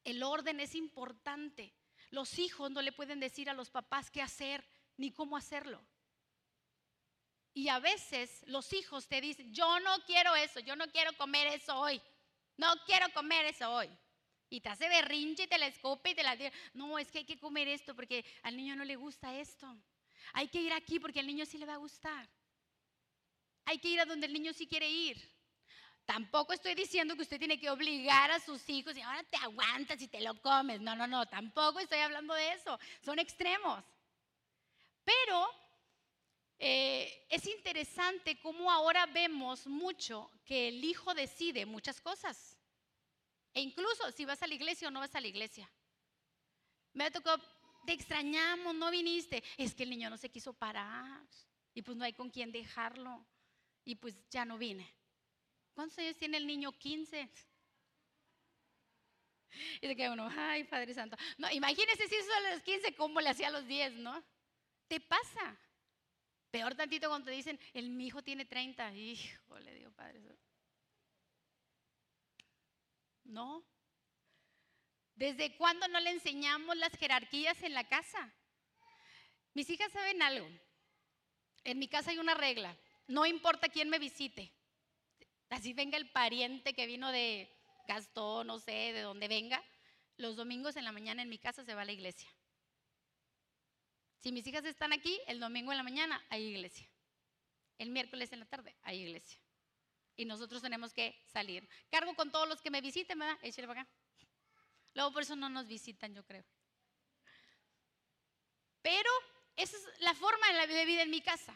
El 0.05 0.23
orden 0.23 0.61
es 0.61 0.75
importante. 0.75 1.73
Los 2.11 2.39
hijos 2.39 2.71
no 2.71 2.81
le 2.81 2.93
pueden 2.93 3.19
decir 3.19 3.49
a 3.49 3.53
los 3.53 3.69
papás 3.69 4.09
qué 4.09 4.21
hacer 4.21 4.65
ni 4.95 5.11
cómo 5.11 5.35
hacerlo. 5.35 5.83
Y 7.53 7.69
a 7.69 7.79
veces 7.79 8.43
los 8.47 8.71
hijos 8.73 9.07
te 9.07 9.19
dicen, 9.19 9.51
yo 9.53 9.79
no 9.79 9.97
quiero 10.05 10.35
eso, 10.35 10.59
yo 10.59 10.75
no 10.75 10.87
quiero 10.87 11.11
comer 11.17 11.47
eso 11.47 11.77
hoy, 11.77 12.01
no 12.57 12.67
quiero 12.85 13.07
comer 13.13 13.45
eso 13.45 13.69
hoy. 13.71 13.89
Y 14.49 14.61
te 14.61 14.69
hace 14.69 14.87
berrinche 14.87 15.43
y 15.43 15.47
te 15.47 15.57
la 15.57 15.67
escupe 15.67 16.11
y 16.11 16.15
te 16.15 16.23
la 16.23 16.37
No, 16.73 16.99
es 16.99 17.09
que 17.09 17.19
hay 17.19 17.25
que 17.25 17.39
comer 17.39 17.67
esto 17.67 17.95
porque 17.95 18.23
al 18.43 18.55
niño 18.55 18.75
no 18.75 18.85
le 18.85 18.95
gusta 18.95 19.37
esto. 19.39 19.75
Hay 20.33 20.49
que 20.49 20.61
ir 20.61 20.71
aquí 20.73 20.99
porque 20.99 21.19
al 21.19 21.27
niño 21.27 21.45
sí 21.45 21.57
le 21.57 21.65
va 21.65 21.73
a 21.73 21.77
gustar. 21.77 22.29
Hay 23.65 23.79
que 23.79 23.89
ir 23.89 23.99
a 23.99 24.05
donde 24.05 24.27
el 24.27 24.33
niño 24.33 24.53
sí 24.53 24.67
quiere 24.67 24.89
ir. 24.89 25.34
Tampoco 26.05 26.53
estoy 26.53 26.75
diciendo 26.75 27.15
que 27.15 27.23
usted 27.23 27.39
tiene 27.39 27.59
que 27.59 27.69
obligar 27.69 28.29
a 28.29 28.39
sus 28.39 28.69
hijos 28.69 28.95
y 28.95 29.01
ahora 29.01 29.23
te 29.23 29.37
aguantas 29.37 29.99
y 30.01 30.07
te 30.07 30.21
lo 30.21 30.39
comes. 30.41 30.79
No, 30.79 30.95
no, 30.95 31.07
no, 31.07 31.25
tampoco 31.25 31.79
estoy 31.79 31.99
hablando 31.99 32.33
de 32.35 32.53
eso. 32.53 32.79
Son 33.01 33.17
extremos. 33.17 33.83
Pero 35.03 35.49
eh, 36.59 37.25
es 37.29 37.47
interesante 37.47 38.39
cómo 38.39 38.71
ahora 38.71 39.07
vemos 39.07 39.65
mucho 39.65 40.31
que 40.45 40.67
el 40.67 40.83
hijo 40.83 41.13
decide 41.15 41.65
muchas 41.65 41.99
cosas. 41.99 42.55
E 43.53 43.61
incluso 43.61 44.11
si 44.11 44.25
vas 44.25 44.43
a 44.43 44.47
la 44.47 44.53
iglesia 44.53 44.87
o 44.87 44.91
no 44.91 44.99
vas 44.99 45.15
a 45.15 45.21
la 45.21 45.27
iglesia. 45.27 45.69
Me 46.93 47.09
tocó, 47.09 47.35
te 47.85 47.93
extrañamos, 47.93 48.75
no 48.75 48.91
viniste. 48.91 49.43
Es 49.57 49.73
que 49.73 49.83
el 49.83 49.89
niño 49.89 50.09
no 50.11 50.17
se 50.17 50.29
quiso 50.29 50.53
parar. 50.53 51.25
Y 51.73 51.81
pues 51.81 51.97
no 51.97 52.05
hay 52.05 52.13
con 52.13 52.29
quién 52.29 52.51
dejarlo. 52.51 53.25
Y 53.83 53.95
pues 53.95 54.29
ya 54.29 54.45
no 54.45 54.57
vine. 54.59 54.93
¿Cuántos 55.75 55.99
años 55.99 56.15
tiene 56.15 56.37
el 56.37 56.47
niño? 56.47 56.71
15. 56.71 57.29
Y 59.81 59.87
se 59.87 59.95
queda 59.95 60.11
uno, 60.11 60.29
ay, 60.35 60.65
Padre 60.65 60.93
Santo. 60.93 61.15
No, 61.37 61.49
imagínese 61.49 62.09
si 62.09 62.15
eso 62.15 62.29
los 62.51 62.61
15, 62.61 62.93
¿cómo 62.95 63.21
le 63.21 63.29
hacía 63.29 63.47
a 63.47 63.51
los 63.51 63.65
10, 63.65 63.93
no? 63.93 64.21
Te 64.87 64.99
pasa. 64.99 65.57
Peor 66.51 66.75
tantito 66.75 67.07
cuando 67.07 67.27
te 67.27 67.31
dicen, 67.31 67.57
el 67.73 67.89
mi 67.89 68.07
hijo 68.07 68.21
tiene 68.21 68.43
30. 68.43 68.93
Hijo, 68.95 69.59
le 69.59 69.73
digo, 69.73 69.91
Padre 69.91 70.21
Santo. 70.21 70.43
No. 73.23 73.65
¿Desde 75.15 75.55
cuándo 75.55 75.87
no 75.87 75.99
le 76.01 76.11
enseñamos 76.11 76.75
las 76.75 76.93
jerarquías 76.97 77.61
en 77.63 77.73
la 77.73 77.87
casa? 77.87 78.33
Mis 79.53 79.69
hijas 79.69 79.91
saben 79.91 80.21
algo. 80.21 80.47
En 81.63 81.79
mi 81.79 81.87
casa 81.87 82.11
hay 82.11 82.19
una 82.19 82.33
regla. 82.33 82.77
No 83.07 83.25
importa 83.25 83.69
quién 83.69 83.89
me 83.89 83.99
visite. 83.99 84.54
Así 85.49 85.73
venga 85.73 85.97
el 85.97 86.09
pariente 86.09 86.73
que 86.73 86.87
vino 86.87 87.11
de 87.11 87.49
Gastón, 87.87 88.47
no 88.47 88.59
sé, 88.59 88.93
de 88.93 89.01
donde 89.01 89.27
venga. 89.27 89.63
Los 90.17 90.35
domingos 90.35 90.75
en 90.75 90.85
la 90.85 90.91
mañana 90.91 91.21
en 91.21 91.29
mi 91.29 91.37
casa 91.37 91.63
se 91.63 91.75
va 91.75 91.81
a 91.81 91.85
la 91.85 91.91
iglesia. 91.91 92.29
Si 94.19 94.31
mis 94.31 94.47
hijas 94.47 94.65
están 94.65 94.91
aquí, 94.91 95.19
el 95.27 95.39
domingo 95.39 95.71
en 95.71 95.77
la 95.77 95.83
mañana 95.83 96.25
hay 96.29 96.45
iglesia. 96.45 96.89
El 97.77 97.89
miércoles 97.89 98.31
en 98.31 98.39
la 98.39 98.45
tarde 98.45 98.75
hay 98.81 99.01
iglesia. 99.01 99.39
Y 100.15 100.25
nosotros 100.25 100.61
tenemos 100.61 100.93
que 100.93 101.21
salir. 101.27 101.67
Cargo 101.91 102.15
con 102.15 102.31
todos 102.31 102.47
los 102.47 102.61
que 102.61 102.71
me 102.71 102.81
visiten, 102.81 103.19
¿verdad? 103.19 103.37
Luego 104.93 105.11
por 105.11 105.23
eso 105.23 105.35
no 105.35 105.49
nos 105.49 105.67
visitan, 105.67 106.15
yo 106.15 106.23
creo. 106.23 106.45
Pero 108.81 109.09
esa 109.55 109.75
es 109.75 109.99
la 109.99 110.13
forma 110.13 110.47
de 110.65 110.85
vida 110.85 111.03
en 111.03 111.09
mi 111.09 111.21
casa. 111.21 111.53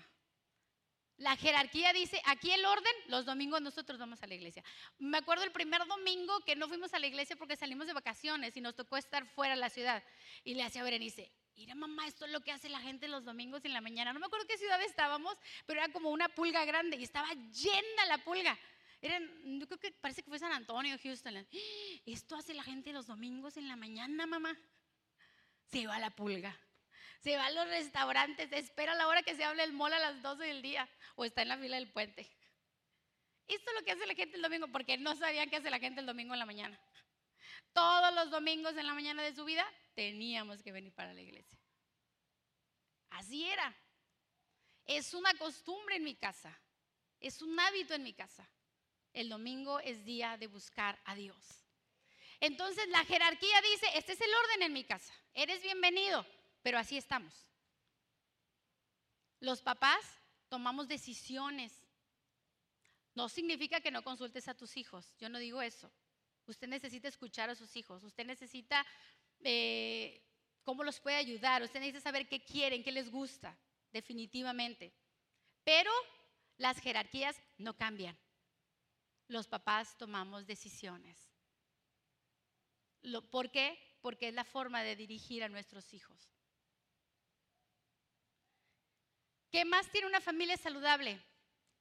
La 1.19 1.35
jerarquía 1.35 1.91
dice, 1.91 2.21
aquí 2.25 2.49
el 2.49 2.65
orden, 2.65 2.93
los 3.07 3.25
domingos 3.25 3.61
nosotros 3.61 3.99
vamos 3.99 4.23
a 4.23 4.27
la 4.27 4.35
iglesia. 4.35 4.63
Me 4.99 5.17
acuerdo 5.17 5.43
el 5.43 5.51
primer 5.51 5.85
domingo 5.85 6.39
que 6.45 6.55
no 6.55 6.69
fuimos 6.69 6.93
a 6.93 6.99
la 6.99 7.07
iglesia 7.07 7.35
porque 7.35 7.57
salimos 7.57 7.87
de 7.87 7.93
vacaciones 7.93 8.55
y 8.55 8.61
nos 8.61 8.73
tocó 8.73 8.95
estar 8.95 9.27
fuera 9.27 9.53
de 9.53 9.59
la 9.59 9.69
ciudad. 9.69 10.01
Y 10.45 10.53
le 10.53 10.63
hacía 10.63 10.79
a 10.79 10.85
Berenice, 10.85 11.29
mira 11.57 11.75
mamá, 11.75 12.07
esto 12.07 12.23
es 12.23 12.31
lo 12.31 12.39
que 12.39 12.53
hace 12.53 12.69
la 12.69 12.79
gente 12.79 13.09
los 13.09 13.25
domingos 13.25 13.65
en 13.65 13.73
la 13.73 13.81
mañana. 13.81 14.13
No 14.13 14.21
me 14.21 14.27
acuerdo 14.27 14.47
qué 14.47 14.57
ciudad 14.57 14.81
estábamos, 14.81 15.37
pero 15.65 15.81
era 15.81 15.91
como 15.91 16.09
una 16.09 16.29
pulga 16.29 16.63
grande 16.63 16.95
y 16.95 17.03
estaba 17.03 17.27
llena 17.33 18.05
la 18.07 18.19
pulga. 18.19 18.57
Eran, 19.01 19.59
yo 19.59 19.67
creo 19.67 19.79
que 19.79 19.91
parece 19.91 20.23
que 20.23 20.29
fue 20.29 20.39
San 20.39 20.53
Antonio, 20.53 20.97
Houston. 21.03 21.45
Esto 22.05 22.37
hace 22.37 22.53
la 22.53 22.63
gente 22.63 22.93
los 22.93 23.07
domingos 23.07 23.57
en 23.57 23.67
la 23.67 23.75
mañana, 23.75 24.25
mamá. 24.25 24.57
Se 25.67 25.85
va 25.85 25.99
la 25.99 26.11
pulga 26.11 26.57
se 27.19 27.35
va 27.35 27.47
a 27.47 27.51
los 27.51 27.67
restaurantes, 27.67 28.51
espera 28.51 28.95
la 28.95 29.07
hora 29.07 29.23
que 29.23 29.35
se 29.35 29.43
hable 29.43 29.63
el 29.63 29.73
mall 29.73 29.93
a 29.93 29.99
las 29.99 30.21
12 30.21 30.43
del 30.43 30.61
día 30.61 30.89
o 31.15 31.25
está 31.25 31.41
en 31.41 31.49
la 31.49 31.57
fila 31.57 31.75
del 31.75 31.91
puente. 31.91 32.21
Esto 33.47 33.71
es 33.71 33.75
lo 33.79 33.83
que 33.83 33.91
hace 33.91 34.05
la 34.05 34.13
gente 34.13 34.35
el 34.35 34.41
domingo, 34.41 34.67
porque 34.67 34.97
no 34.97 35.15
sabían 35.15 35.49
qué 35.49 35.57
hace 35.57 35.69
la 35.69 35.79
gente 35.79 35.99
el 35.99 36.05
domingo 36.05 36.33
en 36.33 36.39
la 36.39 36.45
mañana. 36.45 36.79
Todos 37.73 38.13
los 38.13 38.29
domingos 38.29 38.77
en 38.77 38.85
la 38.85 38.93
mañana 38.93 39.23
de 39.23 39.35
su 39.35 39.43
vida 39.43 39.65
teníamos 39.95 40.61
que 40.63 40.71
venir 40.71 40.93
para 40.93 41.13
la 41.13 41.21
iglesia. 41.21 41.59
Así 43.09 43.45
era. 43.45 43.75
Es 44.85 45.13
una 45.13 45.33
costumbre 45.33 45.95
en 45.95 46.03
mi 46.03 46.15
casa. 46.15 46.57
Es 47.19 47.41
un 47.41 47.59
hábito 47.59 47.93
en 47.95 48.03
mi 48.03 48.13
casa. 48.13 48.47
El 49.13 49.29
domingo 49.29 49.79
es 49.79 50.05
día 50.05 50.37
de 50.37 50.47
buscar 50.47 50.99
a 51.05 51.15
Dios. 51.15 51.65
Entonces 52.39 52.87
la 52.89 53.03
jerarquía 53.03 53.61
dice, 53.61 53.87
este 53.95 54.13
es 54.13 54.21
el 54.21 54.33
orden 54.33 54.63
en 54.63 54.73
mi 54.73 54.85
casa. 54.85 55.13
Eres 55.33 55.61
bienvenido 55.61 56.25
pero 56.61 56.77
así 56.77 56.97
estamos. 56.97 57.47
Los 59.39 59.61
papás 59.61 59.99
tomamos 60.49 60.87
decisiones. 60.87 61.73
No 63.15 63.29
significa 63.29 63.79
que 63.81 63.91
no 63.91 64.03
consultes 64.03 64.47
a 64.47 64.53
tus 64.53 64.77
hijos, 64.77 65.15
yo 65.17 65.29
no 65.29 65.39
digo 65.39 65.61
eso. 65.61 65.91
Usted 66.45 66.67
necesita 66.67 67.07
escuchar 67.07 67.49
a 67.49 67.55
sus 67.55 67.75
hijos, 67.75 68.03
usted 68.03 68.25
necesita 68.25 68.85
eh, 69.43 70.21
cómo 70.63 70.83
los 70.83 70.99
puede 70.99 71.17
ayudar, 71.17 71.61
usted 71.63 71.79
necesita 71.79 72.01
saber 72.01 72.27
qué 72.27 72.43
quieren, 72.43 72.83
qué 72.83 72.91
les 72.91 73.09
gusta, 73.09 73.57
definitivamente. 73.91 74.93
Pero 75.63 75.91
las 76.57 76.79
jerarquías 76.79 77.41
no 77.57 77.75
cambian. 77.75 78.17
Los 79.27 79.47
papás 79.47 79.97
tomamos 79.97 80.47
decisiones. 80.47 81.29
¿Por 83.31 83.51
qué? 83.51 83.77
Porque 84.01 84.29
es 84.29 84.33
la 84.33 84.43
forma 84.43 84.83
de 84.83 84.95
dirigir 84.95 85.43
a 85.43 85.49
nuestros 85.49 85.93
hijos. 85.93 86.29
¿Qué 89.51 89.65
más 89.65 89.89
tiene 89.91 90.07
una 90.07 90.21
familia 90.21 90.57
saludable? 90.57 91.19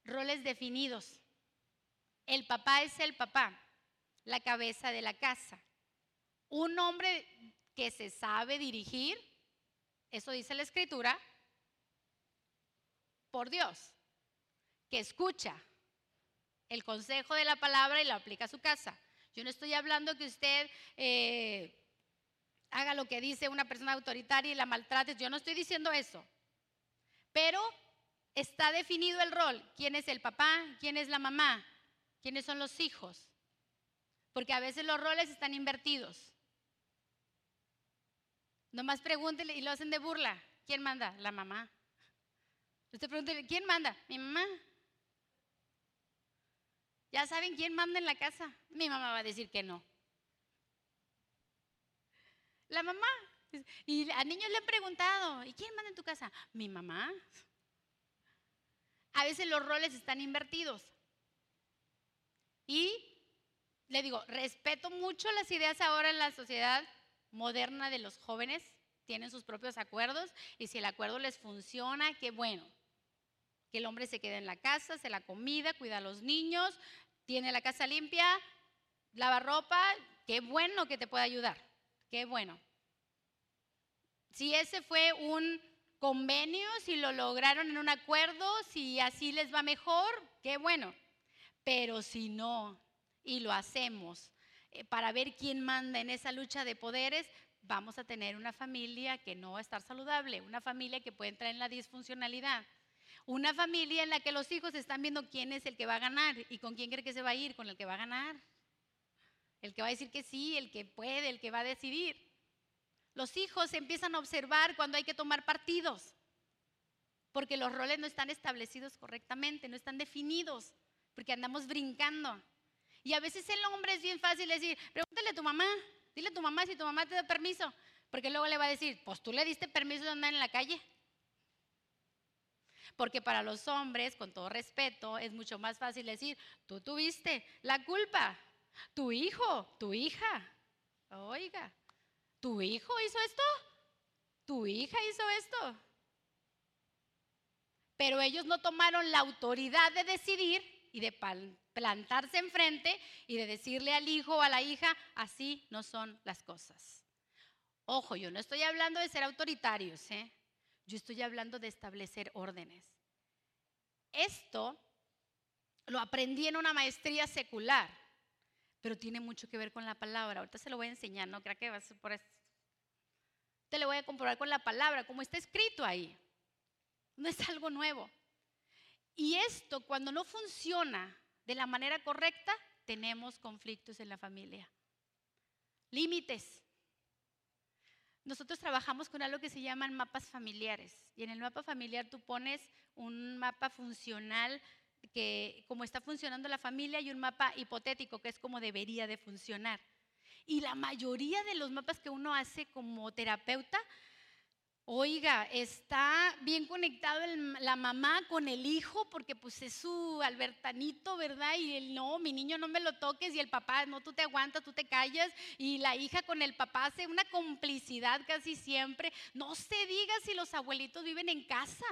Roles 0.03 0.43
definidos. 0.43 1.19
El 2.25 2.45
papá 2.45 2.83
es 2.83 2.99
el 2.99 3.15
papá, 3.15 3.59
la 4.25 4.39
cabeza 4.39 4.91
de 4.91 5.01
la 5.01 5.13
casa. 5.13 5.59
Un 6.49 6.77
hombre 6.79 7.27
que 7.75 7.91
se 7.91 8.09
sabe 8.09 8.57
dirigir, 8.57 9.17
eso 10.11 10.31
dice 10.31 10.55
la 10.55 10.63
escritura, 10.63 11.19
por 13.29 13.49
Dios, 13.49 13.93
que 14.89 14.99
escucha 14.99 15.55
el 16.69 16.83
consejo 16.83 17.35
de 17.35 17.45
la 17.45 17.55
palabra 17.55 18.01
y 18.01 18.05
lo 18.05 18.13
aplica 18.13 18.45
a 18.45 18.49
su 18.49 18.59
casa. 18.59 18.97
Yo 19.35 19.43
no 19.43 19.49
estoy 19.51 19.73
hablando 19.73 20.17
que 20.17 20.25
usted 20.25 20.69
eh, 20.97 21.79
haga 22.71 22.95
lo 22.95 23.05
que 23.05 23.21
dice 23.21 23.49
una 23.49 23.65
persona 23.65 23.93
autoritaria 23.93 24.51
y 24.51 24.55
la 24.55 24.65
maltrate, 24.65 25.15
yo 25.15 25.29
no 25.29 25.37
estoy 25.37 25.53
diciendo 25.53 25.91
eso. 25.91 26.25
Pero 27.41 27.61
está 28.35 28.73
definido 28.73 29.21
el 29.21 29.31
rol. 29.31 29.63
¿Quién 29.77 29.95
es 29.95 30.09
el 30.09 30.19
papá? 30.19 30.61
¿Quién 30.81 30.97
es 30.97 31.07
la 31.07 31.19
mamá? 31.19 31.65
¿Quiénes 32.21 32.45
son 32.45 32.59
los 32.59 32.81
hijos? 32.81 33.29
Porque 34.33 34.51
a 34.51 34.59
veces 34.59 34.83
los 34.83 34.99
roles 34.99 35.29
están 35.29 35.53
invertidos. 35.53 36.33
Nomás 38.73 38.99
pregúntele 38.99 39.55
y 39.55 39.61
lo 39.61 39.71
hacen 39.71 39.89
de 39.89 39.99
burla. 39.99 40.37
¿Quién 40.65 40.83
manda? 40.83 41.13
La 41.19 41.31
mamá. 41.31 41.71
Usted 42.91 43.07
pregúntele, 43.07 43.47
¿quién 43.47 43.65
manda? 43.65 43.95
Mi 44.09 44.19
mamá. 44.19 44.45
¿Ya 47.13 47.25
saben 47.25 47.55
quién 47.55 47.73
manda 47.73 47.99
en 47.99 48.05
la 48.05 48.15
casa? 48.15 48.53
Mi 48.67 48.89
mamá 48.89 49.13
va 49.13 49.19
a 49.19 49.23
decir 49.23 49.49
que 49.49 49.63
no. 49.63 49.81
La 52.67 52.83
mamá. 52.83 53.07
Y 53.85 54.09
a 54.11 54.23
niños 54.23 54.49
le 54.49 54.57
han 54.57 54.65
preguntado, 54.65 55.43
¿y 55.43 55.53
quién 55.53 55.73
manda 55.75 55.89
en 55.89 55.95
tu 55.95 56.03
casa? 56.03 56.31
Mi 56.53 56.69
mamá. 56.69 57.11
A 59.13 59.25
veces 59.25 59.47
los 59.47 59.65
roles 59.65 59.93
están 59.93 60.21
invertidos. 60.21 60.83
Y 62.67 62.93
le 63.87 64.03
digo, 64.03 64.23
respeto 64.27 64.89
mucho 64.91 65.31
las 65.31 65.49
ideas 65.51 65.81
ahora 65.81 66.11
en 66.11 66.19
la 66.19 66.31
sociedad 66.31 66.87
moderna 67.31 67.89
de 67.89 67.99
los 67.99 68.17
jóvenes, 68.19 68.63
tienen 69.05 69.31
sus 69.31 69.43
propios 69.43 69.77
acuerdos 69.77 70.31
y 70.59 70.67
si 70.67 70.77
el 70.77 70.85
acuerdo 70.85 71.17
les 71.17 71.37
funciona, 71.39 72.13
qué 72.19 72.29
bueno. 72.29 72.63
Que 73.71 73.79
el 73.79 73.87
hombre 73.87 74.05
se 74.05 74.19
quede 74.19 74.37
en 74.37 74.45
la 74.45 74.55
casa, 74.55 74.97
se 74.99 75.09
la 75.09 75.21
comida, 75.21 75.73
cuida 75.73 75.97
a 75.97 76.01
los 76.01 76.21
niños, 76.21 76.79
tiene 77.25 77.51
la 77.51 77.61
casa 77.61 77.87
limpia, 77.87 78.25
lava 79.13 79.39
ropa, 79.39 79.81
qué 80.27 80.41
bueno 80.41 80.87
que 80.87 80.97
te 80.97 81.07
pueda 81.07 81.23
ayudar, 81.23 81.57
qué 82.11 82.25
bueno. 82.25 82.59
Si 84.31 84.53
ese 84.53 84.81
fue 84.81 85.13
un 85.13 85.61
convenio, 85.99 86.67
si 86.83 86.95
lo 86.95 87.11
lograron 87.11 87.69
en 87.69 87.77
un 87.77 87.89
acuerdo, 87.89 88.45
si 88.71 88.99
así 88.99 89.31
les 89.31 89.53
va 89.53 89.63
mejor, 89.63 90.09
qué 90.41 90.57
bueno. 90.57 90.93
Pero 91.63 92.01
si 92.01 92.29
no, 92.29 92.79
y 93.23 93.41
lo 93.41 93.51
hacemos 93.51 94.31
eh, 94.71 94.85
para 94.85 95.11
ver 95.11 95.35
quién 95.35 95.61
manda 95.61 95.99
en 95.99 96.09
esa 96.09 96.31
lucha 96.31 96.63
de 96.63 96.75
poderes, 96.75 97.27
vamos 97.61 97.99
a 97.99 98.03
tener 98.03 98.35
una 98.35 98.53
familia 98.53 99.17
que 99.17 99.35
no 99.35 99.53
va 99.53 99.59
a 99.59 99.61
estar 99.61 99.81
saludable, 99.81 100.41
una 100.41 100.61
familia 100.61 101.01
que 101.01 101.11
puede 101.11 101.29
entrar 101.29 101.51
en 101.51 101.59
la 101.59 101.69
disfuncionalidad, 101.69 102.65
Una 103.25 103.53
familia 103.53 104.03
en 104.03 104.09
la 104.09 104.21
que 104.21 104.31
los 104.31 104.51
hijos 104.51 104.73
están 104.73 105.01
viendo 105.01 105.29
quién 105.29 105.53
es 105.53 105.65
el 105.65 105.75
que 105.75 105.85
va 105.85 105.95
a 105.95 105.99
ganar 105.99 106.35
y 106.49 106.57
con 106.57 106.75
quién 106.75 106.89
cree 106.89 107.03
que 107.03 107.13
se 107.13 107.21
va 107.21 107.31
a 107.31 107.35
ir, 107.35 107.55
con 107.55 107.67
el 107.69 107.75
que 107.77 107.85
va 107.85 107.93
a 107.93 107.97
ganar. 108.05 108.35
El 109.61 109.73
que 109.73 109.81
va 109.81 109.89
a 109.89 109.91
decir 109.91 110.09
que 110.09 110.23
sí, 110.23 110.57
el 110.57 110.71
que 110.71 110.85
puede, 110.85 111.29
el 111.29 111.39
que 111.39 111.51
va 111.51 111.59
a 111.59 111.63
decidir. 111.63 112.28
Los 113.19 113.35
hijos 113.35 113.73
empiezan 113.73 114.15
a 114.15 114.19
observar 114.19 114.77
cuando 114.77 114.95
hay 114.95 115.03
que 115.03 115.13
tomar 115.13 115.43
partidos, 115.43 116.15
porque 117.33 117.57
los 117.57 117.69
roles 117.69 117.99
no 117.99 118.07
están 118.07 118.29
establecidos 118.29 118.97
correctamente, 118.97 119.67
no 119.67 119.75
están 119.75 119.97
definidos, 119.97 120.73
porque 121.15 121.33
andamos 121.33 121.67
brincando. 121.67 122.41
Y 123.03 123.11
a 123.11 123.19
veces 123.19 123.49
el 123.49 123.59
hombre 123.65 123.95
es 123.95 124.01
bien 124.01 124.21
fácil 124.21 124.47
decir, 124.47 124.77
pregúntale 124.93 125.31
a 125.31 125.33
tu 125.33 125.43
mamá, 125.43 125.65
dile 126.15 126.29
a 126.29 126.33
tu 126.33 126.41
mamá 126.41 126.65
si 126.65 126.77
tu 126.77 126.85
mamá 126.85 127.05
te 127.07 127.15
da 127.15 127.23
permiso, 127.23 127.73
porque 128.09 128.29
luego 128.29 128.47
le 128.47 128.57
va 128.57 128.67
a 128.67 128.69
decir, 128.69 129.01
pues 129.03 129.21
tú 129.21 129.33
le 129.33 129.43
diste 129.43 129.67
permiso 129.67 130.05
de 130.05 130.11
andar 130.11 130.33
en 130.33 130.39
la 130.39 130.47
calle. 130.47 130.81
Porque 132.95 133.21
para 133.21 133.43
los 133.43 133.67
hombres, 133.67 134.15
con 134.15 134.31
todo 134.31 134.47
respeto, 134.47 135.17
es 135.17 135.33
mucho 135.33 135.59
más 135.59 135.77
fácil 135.77 136.05
decir, 136.05 136.37
tú 136.65 136.79
tuviste 136.79 137.45
la 137.63 137.83
culpa, 137.83 138.39
tu 138.93 139.11
hijo, 139.11 139.75
tu 139.77 139.93
hija. 139.93 140.55
Oiga, 141.09 141.69
¿tu 142.39 142.61
hijo 142.61 142.93
hizo 143.01 143.19
esto? 143.25 143.43
¿Tu 144.45 144.67
hija 144.67 144.97
hizo 145.09 145.29
esto? 145.29 145.81
Pero 147.97 148.21
ellos 148.21 148.45
no 148.45 148.59
tomaron 148.59 149.11
la 149.11 149.19
autoridad 149.19 149.91
de 149.93 150.05
decidir 150.05 150.63
y 150.91 151.01
de 151.01 151.11
plantarse 151.73 152.37
enfrente 152.37 152.99
y 153.27 153.35
de 153.35 153.45
decirle 153.45 153.93
al 153.93 154.07
hijo 154.07 154.37
o 154.37 154.41
a 154.41 154.49
la 154.49 154.61
hija, 154.61 154.95
así 155.15 155.67
no 155.69 155.83
son 155.83 156.19
las 156.23 156.41
cosas. 156.43 157.05
Ojo, 157.85 158.15
yo 158.15 158.31
no 158.31 158.39
estoy 158.39 158.63
hablando 158.63 158.99
de 158.99 159.09
ser 159.09 159.23
autoritarios, 159.23 160.09
¿eh? 160.11 160.31
yo 160.85 160.97
estoy 160.97 161.21
hablando 161.21 161.59
de 161.59 161.67
establecer 161.67 162.31
órdenes. 162.33 162.83
Esto 164.11 164.79
lo 165.85 165.99
aprendí 165.99 166.47
en 166.47 166.57
una 166.57 166.73
maestría 166.73 167.27
secular 167.27 167.89
pero 168.81 168.97
tiene 168.97 169.19
mucho 169.19 169.49
que 169.49 169.57
ver 169.57 169.71
con 169.71 169.85
la 169.85 169.95
palabra. 169.95 170.39
Ahorita 170.39 170.57
se 170.57 170.69
lo 170.69 170.77
voy 170.77 170.87
a 170.87 170.91
enseñar, 170.91 171.27
no 171.27 171.41
creo 171.41 171.57
que 171.57 171.69
va 171.69 171.77
a 171.77 171.81
ser 171.81 171.97
por 171.97 172.11
esto. 172.11 172.29
Te 173.69 173.77
lo 173.77 173.87
voy 173.87 173.97
a 173.97 174.05
comprobar 174.05 174.37
con 174.37 174.49
la 174.49 174.59
palabra, 174.59 175.05
como 175.05 175.21
está 175.21 175.37
escrito 175.37 175.85
ahí. 175.85 176.17
No 177.15 177.29
es 177.29 177.49
algo 177.49 177.69
nuevo. 177.69 178.09
Y 179.15 179.35
esto, 179.35 179.81
cuando 179.81 180.11
no 180.11 180.23
funciona 180.23 181.15
de 181.45 181.55
la 181.55 181.65
manera 181.65 182.01
correcta, 182.03 182.53
tenemos 182.85 183.37
conflictos 183.37 183.99
en 183.99 184.09
la 184.09 184.17
familia. 184.17 184.69
Límites. 185.91 186.63
Nosotros 188.23 188.59
trabajamos 188.59 189.09
con 189.09 189.21
algo 189.21 189.39
que 189.39 189.49
se 189.49 189.61
llaman 189.61 189.93
mapas 189.93 190.29
familiares. 190.29 191.05
Y 191.15 191.23
en 191.23 191.31
el 191.31 191.39
mapa 191.39 191.63
familiar 191.63 192.09
tú 192.09 192.19
pones 192.21 192.61
un 192.95 193.37
mapa 193.39 193.69
funcional 193.69 194.61
que 195.13 195.63
como 195.67 195.83
está 195.83 196.01
funcionando 196.01 196.49
la 196.49 196.57
familia 196.57 196.99
y 197.01 197.11
un 197.11 197.19
mapa 197.19 197.53
hipotético 197.55 198.19
que 198.19 198.29
es 198.29 198.39
como 198.39 198.59
debería 198.59 199.07
de 199.07 199.17
funcionar. 199.17 199.79
Y 200.45 200.61
la 200.61 200.75
mayoría 200.75 201.43
de 201.43 201.55
los 201.55 201.69
mapas 201.69 201.99
que 201.99 202.09
uno 202.09 202.33
hace 202.33 202.65
como 202.67 203.11
terapeuta, 203.11 203.79
oiga, 204.85 205.47
está 205.51 206.35
bien 206.41 206.65
conectado 206.65 207.19
la 207.59 207.75
mamá 207.75 208.21
con 208.27 208.47
el 208.47 208.65
hijo 208.65 209.07
porque 209.11 209.35
pues 209.35 209.61
es 209.61 209.75
su 209.75 210.19
albertanito, 210.23 211.15
¿verdad? 211.17 211.55
Y 211.59 211.75
el 211.75 211.93
no, 211.93 212.17
mi 212.17 212.33
niño 212.33 212.57
no 212.57 212.67
me 212.67 212.79
lo 212.79 212.93
toques 212.93 213.35
y 213.35 213.39
el 213.39 213.49
papá, 213.49 213.85
no, 213.85 214.01
tú 214.01 214.13
te 214.13 214.23
aguantas, 214.23 214.63
tú 214.63 214.73
te 214.73 214.87
callas 214.87 215.31
y 215.59 215.77
la 215.77 215.95
hija 215.95 216.23
con 216.23 216.41
el 216.41 216.55
papá 216.55 216.85
hace 216.85 217.05
una 217.05 217.23
complicidad 217.25 218.21
casi 218.25 218.55
siempre. 218.55 219.13
No 219.35 219.53
se 219.53 219.85
diga 219.85 220.13
si 220.23 220.33
los 220.33 220.51
abuelitos 220.55 221.03
viven 221.03 221.29
en 221.29 221.43
casa 221.43 221.85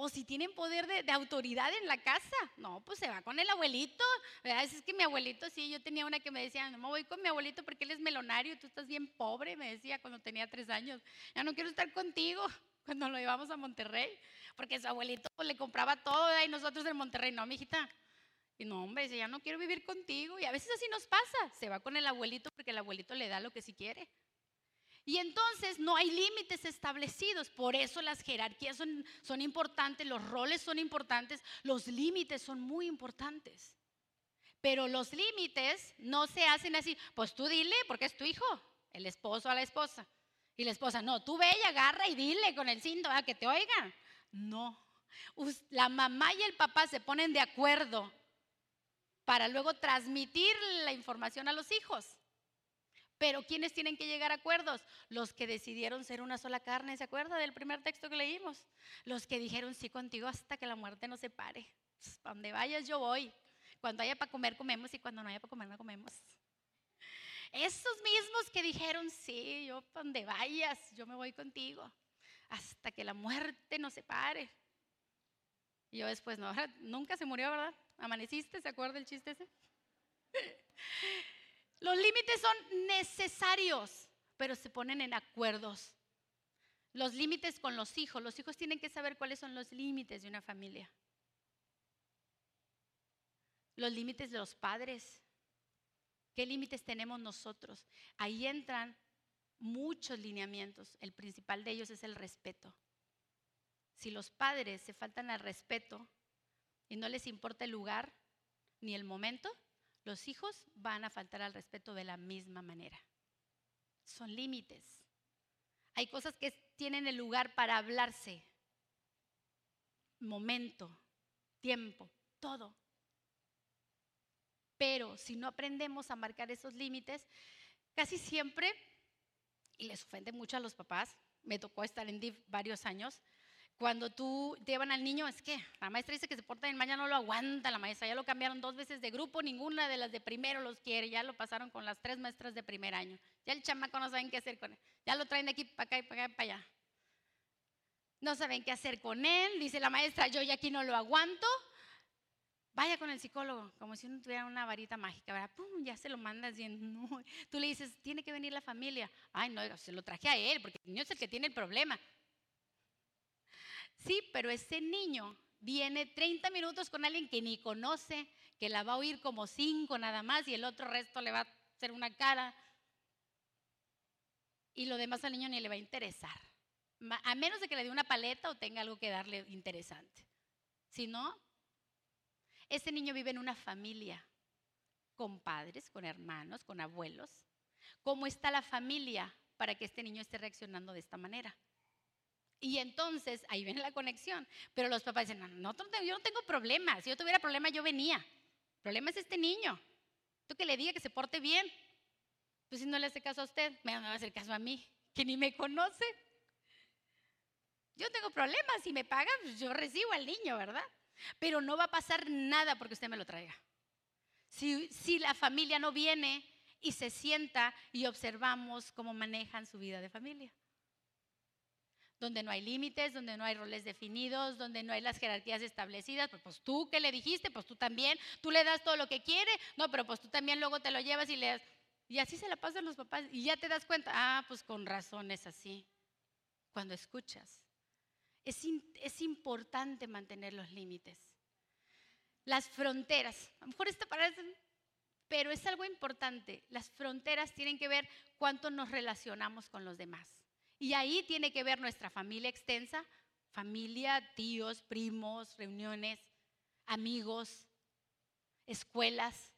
o 0.00 0.08
si 0.08 0.24
tienen 0.24 0.54
poder 0.54 0.86
de, 0.86 1.10
autoridad 1.10 1.70
en 1.80 1.88
la 1.88 1.98
casa. 1.98 2.36
No, 2.56 2.80
pues 2.84 3.00
se 3.00 3.08
va 3.08 3.20
con 3.22 3.38
el 3.38 3.50
abuelito. 3.50 4.04
Es 4.44 4.80
que 4.82 4.94
mi 4.94 5.02
abuelito, 5.02 5.50
sí, 5.50 5.70
yo 5.70 5.82
tenía 5.82 6.06
una 6.06 6.20
que 6.20 6.30
me 6.30 6.40
decía, 6.40 6.70
no 6.70 6.78
me 6.78 6.86
voy 6.86 7.04
con 7.04 7.20
mi 7.20 7.28
abuelito 7.28 7.64
porque 7.64 7.84
él 7.84 7.90
es 7.90 7.98
melonario, 7.98 8.56
tú 8.58 8.68
estás 8.68 8.86
bien 8.86 9.08
pobre, 9.08 9.56
me 9.56 9.72
decía 9.72 9.98
cuando 9.98 10.20
tenía 10.20 10.48
tres 10.48 10.70
años. 10.70 11.02
Ya 11.34 11.42
no 11.42 11.52
quiero 11.52 11.68
estar 11.68 11.92
contigo 11.92 12.42
cuando 12.86 13.08
lo 13.08 13.18
llevamos 13.18 13.50
a 13.50 13.56
Monterrey, 13.56 14.08
porque 14.56 14.78
su 14.78 14.86
abuelito 14.86 15.28
pues, 15.34 15.48
le 15.48 15.56
compraba 15.56 15.96
todo 15.96 16.30
y 16.44 16.48
nosotros 16.48 16.86
en 16.86 16.96
Monterrey, 16.96 17.32
no, 17.32 17.44
mijita. 17.46 17.88
Y 18.56 18.64
no, 18.64 18.84
hombre, 18.84 19.08
ya 19.08 19.26
no 19.26 19.40
quiero 19.40 19.58
vivir 19.58 19.84
contigo. 19.84 20.38
Y 20.38 20.44
a 20.44 20.52
veces 20.52 20.68
así 20.76 20.86
nos 20.90 21.06
pasa. 21.06 21.54
Se 21.58 21.68
va 21.68 21.80
con 21.80 21.96
el 21.96 22.06
abuelito 22.06 22.50
porque 22.52 22.70
el 22.70 22.78
abuelito 22.78 23.14
le 23.14 23.28
da 23.28 23.40
lo 23.40 23.50
que 23.50 23.62
sí 23.62 23.72
quiere. 23.72 24.08
Y 25.08 25.16
entonces 25.16 25.78
no 25.78 25.96
hay 25.96 26.10
límites 26.10 26.66
establecidos, 26.66 27.48
por 27.48 27.74
eso 27.74 28.02
las 28.02 28.20
jerarquías 28.20 28.76
son, 28.76 29.40
importantes, 29.40 30.06
los 30.06 30.22
roles 30.22 30.60
son 30.60 30.78
importantes, 30.78 31.42
los 31.62 31.86
límites 31.86 32.42
son 32.42 32.60
muy 32.60 32.86
importantes. 32.86 33.74
Pero 34.60 34.86
los 34.86 35.10
límites 35.14 35.94
no 35.96 36.26
se 36.26 36.44
hacen 36.44 36.76
así, 36.76 36.94
pues 37.14 37.34
tú 37.34 37.46
dile 37.46 37.74
porque 37.86 38.04
es 38.04 38.18
tu 38.18 38.24
hijo, 38.24 38.44
el 38.92 39.06
esposo 39.06 39.48
a 39.48 39.54
la 39.54 39.62
esposa. 39.62 40.06
Y 40.58 40.64
la 40.64 40.72
esposa, 40.72 41.00
no, 41.00 41.24
tú 41.24 41.38
ve 41.38 41.48
y 41.58 41.66
agarra 41.66 42.06
y 42.06 42.14
dile 42.14 42.54
con 42.54 42.68
el 42.68 42.82
cinto 42.82 43.08
a 43.10 43.22
que 43.22 43.34
te 43.34 43.46
oigan. 43.46 43.94
No, 44.30 44.78
la 45.70 45.88
mamá 45.88 46.34
y 46.34 46.42
el 46.42 46.54
papá 46.54 46.86
se 46.86 47.00
ponen 47.00 47.32
de 47.32 47.40
acuerdo 47.40 48.12
para 49.24 49.48
luego 49.48 49.72
transmitir 49.72 50.54
la 50.84 50.92
información 50.92 51.48
a 51.48 51.54
los 51.54 51.72
hijos. 51.72 52.17
Pero 53.18 53.42
¿quiénes 53.42 53.72
tienen 53.72 53.96
que 53.96 54.06
llegar 54.06 54.30
a 54.30 54.36
acuerdos? 54.36 54.80
Los 55.08 55.32
que 55.32 55.46
decidieron 55.46 56.04
ser 56.04 56.22
una 56.22 56.38
sola 56.38 56.60
carne, 56.60 56.96
¿se 56.96 57.04
acuerda 57.04 57.36
del 57.36 57.52
primer 57.52 57.82
texto 57.82 58.08
que 58.08 58.16
leímos? 58.16 58.68
Los 59.04 59.26
que 59.26 59.38
dijeron 59.38 59.74
sí 59.74 59.90
contigo 59.90 60.28
hasta 60.28 60.56
que 60.56 60.66
la 60.66 60.76
muerte 60.76 61.08
nos 61.08 61.20
separe. 61.20 61.68
Pues, 61.98 62.18
para 62.18 62.34
donde 62.34 62.52
vayas 62.52 62.86
yo 62.86 63.00
voy. 63.00 63.32
Cuando 63.80 64.02
haya 64.02 64.16
para 64.16 64.30
comer 64.30 64.56
comemos 64.56 64.92
y 64.94 64.98
cuando 64.98 65.22
no 65.22 65.28
haya 65.28 65.40
para 65.40 65.50
comer 65.50 65.68
no 65.68 65.76
comemos. 65.76 66.12
Esos 67.52 68.02
mismos 68.02 68.50
que 68.52 68.62
dijeron 68.62 69.10
sí, 69.10 69.66
yo 69.66 69.82
para 69.92 70.04
donde 70.04 70.24
vayas, 70.24 70.78
yo 70.92 71.06
me 71.06 71.14
voy 71.14 71.32
contigo. 71.32 71.90
Hasta 72.50 72.92
que 72.92 73.04
la 73.04 73.14
muerte 73.14 73.78
nos 73.78 73.94
separe. 73.94 74.50
Y 75.90 75.98
yo 75.98 76.06
después, 76.06 76.38
no, 76.38 76.52
nunca 76.80 77.16
se 77.16 77.24
murió, 77.24 77.50
¿verdad? 77.50 77.74
¿Amaneciste? 77.98 78.60
¿Se 78.60 78.68
acuerda 78.68 78.98
el 78.98 79.06
chiste 79.06 79.32
ese? 79.32 79.48
Los 81.80 81.96
límites 81.96 82.40
son 82.40 82.86
necesarios, 82.86 84.08
pero 84.36 84.54
se 84.54 84.70
ponen 84.70 85.00
en 85.00 85.14
acuerdos. 85.14 85.94
Los 86.92 87.14
límites 87.14 87.60
con 87.60 87.76
los 87.76 87.96
hijos. 87.98 88.22
Los 88.22 88.38
hijos 88.38 88.56
tienen 88.56 88.80
que 88.80 88.88
saber 88.88 89.16
cuáles 89.16 89.38
son 89.38 89.54
los 89.54 89.70
límites 89.70 90.22
de 90.22 90.28
una 90.28 90.42
familia. 90.42 90.90
Los 93.76 93.92
límites 93.92 94.30
de 94.30 94.38
los 94.38 94.54
padres. 94.54 95.22
¿Qué 96.34 96.46
límites 96.46 96.82
tenemos 96.84 97.20
nosotros? 97.20 97.84
Ahí 98.16 98.46
entran 98.46 98.96
muchos 99.60 100.18
lineamientos. 100.18 100.96
El 101.00 101.12
principal 101.12 101.64
de 101.64 101.72
ellos 101.72 101.90
es 101.90 102.02
el 102.02 102.16
respeto. 102.16 102.74
Si 103.94 104.10
los 104.10 104.30
padres 104.30 104.82
se 104.82 104.94
faltan 104.94 105.30
al 105.30 105.40
respeto 105.40 106.08
y 106.88 106.96
no 106.96 107.08
les 107.08 107.26
importa 107.26 107.64
el 107.64 107.72
lugar 107.72 108.12
ni 108.80 108.94
el 108.94 109.04
momento, 109.04 109.50
los 110.04 110.28
hijos 110.28 110.64
van 110.74 111.04
a 111.04 111.10
faltar 111.10 111.42
al 111.42 111.54
respeto 111.54 111.94
de 111.94 112.04
la 112.04 112.16
misma 112.16 112.62
manera. 112.62 112.98
Son 114.04 114.34
límites. 114.34 115.02
Hay 115.94 116.06
cosas 116.06 116.34
que 116.36 116.52
tienen 116.76 117.06
el 117.06 117.16
lugar 117.16 117.54
para 117.54 117.76
hablarse. 117.76 118.44
Momento, 120.20 120.98
tiempo, 121.60 122.10
todo. 122.40 122.74
Pero 124.76 125.16
si 125.16 125.36
no 125.36 125.48
aprendemos 125.48 126.10
a 126.10 126.16
marcar 126.16 126.50
esos 126.50 126.74
límites, 126.74 127.26
casi 127.94 128.16
siempre, 128.16 128.72
y 129.76 129.88
les 129.88 130.04
ofende 130.04 130.32
mucho 130.32 130.56
a 130.56 130.60
los 130.60 130.74
papás, 130.74 131.16
me 131.42 131.58
tocó 131.58 131.82
estar 131.82 132.08
en 132.08 132.20
DIF 132.20 132.38
varios 132.46 132.86
años, 132.86 133.20
cuando 133.78 134.10
tú 134.10 134.56
llevan 134.66 134.90
al 134.90 135.04
niño, 135.04 135.28
es 135.28 135.40
que 135.40 135.56
la 135.80 135.88
maestra 135.88 136.12
dice 136.12 136.26
que 136.26 136.34
se 136.34 136.42
porta 136.42 136.66
bien 136.66 136.76
mañana 136.76 137.04
no 137.04 137.08
lo 137.08 137.14
aguanta 137.14 137.70
la 137.70 137.78
maestra, 137.78 138.08
ya 138.08 138.16
lo 138.16 138.24
cambiaron 138.24 138.60
dos 138.60 138.74
veces 138.74 139.00
de 139.00 139.10
grupo, 139.10 139.40
ninguna 139.40 139.88
de 139.88 139.96
las 139.96 140.10
de 140.10 140.20
primero 140.20 140.60
los 140.60 140.78
quiere, 140.80 141.08
ya 141.08 141.22
lo 141.22 141.32
pasaron 141.32 141.70
con 141.70 141.84
las 141.84 141.96
tres 142.02 142.18
maestras 142.18 142.54
de 142.54 142.62
primer 142.64 142.94
año, 142.94 143.16
ya 143.46 143.52
el 143.52 143.62
chamaco 143.62 144.00
no 144.00 144.10
saben 144.10 144.30
qué 144.30 144.38
hacer 144.38 144.58
con 144.58 144.72
él, 144.72 144.78
ya 145.06 145.14
lo 145.14 145.26
traen 145.26 145.46
de 145.46 145.52
aquí 145.52 145.64
para 145.64 145.84
acá 145.84 145.98
y 145.98 146.02
para 146.02 146.24
acá 146.24 146.34
para 146.36 146.54
allá. 146.54 146.66
No 148.20 148.34
saben 148.34 148.64
qué 148.64 148.72
hacer 148.72 149.00
con 149.00 149.24
él, 149.24 149.60
dice 149.60 149.78
la 149.78 149.90
maestra, 149.90 150.26
yo 150.26 150.42
ya 150.42 150.54
aquí 150.54 150.72
no 150.72 150.82
lo 150.82 150.96
aguanto, 150.96 151.46
vaya 152.78 152.98
con 152.98 153.10
el 153.10 153.20
psicólogo, 153.20 153.72
como 153.78 153.94
si 153.94 154.08
uno 154.08 154.20
tuviera 154.20 154.44
una 154.44 154.66
varita 154.66 154.96
mágica, 154.96 155.32
¿verdad? 155.32 155.50
Pum, 155.56 155.84
ya 155.84 155.96
se 155.96 156.08
lo 156.08 156.16
mandas 156.16 156.56
bien. 156.56 156.78
No. 156.94 157.22
Tú 157.50 157.58
le 157.58 157.66
dices, 157.66 157.96
tiene 158.02 158.22
que 158.22 158.32
venir 158.32 158.52
la 158.52 158.60
familia. 158.60 159.10
Ay, 159.32 159.50
no, 159.50 159.76
se 159.76 159.92
lo 159.92 160.02
traje 160.02 160.28
a 160.28 160.36
él, 160.36 160.60
porque 160.62 160.78
el 160.84 160.92
niño 160.92 161.02
es 161.02 161.10
el 161.10 161.18
que 161.18 161.26
tiene 161.26 161.48
el 161.48 161.52
problema. 161.52 161.98
Sí, 163.98 164.22
pero 164.32 164.50
ese 164.50 164.80
niño 164.80 165.36
viene 165.60 166.06
30 166.06 166.50
minutos 166.50 166.88
con 166.90 167.04
alguien 167.04 167.28
que 167.28 167.42
ni 167.42 167.58
conoce, 167.58 168.28
que 168.58 168.68
la 168.68 168.82
va 168.82 168.94
a 168.94 168.98
oír 168.98 169.20
como 169.20 169.46
cinco 169.46 169.98
nada 169.98 170.22
más 170.22 170.46
y 170.48 170.54
el 170.54 170.64
otro 170.64 170.88
resto 170.88 171.20
le 171.20 171.32
va 171.32 171.40
a 171.40 171.54
hacer 171.76 171.92
una 171.92 172.14
cara. 172.14 172.54
Y 174.74 174.86
lo 174.86 174.96
demás 174.96 175.24
al 175.24 175.32
niño 175.32 175.48
ni 175.48 175.60
le 175.60 175.68
va 175.68 175.74
a 175.74 175.78
interesar. 175.78 176.38
A 177.24 177.34
menos 177.34 177.60
de 177.60 177.68
que 177.68 177.76
le 177.76 177.84
dé 177.84 177.90
una 177.90 178.04
paleta 178.04 178.50
o 178.50 178.56
tenga 178.56 178.80
algo 178.80 178.98
que 178.98 179.10
darle 179.10 179.44
interesante. 179.48 180.24
Si 180.88 181.06
no, 181.06 181.36
ese 182.68 182.92
niño 182.92 183.14
vive 183.14 183.30
en 183.30 183.38
una 183.38 183.54
familia, 183.54 184.24
con 185.14 185.40
padres, 185.40 185.90
con 185.90 186.04
hermanos, 186.04 186.64
con 186.64 186.80
abuelos. 186.80 187.30
¿Cómo 188.02 188.26
está 188.26 188.50
la 188.50 188.62
familia 188.62 189.34
para 189.56 189.74
que 189.74 189.84
este 189.84 190.02
niño 190.02 190.22
esté 190.22 190.38
reaccionando 190.38 190.92
de 190.92 191.00
esta 191.00 191.16
manera? 191.16 191.56
Y 192.60 192.78
entonces 192.78 193.44
ahí 193.48 193.64
viene 193.64 193.80
la 193.80 193.92
conexión. 193.92 194.46
Pero 194.74 194.88
los 194.88 195.02
papás 195.02 195.28
dicen, 195.28 195.40
no, 195.40 195.72
no, 195.72 195.76
yo 196.04 196.14
no 196.14 196.20
tengo 196.20 196.42
problemas. 196.42 197.04
Si 197.04 197.10
yo 197.10 197.16
tuviera 197.16 197.38
problemas, 197.38 197.72
yo 197.72 197.82
venía. 197.82 198.16
El 198.16 198.82
problema 198.82 199.10
es 199.10 199.18
este 199.18 199.38
niño. 199.38 199.80
Tú 200.46 200.56
que 200.56 200.64
le 200.64 200.76
diga 200.76 200.92
que 200.92 201.00
se 201.00 201.10
porte 201.10 201.40
bien. 201.40 201.70
Pues 202.68 202.80
si 202.80 202.86
no 202.86 202.98
le 202.98 203.06
hace 203.06 203.20
caso 203.20 203.42
a 203.42 203.44
usted, 203.44 203.72
me 203.84 203.98
va 203.98 204.08
a 204.08 204.14
hacer 204.14 204.32
caso 204.32 204.52
a 204.52 204.58
mí, 204.58 204.86
que 205.14 205.24
ni 205.24 205.36
me 205.36 205.56
conoce. 205.56 206.04
Yo 207.94 208.10
tengo 208.10 208.30
problemas, 208.30 208.82
si 208.82 208.92
me 208.92 209.04
pagan, 209.04 209.34
pues 209.42 209.58
yo 209.58 209.72
recibo 209.72 210.12
al 210.12 210.26
niño, 210.26 210.56
¿verdad? 210.58 210.84
Pero 211.38 211.60
no 211.60 211.76
va 211.76 211.84
a 211.84 211.90
pasar 211.90 212.28
nada 212.28 212.76
porque 212.76 212.94
usted 212.94 213.08
me 213.08 213.16
lo 213.16 213.24
traiga. 213.24 213.56
Si, 214.48 214.88
si 214.88 215.18
la 215.18 215.34
familia 215.34 215.78
no 215.78 215.92
viene 215.92 216.44
y 216.80 216.92
se 216.92 217.10
sienta 217.10 217.74
y 217.90 218.06
observamos 218.06 218.92
cómo 218.92 219.14
manejan 219.14 219.66
su 219.66 219.78
vida 219.78 220.00
de 220.00 220.10
familia 220.10 220.52
donde 222.20 222.42
no 222.42 222.50
hay 222.50 222.60
límites, 222.60 223.12
donde 223.12 223.36
no 223.36 223.44
hay 223.44 223.54
roles 223.54 223.84
definidos, 223.84 224.58
donde 224.58 224.82
no 224.82 224.92
hay 224.92 225.00
las 225.00 225.18
jerarquías 225.18 225.62
establecidas, 225.62 226.28
pues, 226.28 226.42
pues, 226.42 226.60
tú 226.62 226.88
que 226.90 227.00
le 227.00 227.12
dijiste, 227.12 227.50
pues 227.50 227.66
tú 227.66 227.76
también, 227.76 228.18
tú 228.40 228.50
le 228.50 228.64
das 228.64 228.82
todo 228.82 228.96
lo 228.96 229.06
que 229.06 229.22
quiere, 229.22 229.50
no, 229.76 229.90
pero 229.90 230.04
pues 230.04 230.20
tú 230.20 230.28
también 230.28 230.60
luego 230.60 230.80
te 230.80 230.90
lo 230.90 231.00
llevas 231.00 231.30
y 231.30 231.36
le 231.36 231.46
das, 231.46 231.62
y 232.08 232.18
así 232.18 232.36
se 232.36 232.48
la 232.48 232.56
pasan 232.56 232.84
los 232.84 232.96
papás 232.96 233.24
y 233.30 233.44
ya 233.44 233.56
te 233.56 233.68
das 233.68 233.84
cuenta, 233.84 234.10
ah, 234.14 234.44
pues 234.48 234.62
con 234.62 234.86
razón 234.86 235.30
es 235.30 235.46
así, 235.46 235.86
cuando 236.72 236.94
escuchas. 236.94 237.62
Es, 238.44 238.64
es 239.02 239.20
importante 239.20 240.06
mantener 240.06 240.54
los 240.54 240.70
límites. 240.72 241.18
Las 242.44 242.66
fronteras, 242.68 243.52
a 243.60 243.64
lo 243.64 243.68
mejor 243.68 243.88
esta 243.88 244.06
parece, 244.06 244.42
pero 245.28 245.50
es 245.50 245.66
algo 245.66 245.84
importante. 245.84 246.64
Las 246.70 246.90
fronteras 246.90 247.52
tienen 247.54 247.78
que 247.78 247.88
ver 247.88 248.08
cuánto 248.38 248.70
nos 248.70 248.90
relacionamos 248.90 249.68
con 249.68 249.84
los 249.84 249.98
demás. 249.98 250.26
Y 250.78 250.92
ahí 250.94 251.24
tiene 251.24 251.52
que 251.52 251.64
ver 251.64 251.80
nuestra 251.80 252.10
familia 252.10 252.48
extensa, 252.48 253.04
familia, 253.50 254.22
tíos, 254.36 254.82
primos, 254.82 255.56
reuniones, 255.56 256.20
amigos, 256.86 257.68
escuelas. 258.66 259.52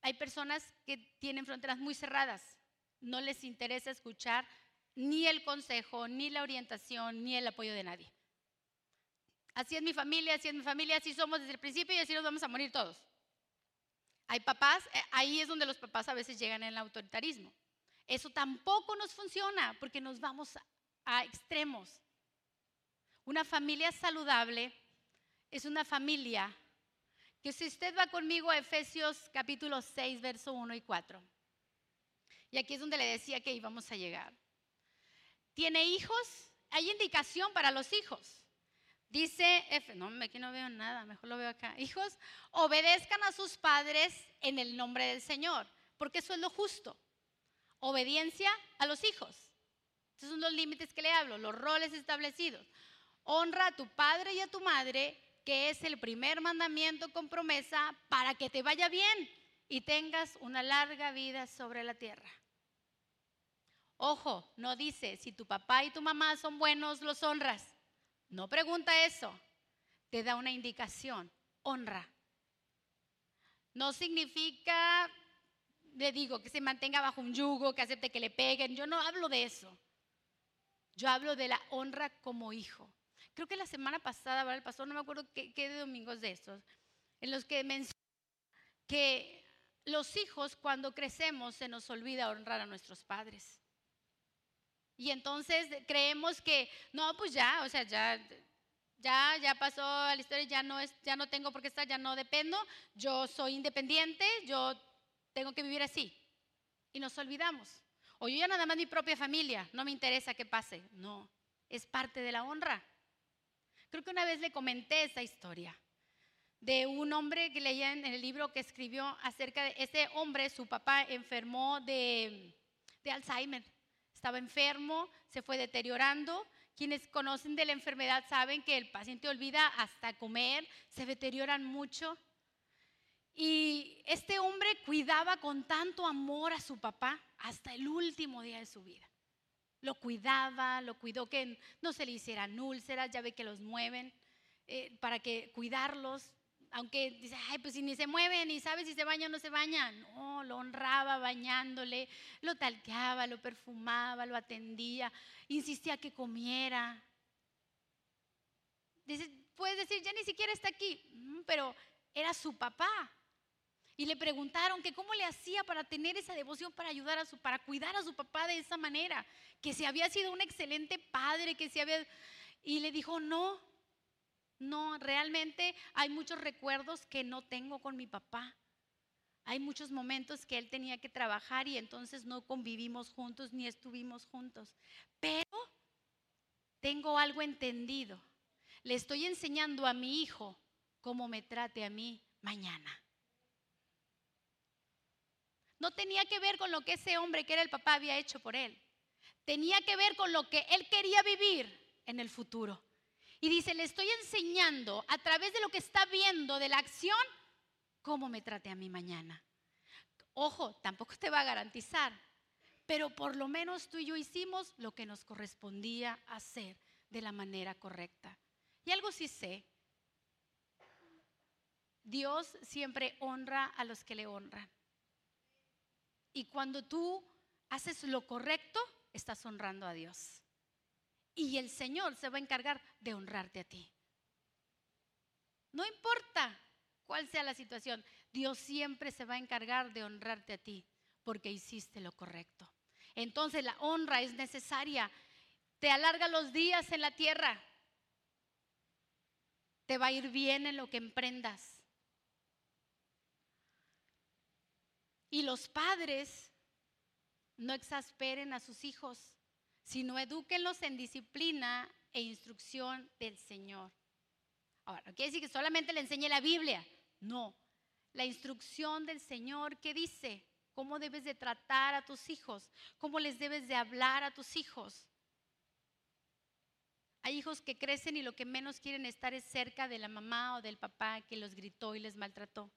Hay 0.00 0.14
personas 0.14 0.64
que 0.84 0.96
tienen 1.18 1.46
fronteras 1.46 1.78
muy 1.78 1.94
cerradas, 1.94 2.42
no 3.00 3.20
les 3.20 3.44
interesa 3.44 3.90
escuchar 3.90 4.46
ni 4.94 5.26
el 5.26 5.44
consejo, 5.44 6.08
ni 6.08 6.30
la 6.30 6.42
orientación, 6.42 7.24
ni 7.24 7.36
el 7.36 7.46
apoyo 7.46 7.72
de 7.72 7.84
nadie. 7.84 8.12
Así 9.54 9.76
es 9.76 9.82
mi 9.82 9.92
familia, 9.92 10.34
así 10.34 10.48
es 10.48 10.54
mi 10.54 10.62
familia, 10.62 10.96
así 10.96 11.12
somos 11.12 11.40
desde 11.40 11.52
el 11.52 11.58
principio 11.58 11.94
y 11.94 11.98
así 11.98 12.14
nos 12.14 12.24
vamos 12.24 12.42
a 12.42 12.48
morir 12.48 12.72
todos. 12.72 12.96
Hay 14.26 14.40
papás, 14.40 14.84
eh, 14.94 15.02
ahí 15.10 15.40
es 15.40 15.48
donde 15.48 15.66
los 15.66 15.76
papás 15.76 16.08
a 16.08 16.14
veces 16.14 16.38
llegan 16.38 16.62
en 16.62 16.70
el 16.70 16.78
autoritarismo. 16.78 17.52
Eso 18.06 18.30
tampoco 18.30 18.96
nos 18.96 19.12
funciona 19.12 19.76
porque 19.78 20.00
nos 20.00 20.20
vamos 20.20 20.56
a 21.04 21.24
extremos. 21.24 22.02
Una 23.24 23.44
familia 23.44 23.92
saludable 23.92 24.74
es 25.50 25.64
una 25.64 25.84
familia 25.84 26.54
que 27.42 27.52
si 27.52 27.66
usted 27.66 27.96
va 27.96 28.06
conmigo 28.08 28.50
a 28.50 28.58
Efesios 28.58 29.18
capítulo 29.32 29.80
6, 29.82 30.20
verso 30.20 30.52
1 30.52 30.74
y 30.74 30.80
4, 30.80 31.22
y 32.50 32.58
aquí 32.58 32.74
es 32.74 32.80
donde 32.80 32.98
le 32.98 33.06
decía 33.06 33.40
que 33.40 33.52
íbamos 33.52 33.90
a 33.90 33.96
llegar. 33.96 34.32
¿Tiene 35.54 35.84
hijos? 35.84 36.50
Hay 36.70 36.90
indicación 36.90 37.52
para 37.52 37.70
los 37.70 37.92
hijos. 37.92 38.42
Dice 39.08 39.64
F, 39.70 39.94
no, 39.94 40.10
aquí 40.22 40.38
no 40.38 40.52
veo 40.52 40.68
nada, 40.68 41.04
mejor 41.04 41.28
lo 41.28 41.36
veo 41.36 41.48
acá. 41.48 41.74
Hijos, 41.78 42.18
obedezcan 42.50 43.22
a 43.24 43.32
sus 43.32 43.58
padres 43.58 44.14
en 44.40 44.58
el 44.58 44.76
nombre 44.76 45.06
del 45.06 45.20
Señor, 45.20 45.68
porque 45.98 46.18
eso 46.18 46.32
es 46.32 46.40
lo 46.40 46.50
justo 46.50 46.96
obediencia 47.82 48.50
a 48.78 48.86
los 48.86 49.02
hijos. 49.04 49.36
Estos 50.14 50.30
son 50.30 50.40
los 50.40 50.52
límites 50.52 50.94
que 50.94 51.02
le 51.02 51.10
hablo, 51.10 51.36
los 51.36 51.54
roles 51.54 51.92
establecidos. 51.92 52.64
Honra 53.24 53.66
a 53.66 53.76
tu 53.76 53.88
padre 53.88 54.34
y 54.34 54.40
a 54.40 54.46
tu 54.46 54.60
madre, 54.60 55.20
que 55.44 55.68
es 55.68 55.82
el 55.82 55.98
primer 55.98 56.40
mandamiento 56.40 57.12
con 57.12 57.28
promesa 57.28 57.92
para 58.08 58.34
que 58.36 58.48
te 58.50 58.62
vaya 58.62 58.88
bien 58.88 59.28
y 59.68 59.80
tengas 59.80 60.38
una 60.40 60.62
larga 60.62 61.10
vida 61.10 61.46
sobre 61.48 61.82
la 61.82 61.94
tierra. 61.94 62.30
Ojo, 63.96 64.48
no 64.56 64.76
dice, 64.76 65.16
si 65.16 65.32
tu 65.32 65.44
papá 65.44 65.84
y 65.84 65.90
tu 65.90 66.02
mamá 66.02 66.36
son 66.36 66.58
buenos, 66.58 67.02
los 67.02 67.22
honras. 67.24 67.64
No 68.28 68.48
pregunta 68.48 69.04
eso. 69.04 69.36
Te 70.08 70.22
da 70.22 70.36
una 70.36 70.52
indicación, 70.52 71.32
honra. 71.62 72.08
No 73.74 73.92
significa 73.92 75.10
le 75.94 76.12
digo 76.12 76.42
que 76.42 76.50
se 76.50 76.60
mantenga 76.60 77.00
bajo 77.00 77.20
un 77.20 77.34
yugo, 77.34 77.74
que 77.74 77.82
acepte 77.82 78.10
que 78.10 78.20
le 78.20 78.30
peguen. 78.30 78.74
Yo 78.76 78.86
no 78.86 79.00
hablo 79.00 79.28
de 79.28 79.44
eso. 79.44 79.78
Yo 80.94 81.08
hablo 81.08 81.36
de 81.36 81.48
la 81.48 81.60
honra 81.70 82.10
como 82.20 82.52
hijo. 82.52 82.92
Creo 83.34 83.46
que 83.46 83.56
la 83.56 83.66
semana 83.66 83.98
pasada, 83.98 84.54
el 84.54 84.62
pastor, 84.62 84.86
no 84.86 84.94
me 84.94 85.00
acuerdo 85.00 85.26
qué, 85.32 85.54
qué 85.54 85.68
de 85.68 85.78
domingos 85.78 86.20
de 86.20 86.32
estos, 86.32 86.62
en 87.20 87.30
los 87.30 87.44
que 87.44 87.64
menciona 87.64 87.98
que 88.86 89.42
los 89.84 90.16
hijos 90.16 90.56
cuando 90.56 90.94
crecemos 90.94 91.56
se 91.56 91.68
nos 91.68 91.88
olvida 91.90 92.28
honrar 92.28 92.60
a 92.60 92.66
nuestros 92.66 93.04
padres. 93.04 93.60
Y 94.96 95.10
entonces 95.10 95.68
creemos 95.86 96.40
que, 96.42 96.70
no, 96.92 97.16
pues 97.16 97.32
ya, 97.32 97.62
o 97.64 97.68
sea, 97.68 97.82
ya, 97.84 98.20
ya, 98.98 99.36
ya 99.40 99.54
pasó 99.54 99.80
la 99.80 100.16
historia, 100.16 100.44
ya 100.44 100.62
no, 100.62 100.78
es, 100.78 100.94
ya 101.02 101.16
no 101.16 101.28
tengo 101.28 101.50
por 101.50 101.62
qué 101.62 101.68
estar, 101.68 101.88
ya 101.88 101.98
no 101.98 102.14
dependo, 102.14 102.56
yo 102.94 103.26
soy 103.26 103.54
independiente, 103.54 104.24
yo 104.44 104.78
tengo 105.32 105.52
que 105.52 105.62
vivir 105.62 105.82
así. 105.82 106.16
Y 106.92 107.00
nos 107.00 107.16
olvidamos. 107.18 107.84
O 108.18 108.28
yo 108.28 108.36
ya 108.36 108.48
nada 108.48 108.66
más 108.66 108.76
mi 108.76 108.86
propia 108.86 109.16
familia, 109.16 109.68
no 109.72 109.84
me 109.84 109.90
interesa 109.90 110.34
que 110.34 110.46
pase. 110.46 110.82
No, 110.92 111.30
es 111.68 111.86
parte 111.86 112.20
de 112.20 112.32
la 112.32 112.44
honra. 112.44 112.82
Creo 113.90 114.02
que 114.04 114.10
una 114.10 114.24
vez 114.24 114.40
le 114.40 114.52
comenté 114.52 115.04
esa 115.04 115.22
historia 115.22 115.76
de 116.62 116.86
un 116.86 117.12
hombre 117.12 117.52
que 117.52 117.60
leía 117.60 117.92
en 117.92 118.04
el 118.06 118.20
libro 118.20 118.52
que 118.52 118.60
escribió 118.60 119.04
acerca 119.22 119.64
de 119.64 119.74
ese 119.78 120.08
hombre, 120.14 120.48
su 120.48 120.64
papá 120.68 121.02
enfermó 121.02 121.80
de, 121.80 122.54
de 123.02 123.10
Alzheimer. 123.10 123.64
Estaba 124.14 124.38
enfermo, 124.38 125.10
se 125.26 125.42
fue 125.42 125.58
deteriorando. 125.58 126.46
Quienes 126.76 127.08
conocen 127.08 127.56
de 127.56 127.64
la 127.64 127.72
enfermedad 127.72 128.24
saben 128.28 128.62
que 128.62 128.76
el 128.76 128.88
paciente 128.92 129.28
olvida 129.28 129.66
hasta 129.76 130.16
comer, 130.16 130.66
se 130.88 131.04
deterioran 131.04 131.64
mucho. 131.64 132.16
Y 133.34 134.00
este 134.06 134.38
hombre 134.38 134.61
cuidaba 134.84 135.36
con 135.38 135.64
tanto 135.64 136.06
amor 136.06 136.52
a 136.52 136.60
su 136.60 136.78
papá 136.78 137.18
hasta 137.38 137.74
el 137.74 137.88
último 137.88 138.42
día 138.42 138.58
de 138.58 138.66
su 138.66 138.82
vida. 138.82 139.08
Lo 139.80 139.94
cuidaba, 139.94 140.80
lo 140.80 140.94
cuidó 140.94 141.28
que 141.28 141.58
no 141.80 141.92
se 141.92 142.06
le 142.06 142.12
hicieran 142.12 142.58
úlceras, 142.60 143.10
ya 143.10 143.20
ve 143.20 143.32
que 143.32 143.44
los 143.44 143.60
mueven, 143.60 144.12
eh, 144.68 144.96
para 145.00 145.18
que 145.18 145.50
cuidarlos. 145.52 146.30
Aunque 146.70 147.10
dice, 147.10 147.36
ay, 147.50 147.58
pues 147.58 147.74
si 147.74 147.82
ni 147.82 147.96
se 147.96 148.06
mueven, 148.06 148.48
ni 148.48 148.60
sabe 148.60 148.84
si 148.84 148.94
se 148.94 149.04
baña 149.04 149.26
o 149.26 149.28
no 149.28 149.38
se 149.38 149.50
baña. 149.50 149.90
No, 149.92 150.44
lo 150.44 150.56
honraba 150.56 151.18
bañándole, 151.18 152.08
lo 152.40 152.54
talqueaba, 152.54 153.26
lo 153.26 153.42
perfumaba, 153.42 154.24
lo 154.24 154.36
atendía, 154.36 155.12
insistía 155.48 155.96
que 155.96 156.12
comiera. 156.12 157.02
Dice, 159.04 159.28
puedes 159.56 159.76
decir, 159.76 160.02
ya 160.02 160.12
ni 160.12 160.24
siquiera 160.24 160.52
está 160.52 160.68
aquí, 160.68 161.00
mm, 161.12 161.40
pero 161.44 161.74
era 162.14 162.32
su 162.32 162.56
papá. 162.56 163.10
Y 164.02 164.04
le 164.04 164.16
preguntaron 164.16 164.82
que 164.82 164.92
cómo 164.92 165.14
le 165.14 165.24
hacía 165.24 165.62
para 165.62 165.84
tener 165.84 166.16
esa 166.16 166.34
devoción 166.34 166.72
para 166.72 166.88
ayudar 166.88 167.18
a 167.18 167.24
su, 167.24 167.38
para 167.38 167.60
cuidar 167.60 167.94
a 167.94 168.02
su 168.02 168.12
papá 168.12 168.48
de 168.48 168.58
esa 168.58 168.76
manera, 168.76 169.24
que 169.60 169.72
si 169.72 169.84
había 169.84 170.10
sido 170.10 170.32
un 170.32 170.40
excelente 170.40 170.98
padre, 170.98 171.54
que 171.54 171.68
si 171.68 171.78
había... 171.78 172.04
Y 172.64 172.80
le 172.80 172.90
dijo, 172.90 173.20
no, 173.20 173.60
no, 174.58 174.98
realmente 174.98 175.76
hay 175.94 176.08
muchos 176.08 176.40
recuerdos 176.40 177.06
que 177.06 177.22
no 177.22 177.42
tengo 177.42 177.78
con 177.78 177.96
mi 177.96 178.08
papá. 178.08 178.56
Hay 179.44 179.60
muchos 179.60 179.92
momentos 179.92 180.46
que 180.46 180.58
él 180.58 180.68
tenía 180.68 180.98
que 180.98 181.08
trabajar 181.08 181.68
y 181.68 181.78
entonces 181.78 182.24
no 182.24 182.44
convivimos 182.44 183.12
juntos 183.12 183.52
ni 183.52 183.68
estuvimos 183.68 184.26
juntos. 184.26 184.74
Pero 185.20 185.56
tengo 186.80 187.20
algo 187.20 187.40
entendido. 187.40 188.20
Le 188.82 188.94
estoy 188.94 189.26
enseñando 189.26 189.86
a 189.86 189.94
mi 189.94 190.22
hijo 190.22 190.58
cómo 191.00 191.28
me 191.28 191.40
trate 191.40 191.84
a 191.84 191.90
mí 191.90 192.20
mañana. 192.40 193.01
No 195.82 195.90
tenía 195.90 196.24
que 196.26 196.38
ver 196.38 196.58
con 196.58 196.70
lo 196.70 196.82
que 196.82 196.92
ese 196.92 197.18
hombre 197.18 197.44
que 197.44 197.54
era 197.54 197.62
el 197.62 197.68
papá 197.68 197.94
había 197.94 198.16
hecho 198.16 198.38
por 198.38 198.54
él. 198.54 198.80
Tenía 199.44 199.80
que 199.80 199.96
ver 199.96 200.14
con 200.14 200.30
lo 200.30 200.48
que 200.48 200.64
él 200.70 200.88
quería 200.88 201.20
vivir 201.24 201.66
en 202.06 202.20
el 202.20 202.30
futuro. 202.30 202.80
Y 203.40 203.48
dice, 203.48 203.74
le 203.74 203.82
estoy 203.82 204.08
enseñando 204.20 205.04
a 205.08 205.18
través 205.18 205.52
de 205.52 205.60
lo 205.60 205.68
que 205.70 205.78
está 205.78 206.06
viendo 206.06 206.60
de 206.60 206.68
la 206.68 206.78
acción, 206.78 207.18
cómo 208.00 208.28
me 208.28 208.42
trate 208.42 208.70
a 208.70 208.76
mí 208.76 208.90
mañana. 208.90 209.44
Ojo, 210.34 210.72
tampoco 210.84 211.16
te 211.16 211.30
va 211.30 211.40
a 211.40 211.50
garantizar, 211.52 212.12
pero 212.86 213.10
por 213.10 213.34
lo 213.34 213.48
menos 213.48 213.88
tú 213.88 213.98
y 213.98 214.04
yo 214.04 214.14
hicimos 214.14 214.74
lo 214.76 214.92
que 214.92 215.04
nos 215.04 215.24
correspondía 215.24 216.16
hacer 216.28 216.78
de 217.10 217.22
la 217.22 217.32
manera 217.32 217.74
correcta. 217.74 218.38
Y 218.84 218.92
algo 218.92 219.10
sí 219.10 219.26
sé. 219.26 219.66
Dios 222.04 222.56
siempre 222.62 223.16
honra 223.18 223.64
a 223.64 223.84
los 223.84 224.04
que 224.04 224.14
le 224.14 224.28
honran. 224.28 224.70
Y 226.32 226.46
cuando 226.46 226.82
tú 226.82 227.24
haces 227.68 228.04
lo 228.04 228.26
correcto, 228.26 228.80
estás 229.12 229.44
honrando 229.44 229.86
a 229.86 229.92
Dios. 229.92 230.42
Y 231.34 231.58
el 231.58 231.70
Señor 231.70 232.16
se 232.16 232.28
va 232.28 232.38
a 232.38 232.40
encargar 232.40 232.80
de 233.00 233.14
honrarte 233.14 233.60
a 233.60 233.64
ti. 233.64 233.90
No 235.72 235.86
importa 235.86 236.58
cuál 237.06 237.26
sea 237.28 237.42
la 237.42 237.54
situación, 237.54 238.04
Dios 238.32 238.58
siempre 238.58 239.10
se 239.10 239.24
va 239.24 239.34
a 239.34 239.38
encargar 239.38 239.92
de 239.92 240.04
honrarte 240.04 240.54
a 240.54 240.58
ti 240.58 240.84
porque 241.24 241.50
hiciste 241.50 242.00
lo 242.00 242.12
correcto. 242.12 242.70
Entonces 243.14 243.64
la 243.64 243.76
honra 243.80 244.22
es 244.22 244.34
necesaria. 244.34 245.10
Te 245.78 245.90
alarga 245.90 246.28
los 246.28 246.52
días 246.52 246.90
en 246.92 247.00
la 247.00 247.10
tierra. 247.10 247.60
Te 249.86 249.98
va 249.98 250.06
a 250.06 250.12
ir 250.12 250.28
bien 250.30 250.66
en 250.66 250.76
lo 250.76 250.88
que 250.88 250.96
emprendas. 250.96 251.81
Y 255.32 255.40
los 255.44 255.66
padres 255.66 256.52
no 257.56 257.72
exasperen 257.72 258.52
a 258.52 258.60
sus 258.60 258.84
hijos, 258.84 259.34
sino 259.82 260.18
edúquenlos 260.18 260.82
en 260.82 260.98
disciplina 260.98 261.90
e 262.12 262.20
instrucción 262.20 263.10
del 263.18 263.38
Señor. 263.38 263.90
Ahora, 264.84 265.02
no 265.06 265.14
quiere 265.14 265.30
decir 265.30 265.40
que 265.40 265.50
solamente 265.50 265.94
le 265.94 266.00
enseñe 266.00 266.28
la 266.28 266.42
Biblia, 266.42 266.86
no. 267.20 267.56
La 268.12 268.26
instrucción 268.26 269.06
del 269.06 269.20
Señor 269.20 269.78
que 269.80 269.94
dice 269.94 270.44
cómo 270.74 270.98
debes 270.98 271.24
de 271.24 271.34
tratar 271.34 271.94
a 271.94 272.04
tus 272.04 272.28
hijos, 272.28 272.70
cómo 272.98 273.18
les 273.18 273.38
debes 273.38 273.66
de 273.66 273.74
hablar 273.74 274.24
a 274.24 274.34
tus 274.34 274.54
hijos. 274.54 275.08
Hay 277.22 277.38
hijos 277.38 277.62
que 277.62 277.78
crecen 277.78 278.18
y 278.18 278.22
lo 278.22 278.36
que 278.36 278.44
menos 278.44 278.80
quieren 278.80 279.06
estar 279.06 279.32
es 279.32 279.44
cerca 279.44 279.88
de 279.88 279.98
la 279.98 280.08
mamá 280.08 280.58
o 280.58 280.60
del 280.60 280.76
papá 280.76 281.22
que 281.22 281.38
los 281.38 281.54
gritó 281.54 281.94
y 281.94 282.00
les 282.00 282.16
maltrató. 282.16 282.70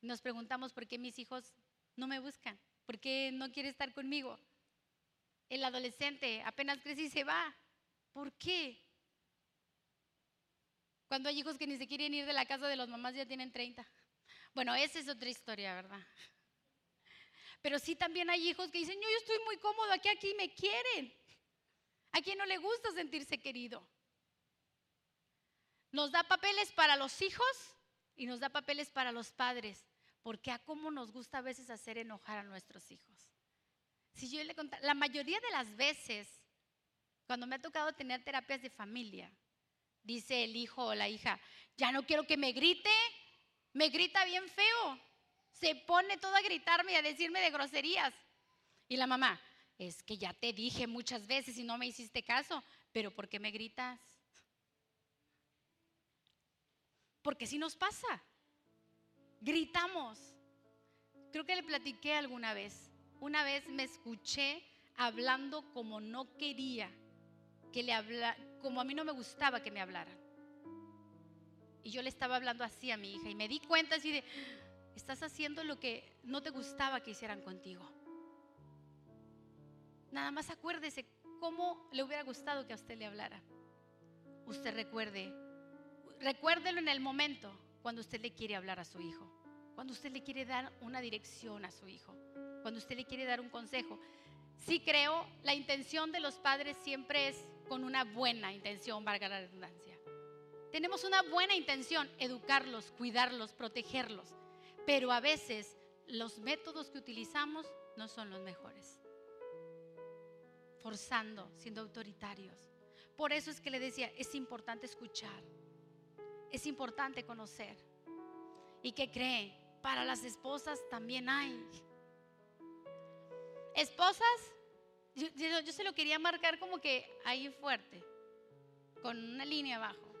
Nos 0.00 0.20
preguntamos 0.20 0.72
por 0.72 0.86
qué 0.86 0.98
mis 0.98 1.18
hijos 1.18 1.54
no 1.96 2.06
me 2.06 2.20
buscan, 2.20 2.58
por 2.86 2.98
qué 2.98 3.30
no 3.32 3.52
quiere 3.52 3.68
estar 3.68 3.92
conmigo. 3.92 4.38
El 5.48 5.64
adolescente 5.64 6.42
apenas 6.44 6.80
crece 6.80 7.02
y 7.02 7.10
se 7.10 7.24
va. 7.24 7.54
¿Por 8.12 8.32
qué? 8.32 8.80
Cuando 11.08 11.28
hay 11.28 11.40
hijos 11.40 11.58
que 11.58 11.66
ni 11.66 11.76
se 11.76 11.88
quieren 11.88 12.14
ir 12.14 12.24
de 12.24 12.32
la 12.32 12.46
casa 12.46 12.68
de 12.68 12.76
los 12.76 12.88
mamás 12.88 13.14
ya 13.14 13.26
tienen 13.26 13.52
30. 13.52 13.86
Bueno, 14.54 14.74
esa 14.74 15.00
es 15.00 15.08
otra 15.08 15.28
historia, 15.28 15.74
¿verdad? 15.74 16.00
Pero 17.62 17.78
sí 17.78 17.96
también 17.96 18.30
hay 18.30 18.48
hijos 18.48 18.70
que 18.70 18.78
dicen, 18.78 18.98
yo, 19.00 19.08
estoy 19.18 19.38
muy 19.44 19.58
cómodo, 19.58 19.92
aquí, 19.92 20.08
aquí 20.08 20.34
me 20.34 20.54
quieren. 20.54 21.12
A 22.12 22.20
quien 22.22 22.38
no 22.38 22.46
le 22.46 22.58
gusta 22.58 22.92
sentirse 22.92 23.38
querido. 23.38 23.86
Nos 25.92 26.10
da 26.12 26.22
papeles 26.22 26.72
para 26.72 26.96
los 26.96 27.20
hijos 27.20 27.74
y 28.16 28.26
nos 28.26 28.40
da 28.40 28.48
papeles 28.48 28.90
para 28.90 29.12
los 29.12 29.32
padres, 29.32 29.89
porque 30.22 30.50
a 30.50 30.58
cómo 30.58 30.90
nos 30.90 31.12
gusta 31.12 31.38
a 31.38 31.42
veces 31.42 31.70
hacer 31.70 31.98
enojar 31.98 32.38
a 32.38 32.42
nuestros 32.42 32.90
hijos. 32.90 33.30
Si 34.14 34.30
yo 34.30 34.42
le 34.44 34.54
contara, 34.54 34.82
la 34.84 34.94
mayoría 34.94 35.40
de 35.40 35.50
las 35.50 35.74
veces, 35.76 36.28
cuando 37.26 37.46
me 37.46 37.56
ha 37.56 37.62
tocado 37.62 37.92
tener 37.92 38.22
terapias 38.22 38.62
de 38.62 38.70
familia, 38.70 39.32
dice 40.02 40.44
el 40.44 40.56
hijo 40.56 40.86
o 40.86 40.94
la 40.94 41.08
hija, 41.08 41.40
ya 41.76 41.92
no 41.92 42.04
quiero 42.04 42.26
que 42.26 42.36
me 42.36 42.52
grite, 42.52 42.90
me 43.72 43.88
grita 43.88 44.24
bien 44.24 44.48
feo, 44.48 45.00
se 45.52 45.74
pone 45.74 46.16
todo 46.18 46.34
a 46.34 46.42
gritarme 46.42 46.92
y 46.92 46.96
a 46.96 47.02
decirme 47.02 47.40
de 47.40 47.50
groserías. 47.50 48.12
Y 48.88 48.96
la 48.96 49.06
mamá, 49.06 49.40
es 49.78 50.02
que 50.02 50.18
ya 50.18 50.34
te 50.34 50.52
dije 50.52 50.86
muchas 50.86 51.26
veces 51.26 51.56
y 51.56 51.62
no 51.62 51.78
me 51.78 51.86
hiciste 51.86 52.22
caso, 52.22 52.62
pero 52.92 53.14
¿por 53.14 53.28
qué 53.28 53.40
me 53.40 53.50
gritas? 53.50 53.98
Porque 57.22 57.46
si 57.46 57.58
nos 57.58 57.76
pasa, 57.76 58.22
gritamos. 59.40 60.18
Creo 61.32 61.44
que 61.44 61.56
le 61.56 61.62
platiqué 61.62 62.14
alguna 62.14 62.54
vez. 62.54 62.90
Una 63.20 63.44
vez 63.44 63.68
me 63.68 63.84
escuché 63.84 64.62
hablando 64.96 65.62
como 65.72 66.00
no 66.00 66.36
quería 66.36 66.90
que 67.72 67.82
le 67.82 67.92
habla, 67.92 68.36
como 68.60 68.80
a 68.80 68.84
mí 68.84 68.94
no 68.94 69.04
me 69.04 69.12
gustaba 69.12 69.62
que 69.62 69.70
me 69.70 69.80
hablaran. 69.80 70.18
Y 71.82 71.90
yo 71.90 72.02
le 72.02 72.08
estaba 72.08 72.36
hablando 72.36 72.64
así 72.64 72.90
a 72.90 72.96
mi 72.96 73.14
hija 73.14 73.28
y 73.28 73.34
me 73.34 73.48
di 73.48 73.60
cuenta 73.60 73.96
así 73.96 74.12
de, 74.12 74.24
estás 74.94 75.22
haciendo 75.22 75.64
lo 75.64 75.78
que 75.78 76.18
no 76.24 76.42
te 76.42 76.50
gustaba 76.50 77.00
que 77.00 77.12
hicieran 77.12 77.40
contigo. 77.42 77.88
Nada 80.10 80.30
más 80.30 80.50
acuérdese 80.50 81.06
cómo 81.38 81.88
le 81.92 82.02
hubiera 82.02 82.22
gustado 82.22 82.66
que 82.66 82.72
a 82.72 82.76
usted 82.76 82.98
le 82.98 83.06
hablara. 83.06 83.40
Usted 84.46 84.74
recuerde, 84.74 85.32
recuérdelo 86.18 86.80
en 86.80 86.88
el 86.88 87.00
momento 87.00 87.56
cuando 87.82 88.00
usted 88.00 88.20
le 88.20 88.32
quiere 88.32 88.56
hablar 88.56 88.80
a 88.80 88.84
su 88.84 89.00
hijo, 89.00 89.26
cuando 89.74 89.92
usted 89.92 90.12
le 90.12 90.22
quiere 90.22 90.44
dar 90.44 90.72
una 90.80 91.00
dirección 91.00 91.64
a 91.64 91.70
su 91.70 91.88
hijo, 91.88 92.14
cuando 92.62 92.78
usted 92.78 92.96
le 92.96 93.04
quiere 93.04 93.24
dar 93.24 93.40
un 93.40 93.48
consejo. 93.48 93.98
Sí 94.56 94.80
creo, 94.80 95.26
la 95.42 95.54
intención 95.54 96.12
de 96.12 96.20
los 96.20 96.34
padres 96.34 96.76
siempre 96.82 97.28
es 97.28 97.48
con 97.68 97.84
una 97.84 98.04
buena 98.04 98.52
intención, 98.52 99.04
valga 99.04 99.28
la 99.28 99.40
redundancia. 99.40 99.98
Tenemos 100.70 101.04
una 101.04 101.22
buena 101.22 101.54
intención, 101.54 102.08
educarlos, 102.18 102.92
cuidarlos, 102.92 103.52
protegerlos, 103.52 104.28
pero 104.86 105.10
a 105.12 105.20
veces 105.20 105.78
los 106.06 106.38
métodos 106.38 106.90
que 106.90 106.98
utilizamos 106.98 107.66
no 107.96 108.06
son 108.06 108.30
los 108.30 108.42
mejores. 108.42 109.00
Forzando, 110.82 111.50
siendo 111.56 111.80
autoritarios. 111.80 112.56
Por 113.16 113.32
eso 113.32 113.50
es 113.50 113.60
que 113.60 113.70
le 113.70 113.80
decía, 113.80 114.12
es 114.16 114.34
importante 114.34 114.86
escuchar, 114.86 115.42
es 116.50 116.66
importante 116.66 117.24
conocer. 117.24 117.76
¿Y 118.82 118.92
qué 118.92 119.10
cree? 119.10 119.56
Para 119.82 120.04
las 120.04 120.24
esposas 120.24 120.80
también 120.90 121.28
hay. 121.28 121.64
Esposas 123.74 124.52
yo, 125.14 125.72
se 125.72 125.84
lo 125.84 125.94
quería 125.94 126.18
marcar 126.18 126.58
como 126.58 126.80
que 126.80 127.18
ahí 127.24 127.48
fuerte, 127.50 128.02
con 129.02 129.16
una 129.16 129.44
línea 129.44 129.76
abajo. 129.76 130.14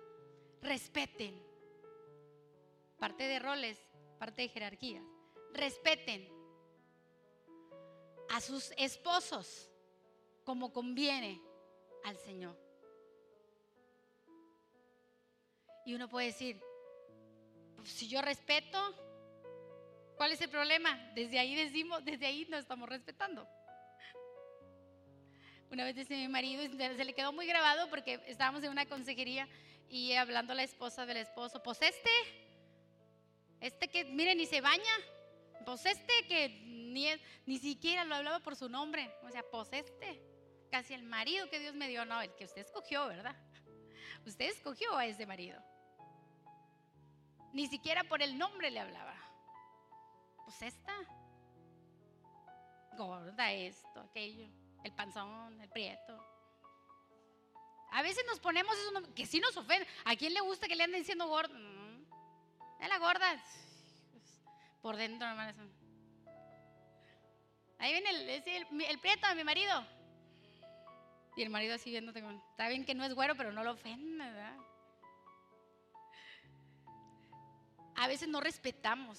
Respeten. 0.60 1.40
Parte 2.98 3.24
de 3.24 3.38
roles, 3.38 3.78
parte 4.18 4.42
de 4.42 4.48
jerarquía. 4.48 5.02
Respeten 5.52 6.28
a 8.28 8.40
sus 8.40 8.72
esposos 8.76 9.70
como 10.44 10.72
conviene 10.72 11.40
al 12.04 12.16
Señor. 12.18 12.56
Y 15.84 15.94
uno 15.94 16.08
puede 16.08 16.26
decir, 16.26 16.60
pues, 17.76 17.88
si 17.88 18.08
yo 18.08 18.20
respeto, 18.22 18.78
¿cuál 20.16 20.32
es 20.32 20.40
el 20.40 20.50
problema? 20.50 20.96
Desde 21.14 21.38
ahí 21.38 21.54
decimos, 21.54 22.04
desde 22.04 22.26
ahí 22.26 22.46
nos 22.48 22.60
estamos 22.60 22.88
respetando. 22.88 23.48
Una 25.70 25.84
vez 25.84 25.94
dice 25.94 26.16
mi 26.16 26.28
marido, 26.28 26.62
se 26.76 27.04
le 27.04 27.14
quedó 27.14 27.32
muy 27.32 27.46
grabado 27.46 27.88
porque 27.88 28.20
estábamos 28.26 28.64
en 28.64 28.70
una 28.70 28.86
consejería 28.86 29.48
y 29.88 30.12
hablando 30.14 30.52
a 30.52 30.56
la 30.56 30.64
esposa 30.64 31.06
del 31.06 31.18
esposo, 31.18 31.62
pues 31.62 31.80
este, 31.80 32.10
este 33.60 33.88
que, 33.88 34.04
miren, 34.04 34.38
ni 34.38 34.46
se 34.46 34.60
baña, 34.60 34.92
pues 35.64 35.86
este 35.86 36.26
que 36.26 36.48
ni, 36.66 37.06
ni 37.46 37.58
siquiera 37.58 38.04
lo 38.04 38.16
hablaba 38.16 38.40
por 38.40 38.56
su 38.56 38.68
nombre, 38.68 39.14
o 39.22 39.30
sea, 39.30 39.44
pues 39.50 39.68
este, 39.72 40.20
casi 40.70 40.94
el 40.94 41.04
marido 41.04 41.48
que 41.48 41.60
Dios 41.60 41.74
me 41.74 41.88
dio, 41.88 42.04
no, 42.04 42.20
el 42.20 42.34
que 42.34 42.44
usted 42.44 42.62
escogió, 42.62 43.06
¿verdad? 43.06 43.36
Usted 44.26 44.46
escogió 44.46 44.96
a 44.96 45.06
ese 45.06 45.24
marido. 45.24 45.62
Ni 47.52 47.66
siquiera 47.66 48.04
por 48.04 48.22
el 48.22 48.38
nombre 48.38 48.70
le 48.70 48.80
hablaba. 48.80 49.14
Pues 50.44 50.62
esta, 50.62 50.94
gorda 52.96 53.52
esto, 53.52 54.00
aquello 54.00 54.48
el 54.84 54.92
panzón, 54.92 55.60
el 55.60 55.68
prieto. 55.68 56.18
A 57.92 58.02
veces 58.02 58.24
nos 58.26 58.38
ponemos 58.38 58.76
eso 58.76 59.14
que 59.14 59.26
sí 59.26 59.40
nos 59.40 59.56
ofende. 59.56 59.86
¿A 60.04 60.16
quién 60.16 60.32
le 60.32 60.40
gusta 60.40 60.68
que 60.68 60.76
le 60.76 60.84
anden 60.84 61.00
diciendo 61.00 61.26
gordo? 61.26 61.54
Mm. 61.54 62.04
Es 62.80 62.88
la 62.88 62.98
gorda. 62.98 63.42
Por 64.80 64.96
dentro, 64.96 65.26
hermanos. 65.28 65.56
Ahí 67.78 67.92
viene 67.92 68.10
el, 68.10 68.82
el, 68.82 68.98
prieto 68.98 69.26
de 69.26 69.34
mi 69.34 69.44
marido. 69.44 69.84
Y 71.36 71.42
el 71.42 71.50
marido 71.50 71.74
así 71.74 71.90
viéndote 71.90 72.22
Está 72.50 72.68
bien 72.68 72.84
que 72.84 72.94
no 72.94 73.04
es 73.04 73.14
güero, 73.14 73.34
pero 73.36 73.52
no 73.52 73.64
lo 73.64 73.72
ofende, 73.72 74.24
¿verdad? 74.24 74.56
A 78.00 78.08
veces 78.08 78.30
no 78.30 78.40
respetamos. 78.40 79.18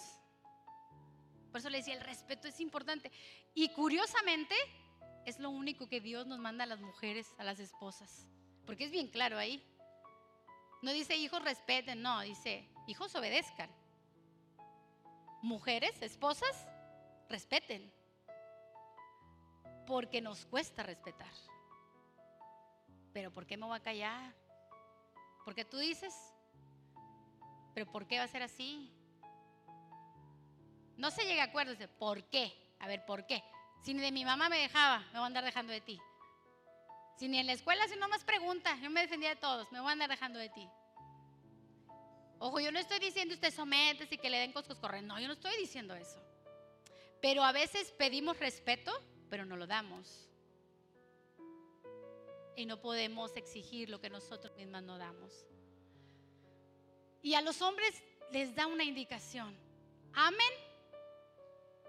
Por 1.51 1.59
eso 1.59 1.69
le 1.69 1.77
decía, 1.77 1.93
el 1.93 2.01
respeto 2.01 2.47
es 2.47 2.59
importante. 2.59 3.11
Y 3.53 3.69
curiosamente, 3.69 4.55
es 5.23 5.39
lo 5.39 5.51
único 5.51 5.87
que 5.87 6.01
Dios 6.01 6.25
nos 6.25 6.39
manda 6.39 6.63
a 6.63 6.67
las 6.67 6.81
mujeres, 6.81 7.31
a 7.37 7.43
las 7.43 7.59
esposas. 7.59 8.27
Porque 8.65 8.85
es 8.85 8.91
bien 8.91 9.07
claro 9.07 9.37
ahí. 9.37 9.63
No 10.81 10.91
dice 10.93 11.15
hijos 11.15 11.43
respeten, 11.43 12.01
no, 12.01 12.21
dice 12.21 12.67
hijos 12.87 13.13
obedezcan. 13.13 13.69
Mujeres, 15.43 16.01
esposas, 16.01 16.67
respeten. 17.29 17.93
Porque 19.85 20.21
nos 20.21 20.47
cuesta 20.47 20.81
respetar. 20.81 21.31
Pero 23.13 23.31
¿por 23.31 23.45
qué 23.45 23.57
me 23.57 23.67
voy 23.67 23.77
a 23.77 23.83
callar? 23.83 24.33
Porque 25.45 25.65
tú 25.65 25.77
dices, 25.77 26.30
pero 27.73 27.91
¿por 27.91 28.07
qué 28.07 28.17
va 28.17 28.25
a 28.25 28.27
ser 28.27 28.43
así? 28.43 28.91
No 30.97 31.09
se 31.11 31.25
llega 31.25 31.43
a 31.43 31.45
acuerdos 31.47 31.79
de 31.79 31.87
por 31.87 32.23
qué. 32.25 32.53
A 32.79 32.87
ver, 32.87 33.05
¿por 33.05 33.25
qué? 33.25 33.43
Si 33.83 33.93
ni 33.93 34.01
de 34.01 34.11
mi 34.11 34.25
mamá 34.25 34.49
me 34.49 34.57
dejaba, 34.59 34.99
me 35.11 35.19
voy 35.19 35.23
a 35.23 35.25
andar 35.25 35.43
dejando 35.43 35.73
de 35.73 35.81
ti. 35.81 35.99
Si 37.17 37.27
ni 37.27 37.39
en 37.39 37.47
la 37.47 37.53
escuela, 37.53 37.87
si 37.87 37.95
no 37.97 38.07
más 38.07 38.23
pregunta, 38.23 38.75
yo 38.81 38.89
me 38.89 39.01
defendía 39.01 39.29
de 39.29 39.35
todos, 39.35 39.71
me 39.71 39.79
voy 39.79 39.89
a 39.89 39.93
andar 39.93 40.09
dejando 40.09 40.39
de 40.39 40.49
ti. 40.49 40.67
Ojo, 42.39 42.59
yo 42.59 42.71
no 42.71 42.79
estoy 42.79 42.97
diciendo 42.99 43.35
usted 43.35 43.53
somete 43.53 44.07
y 44.09 44.17
que 44.17 44.29
le 44.29 44.39
den 44.39 44.51
cosas 44.51 44.79
corriendo. 44.79 45.13
No, 45.13 45.19
yo 45.19 45.27
no 45.27 45.33
estoy 45.33 45.55
diciendo 45.57 45.93
eso. 45.93 46.19
Pero 47.21 47.43
a 47.43 47.51
veces 47.51 47.91
pedimos 47.91 48.39
respeto, 48.39 48.91
pero 49.29 49.45
no 49.45 49.55
lo 49.55 49.67
damos. 49.67 50.27
Y 52.55 52.65
no 52.65 52.81
podemos 52.81 53.35
exigir 53.37 53.91
lo 53.91 54.01
que 54.01 54.09
nosotros 54.09 54.55
mismos 54.55 54.81
no 54.81 54.97
damos. 54.97 55.45
Y 57.21 57.33
a 57.35 57.41
los 57.41 57.61
hombres 57.61 58.01
les 58.31 58.55
da 58.55 58.67
una 58.67 58.83
indicación. 58.83 59.55
Amen 60.13 60.53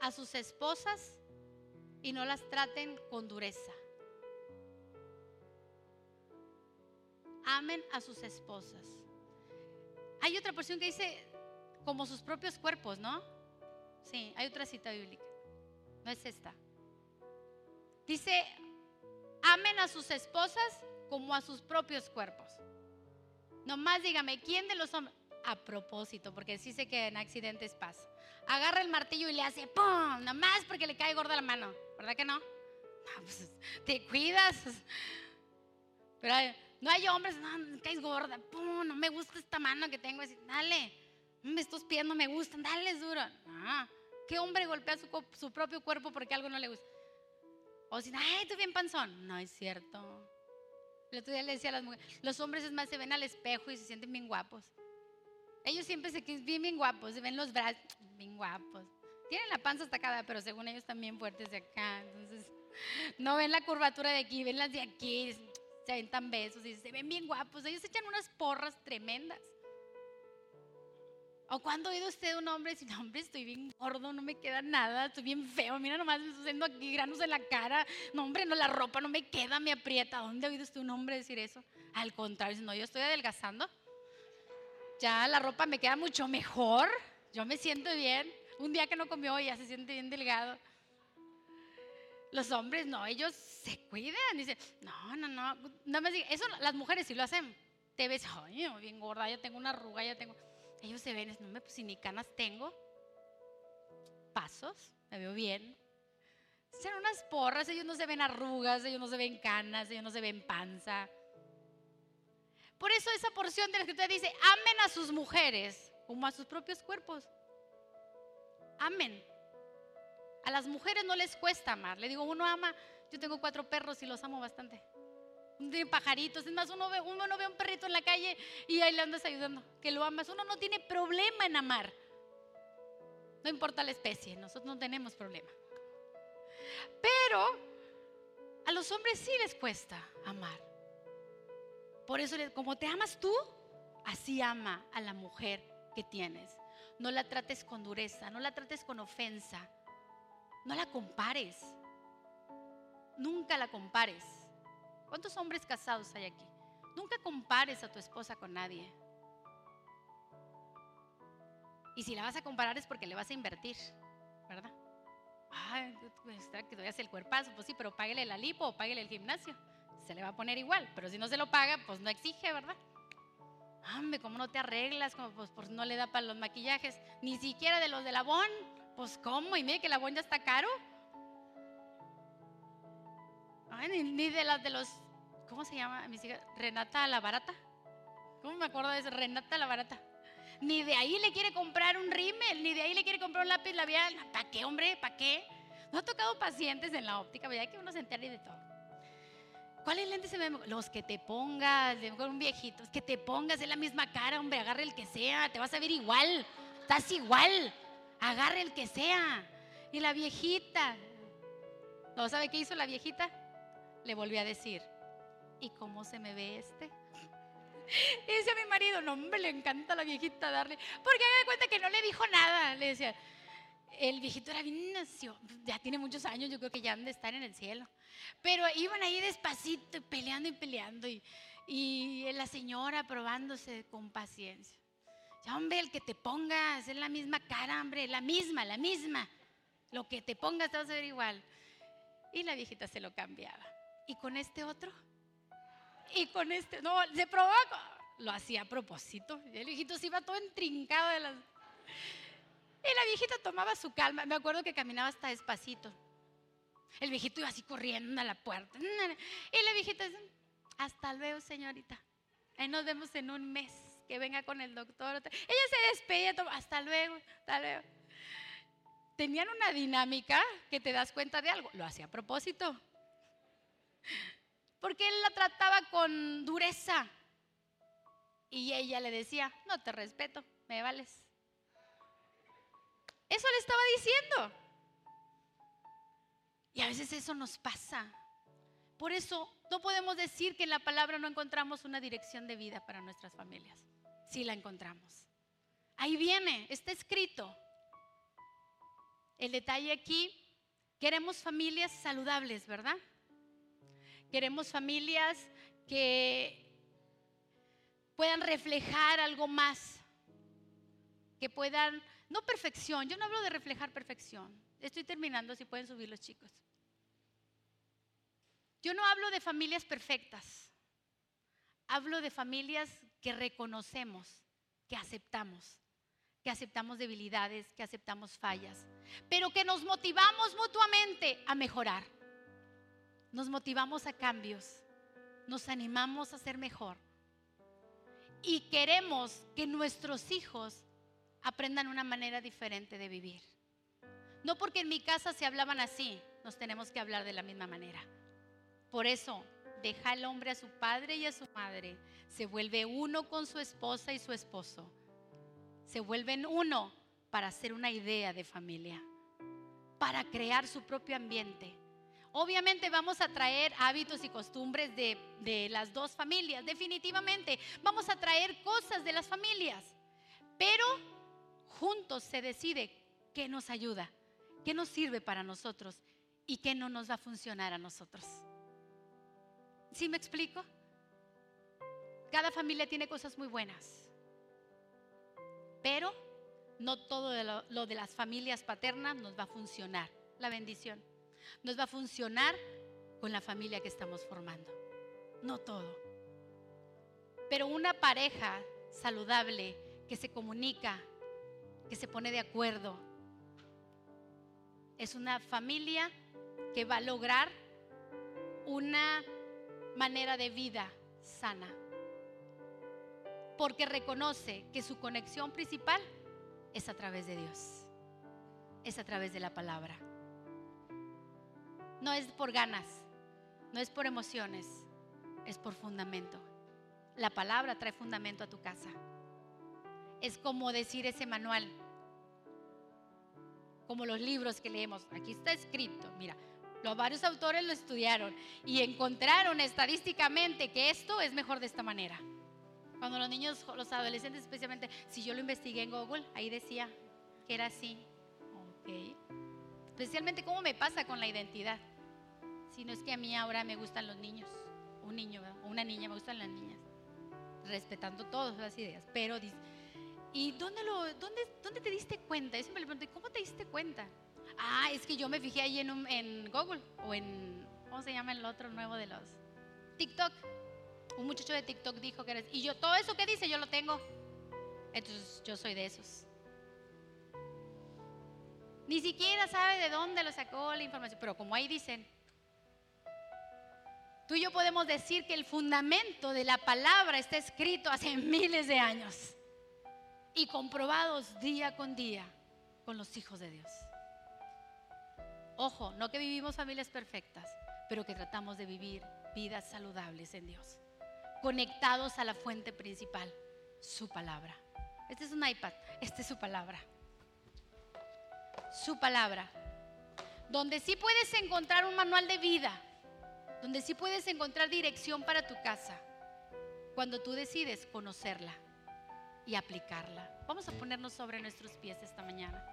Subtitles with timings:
[0.00, 1.18] a sus esposas
[2.02, 3.72] y no las traten con dureza.
[7.46, 8.84] Amen a sus esposas.
[10.20, 11.24] Hay otra porción que dice
[11.84, 13.22] como sus propios cuerpos, ¿no?
[14.04, 15.24] Sí, hay otra cita bíblica.
[16.04, 16.54] No es esta.
[18.06, 18.44] Dice,
[19.42, 22.50] amen a sus esposas como a sus propios cuerpos.
[23.64, 25.14] Nomás dígame, ¿quién de los hombres?
[25.44, 28.06] A propósito, porque sí sé que en accidentes pasa.
[28.46, 30.22] Agarra el martillo y le hace ¡pum!
[30.22, 31.74] Nomás porque le cae gorda la mano.
[31.98, 32.40] ¿Verdad que no?
[33.22, 33.52] Pues,
[33.84, 34.56] te cuidas.
[36.20, 36.34] Pero
[36.80, 38.38] no hay hombres, no, caes gorda.
[38.50, 38.86] ¡Pum!
[38.86, 40.22] No me gusta esta mano que tengo.
[40.22, 40.92] Así, dale.
[41.58, 42.62] Estos pies no me gustan.
[42.62, 43.20] Dale duro.
[43.46, 43.88] No.
[44.28, 46.86] ¿Qué hombre golpea su, su propio cuerpo porque algo no le gusta?
[47.90, 49.26] O si, ay, tú bien panzón.
[49.26, 50.28] No es cierto.
[51.12, 53.22] El otro día le decía a las mujeres, los hombres es más se ven al
[53.22, 54.64] espejo y se sienten bien guapos.
[55.64, 57.80] Ellos siempre se ven bien, bien guapos, se ven los brazos
[58.16, 58.86] bien guapos.
[59.28, 62.00] Tienen la panza estacada, pero según ellos también fuertes de acá.
[62.00, 62.50] Entonces,
[63.18, 65.32] no ven la curvatura de aquí, ven las de aquí,
[65.86, 67.64] se ven tan besos y se ven bien guapos.
[67.64, 69.38] Ellos echan unas porras tremendas.
[71.48, 74.62] ¿O cuando ha oído usted un hombre decir, hombre, estoy bien gordo, no me queda
[74.62, 78.24] nada, estoy bien feo, mira nomás, me estoy haciendo aquí granos en la cara, no,
[78.24, 80.20] hombre, no, la ropa no me queda, me aprieta.
[80.20, 81.62] ¿Dónde ha oído usted un hombre decir eso?
[81.92, 83.68] Al contrario, no, yo estoy adelgazando,
[85.02, 86.88] ya la ropa me queda mucho mejor,
[87.32, 88.32] yo me siento bien.
[88.60, 90.56] Un día que no comió ya se siente bien delgado.
[92.30, 94.36] Los hombres no, ellos se cuidan.
[94.36, 95.70] Dicen, no, no, no.
[95.84, 97.54] no me eso las mujeres sí lo hacen.
[97.96, 100.36] Te ves, ay, bien gorda, ya tengo una arruga, ya tengo.
[100.80, 102.72] Ellos se ven, no me, pues ni canas tengo.
[104.32, 105.76] Pasos, me veo bien.
[106.80, 110.10] Son unas porras, ellos no se ven arrugas, ellos no se ven canas, ellos no
[110.12, 111.10] se ven panza.
[112.82, 116.46] Por eso esa porción de la escritura dice, amen a sus mujeres como a sus
[116.46, 117.22] propios cuerpos.
[118.80, 119.24] Amen.
[120.44, 122.00] A las mujeres no les cuesta amar.
[122.00, 122.74] Le digo, uno ama,
[123.12, 124.82] yo tengo cuatro perros y los amo bastante.
[125.58, 128.80] Tiene pajaritos, es más, uno ve, uno no ve un perrito en la calle y
[128.80, 130.28] ahí le andas ayudando, que lo amas.
[130.28, 131.92] Uno no tiene problema en amar.
[133.44, 135.52] No importa la especie, nosotros no tenemos problema.
[137.00, 137.46] Pero
[138.66, 140.71] a los hombres sí les cuesta amar.
[142.06, 143.32] Por eso, como te amas tú,
[144.04, 145.62] así ama a la mujer
[145.94, 146.56] que tienes.
[146.98, 149.68] No la trates con dureza, no la trates con ofensa.
[150.64, 151.56] No la compares.
[153.18, 154.24] Nunca la compares.
[155.08, 156.46] ¿Cuántos hombres casados hay aquí?
[156.96, 158.92] Nunca compares a tu esposa con nadie.
[161.94, 163.76] Y si la vas a comparar es porque le vas a invertir,
[164.48, 164.72] ¿verdad?
[165.50, 165.94] Ay,
[166.70, 169.54] que te el cuerpazo, pues sí, pero páguele la lipo o páguele el gimnasio.
[170.06, 172.52] Se le va a poner igual, pero si no se lo paga, pues no exige,
[172.52, 172.76] ¿verdad?
[173.96, 175.14] Hombre, ¿cómo no te arreglas?
[175.14, 178.22] Como, pues, pues no le da para los maquillajes, ni siquiera de los de la
[178.22, 178.48] Bon.
[178.96, 180.68] Pues cómo, y mire que la Bon ya está caro.
[183.70, 184.88] Ay, ni, de las de los,
[185.48, 186.06] ¿cómo se llama?
[186.08, 186.40] Mis hijas?
[186.56, 187.52] Renata la barata.
[188.42, 189.10] ¿Cómo me acuerdo de eso?
[189.10, 190.00] Renata la barata.
[190.60, 193.48] Ni de ahí le quiere comprar un rímel, ni de ahí le quiere comprar un
[193.48, 194.14] lápiz labial.
[194.32, 194.96] ¿Para qué, hombre?
[195.00, 195.44] ¿Para qué?
[195.90, 197.70] No ha tocado pacientes en la óptica, ¿verdad?
[197.70, 198.61] Que uno se entere de todo.
[199.84, 200.58] ¿Cuáles lentes se ven?
[200.66, 204.60] Los que te pongas, con un viejito, que te pongas en la misma cara, hombre,
[204.60, 206.46] agarre el que sea, te vas a ver igual,
[206.80, 207.72] estás igual,
[208.20, 209.44] agarre el que sea.
[209.90, 210.96] Y la viejita,
[212.16, 213.28] ¿no sabe qué hizo la viejita?
[214.04, 214.82] Le volvió a decir,
[215.60, 216.88] ¿y cómo se me ve este?
[218.26, 221.44] Y dice a mi marido, no, hombre, le encanta la viejita darle, porque me da
[221.44, 222.74] cuenta que no le dijo nada.
[222.76, 223.14] Le decía,
[223.98, 227.10] el viejito era bien nació, ya tiene muchos años, yo creo que ya han de
[227.10, 227.88] estar en el cielo.
[228.40, 231.08] Pero iban ahí despacito, peleando y peleando,
[231.66, 234.78] y, la señora probándose con paciencia.
[235.44, 239.28] Ya, hombre, el que te pongas es la misma cara, hombre, la misma, la misma.
[239.90, 241.42] Lo que te pongas te vas a ver igual.
[242.32, 243.64] Y la viejita se lo cambiaba.
[244.06, 244.92] ¿Y con este otro?
[246.14, 249.40] Y con este, no, se probaba, lo hacía a propósito.
[249.52, 251.36] El viejito se iba todo intrincado de las...
[252.84, 254.26] Y la viejita tomaba su calma.
[254.26, 255.92] Me acuerdo que caminaba hasta despacito.
[257.00, 258.78] El viejito iba así corriendo a la puerta.
[258.78, 260.30] Y la viejita dice,
[260.78, 262.00] hasta luego, señorita.
[262.58, 263.72] Ahí nos vemos en un mes,
[264.06, 265.16] que venga con el doctor.
[265.16, 267.82] Ella se despedía, hasta luego, hasta luego.
[269.16, 271.70] Tenían una dinámica que te das cuenta de algo.
[271.74, 272.78] Lo hacía a propósito.
[274.80, 277.08] Porque él la trataba con dureza.
[278.50, 281.21] Y ella le decía, no te respeto, me vales.
[283.32, 284.52] Eso le estaba diciendo.
[286.74, 288.12] Y a veces eso nos pasa.
[288.98, 292.84] Por eso no podemos decir que en la palabra no encontramos una dirección de vida
[292.84, 293.78] para nuestras familias.
[294.30, 295.26] Sí la encontramos.
[295.96, 297.56] Ahí viene, está escrito.
[299.38, 300.30] El detalle aquí,
[301.00, 302.96] queremos familias saludables, ¿verdad?
[304.30, 305.38] Queremos familias
[305.88, 306.62] que
[308.14, 310.04] puedan reflejar algo más,
[311.40, 312.02] que puedan,
[312.32, 316.50] no perfección, yo no hablo de reflejar perfección, estoy terminando, si pueden subir los chicos.
[318.82, 320.72] Yo no hablo de familias perfectas,
[321.88, 322.88] hablo de familias
[323.20, 324.42] que reconocemos,
[324.88, 325.78] que aceptamos,
[326.42, 328.86] que aceptamos debilidades, que aceptamos fallas,
[329.28, 332.02] pero que nos motivamos mutuamente a mejorar.
[333.30, 334.82] Nos motivamos a cambios,
[335.46, 336.96] nos animamos a ser mejor
[338.42, 340.82] y queremos que nuestros hijos
[341.42, 343.42] aprendan una manera diferente de vivir.
[344.44, 347.66] No porque en mi casa se hablaban así, nos tenemos que hablar de la misma
[347.66, 348.04] manera.
[348.90, 349.44] Por eso,
[349.82, 351.96] deja el hombre a su padre y a su madre,
[352.28, 354.90] se vuelve uno con su esposa y su esposo.
[355.84, 356.92] Se vuelven uno
[357.30, 359.02] para hacer una idea de familia,
[359.98, 361.74] para crear su propio ambiente.
[362.32, 367.58] Obviamente vamos a traer hábitos y costumbres de, de, las dos familias, definitivamente.
[367.82, 369.84] Vamos a traer cosas de las familias,
[370.56, 370.84] pero
[371.78, 372.90] juntos se decide
[373.34, 374.10] qué nos ayuda,
[374.64, 375.96] qué nos sirve para nosotros
[376.46, 378.24] y qué no nos va a funcionar a nosotros.
[379.92, 380.64] ¿Sí me explico?
[382.30, 384.10] Cada familia tiene cosas muy buenas,
[385.82, 386.12] pero
[386.78, 390.10] no todo lo, de las familias paternas nos va a funcionar.
[390.38, 391.02] La bendición
[391.62, 392.54] nos va a funcionar
[393.20, 394.72] con la familia que estamos formando.
[395.42, 395.94] No todo.
[397.50, 399.76] Pero una pareja saludable
[400.08, 401.00] que se comunica,
[401.92, 402.98] que se pone de acuerdo,
[404.96, 406.10] es una familia
[406.72, 407.50] que va a lograr
[408.64, 409.22] una
[409.94, 410.90] manera de vida
[411.20, 411.68] sana.
[413.58, 416.00] Porque reconoce que su conexión principal
[416.72, 417.84] es a través de Dios.
[418.84, 419.94] Es a través de la palabra.
[422.00, 422.86] No es por ganas,
[423.74, 424.66] no es por emociones,
[425.44, 426.40] es por fundamento.
[427.16, 428.88] La palabra trae fundamento a tu casa.
[430.22, 431.68] Es como decir ese manual,
[433.86, 435.06] como los libros que leemos.
[435.10, 436.36] Aquí está escrito, mira,
[436.82, 442.18] los varios autores lo estudiaron y encontraron estadísticamente que esto es mejor de esta manera.
[442.98, 446.88] Cuando los niños, los adolescentes especialmente, si yo lo investigué en Google, ahí decía
[447.46, 447.98] que era así.
[448.54, 449.16] Ok.
[449.90, 451.78] Especialmente cómo me pasa con la identidad.
[452.74, 454.48] Si no es que a mí ahora me gustan los niños,
[455.04, 456.78] un niño o una niña, me gustan las niñas,
[457.66, 459.04] respetando todas las ideas.
[459.12, 459.36] Pero,
[460.32, 462.56] ¿y dónde, lo, dónde, dónde te diste cuenta?
[462.56, 464.06] Yo siempre le pregunto, ¿cómo te diste cuenta?
[464.58, 468.32] Ah, es que yo me fijé ahí en, en Google o en, ¿cómo se llama
[468.32, 469.22] el otro nuevo de los?
[469.98, 470.32] TikTok.
[471.18, 473.66] Un muchacho de TikTok dijo que eres, y yo todo eso que dice yo lo
[473.66, 474.00] tengo.
[474.92, 476.26] Entonces yo soy de esos.
[478.86, 482.06] Ni siquiera sabe de dónde lo sacó la información, pero como ahí dicen,
[484.26, 488.66] tú y yo podemos decir que el fundamento de la palabra está escrito hace miles
[488.66, 489.34] de años
[490.34, 492.24] y comprobados día con día
[492.84, 493.70] con los hijos de Dios.
[495.56, 497.48] Ojo, no que vivimos familias perfectas,
[497.88, 499.02] pero que tratamos de vivir
[499.34, 500.78] vidas saludables en Dios,
[501.42, 503.32] conectados a la fuente principal,
[503.80, 504.56] su palabra.
[505.08, 506.78] Este es un iPad, esta es su palabra.
[508.72, 509.50] Su palabra.
[510.48, 512.72] Donde sí puedes encontrar un manual de vida,
[513.60, 516.00] donde sí puedes encontrar dirección para tu casa,
[516.94, 518.52] cuando tú decides conocerla
[519.46, 520.28] y aplicarla.
[520.46, 522.64] Vamos a ponernos sobre nuestros pies esta mañana.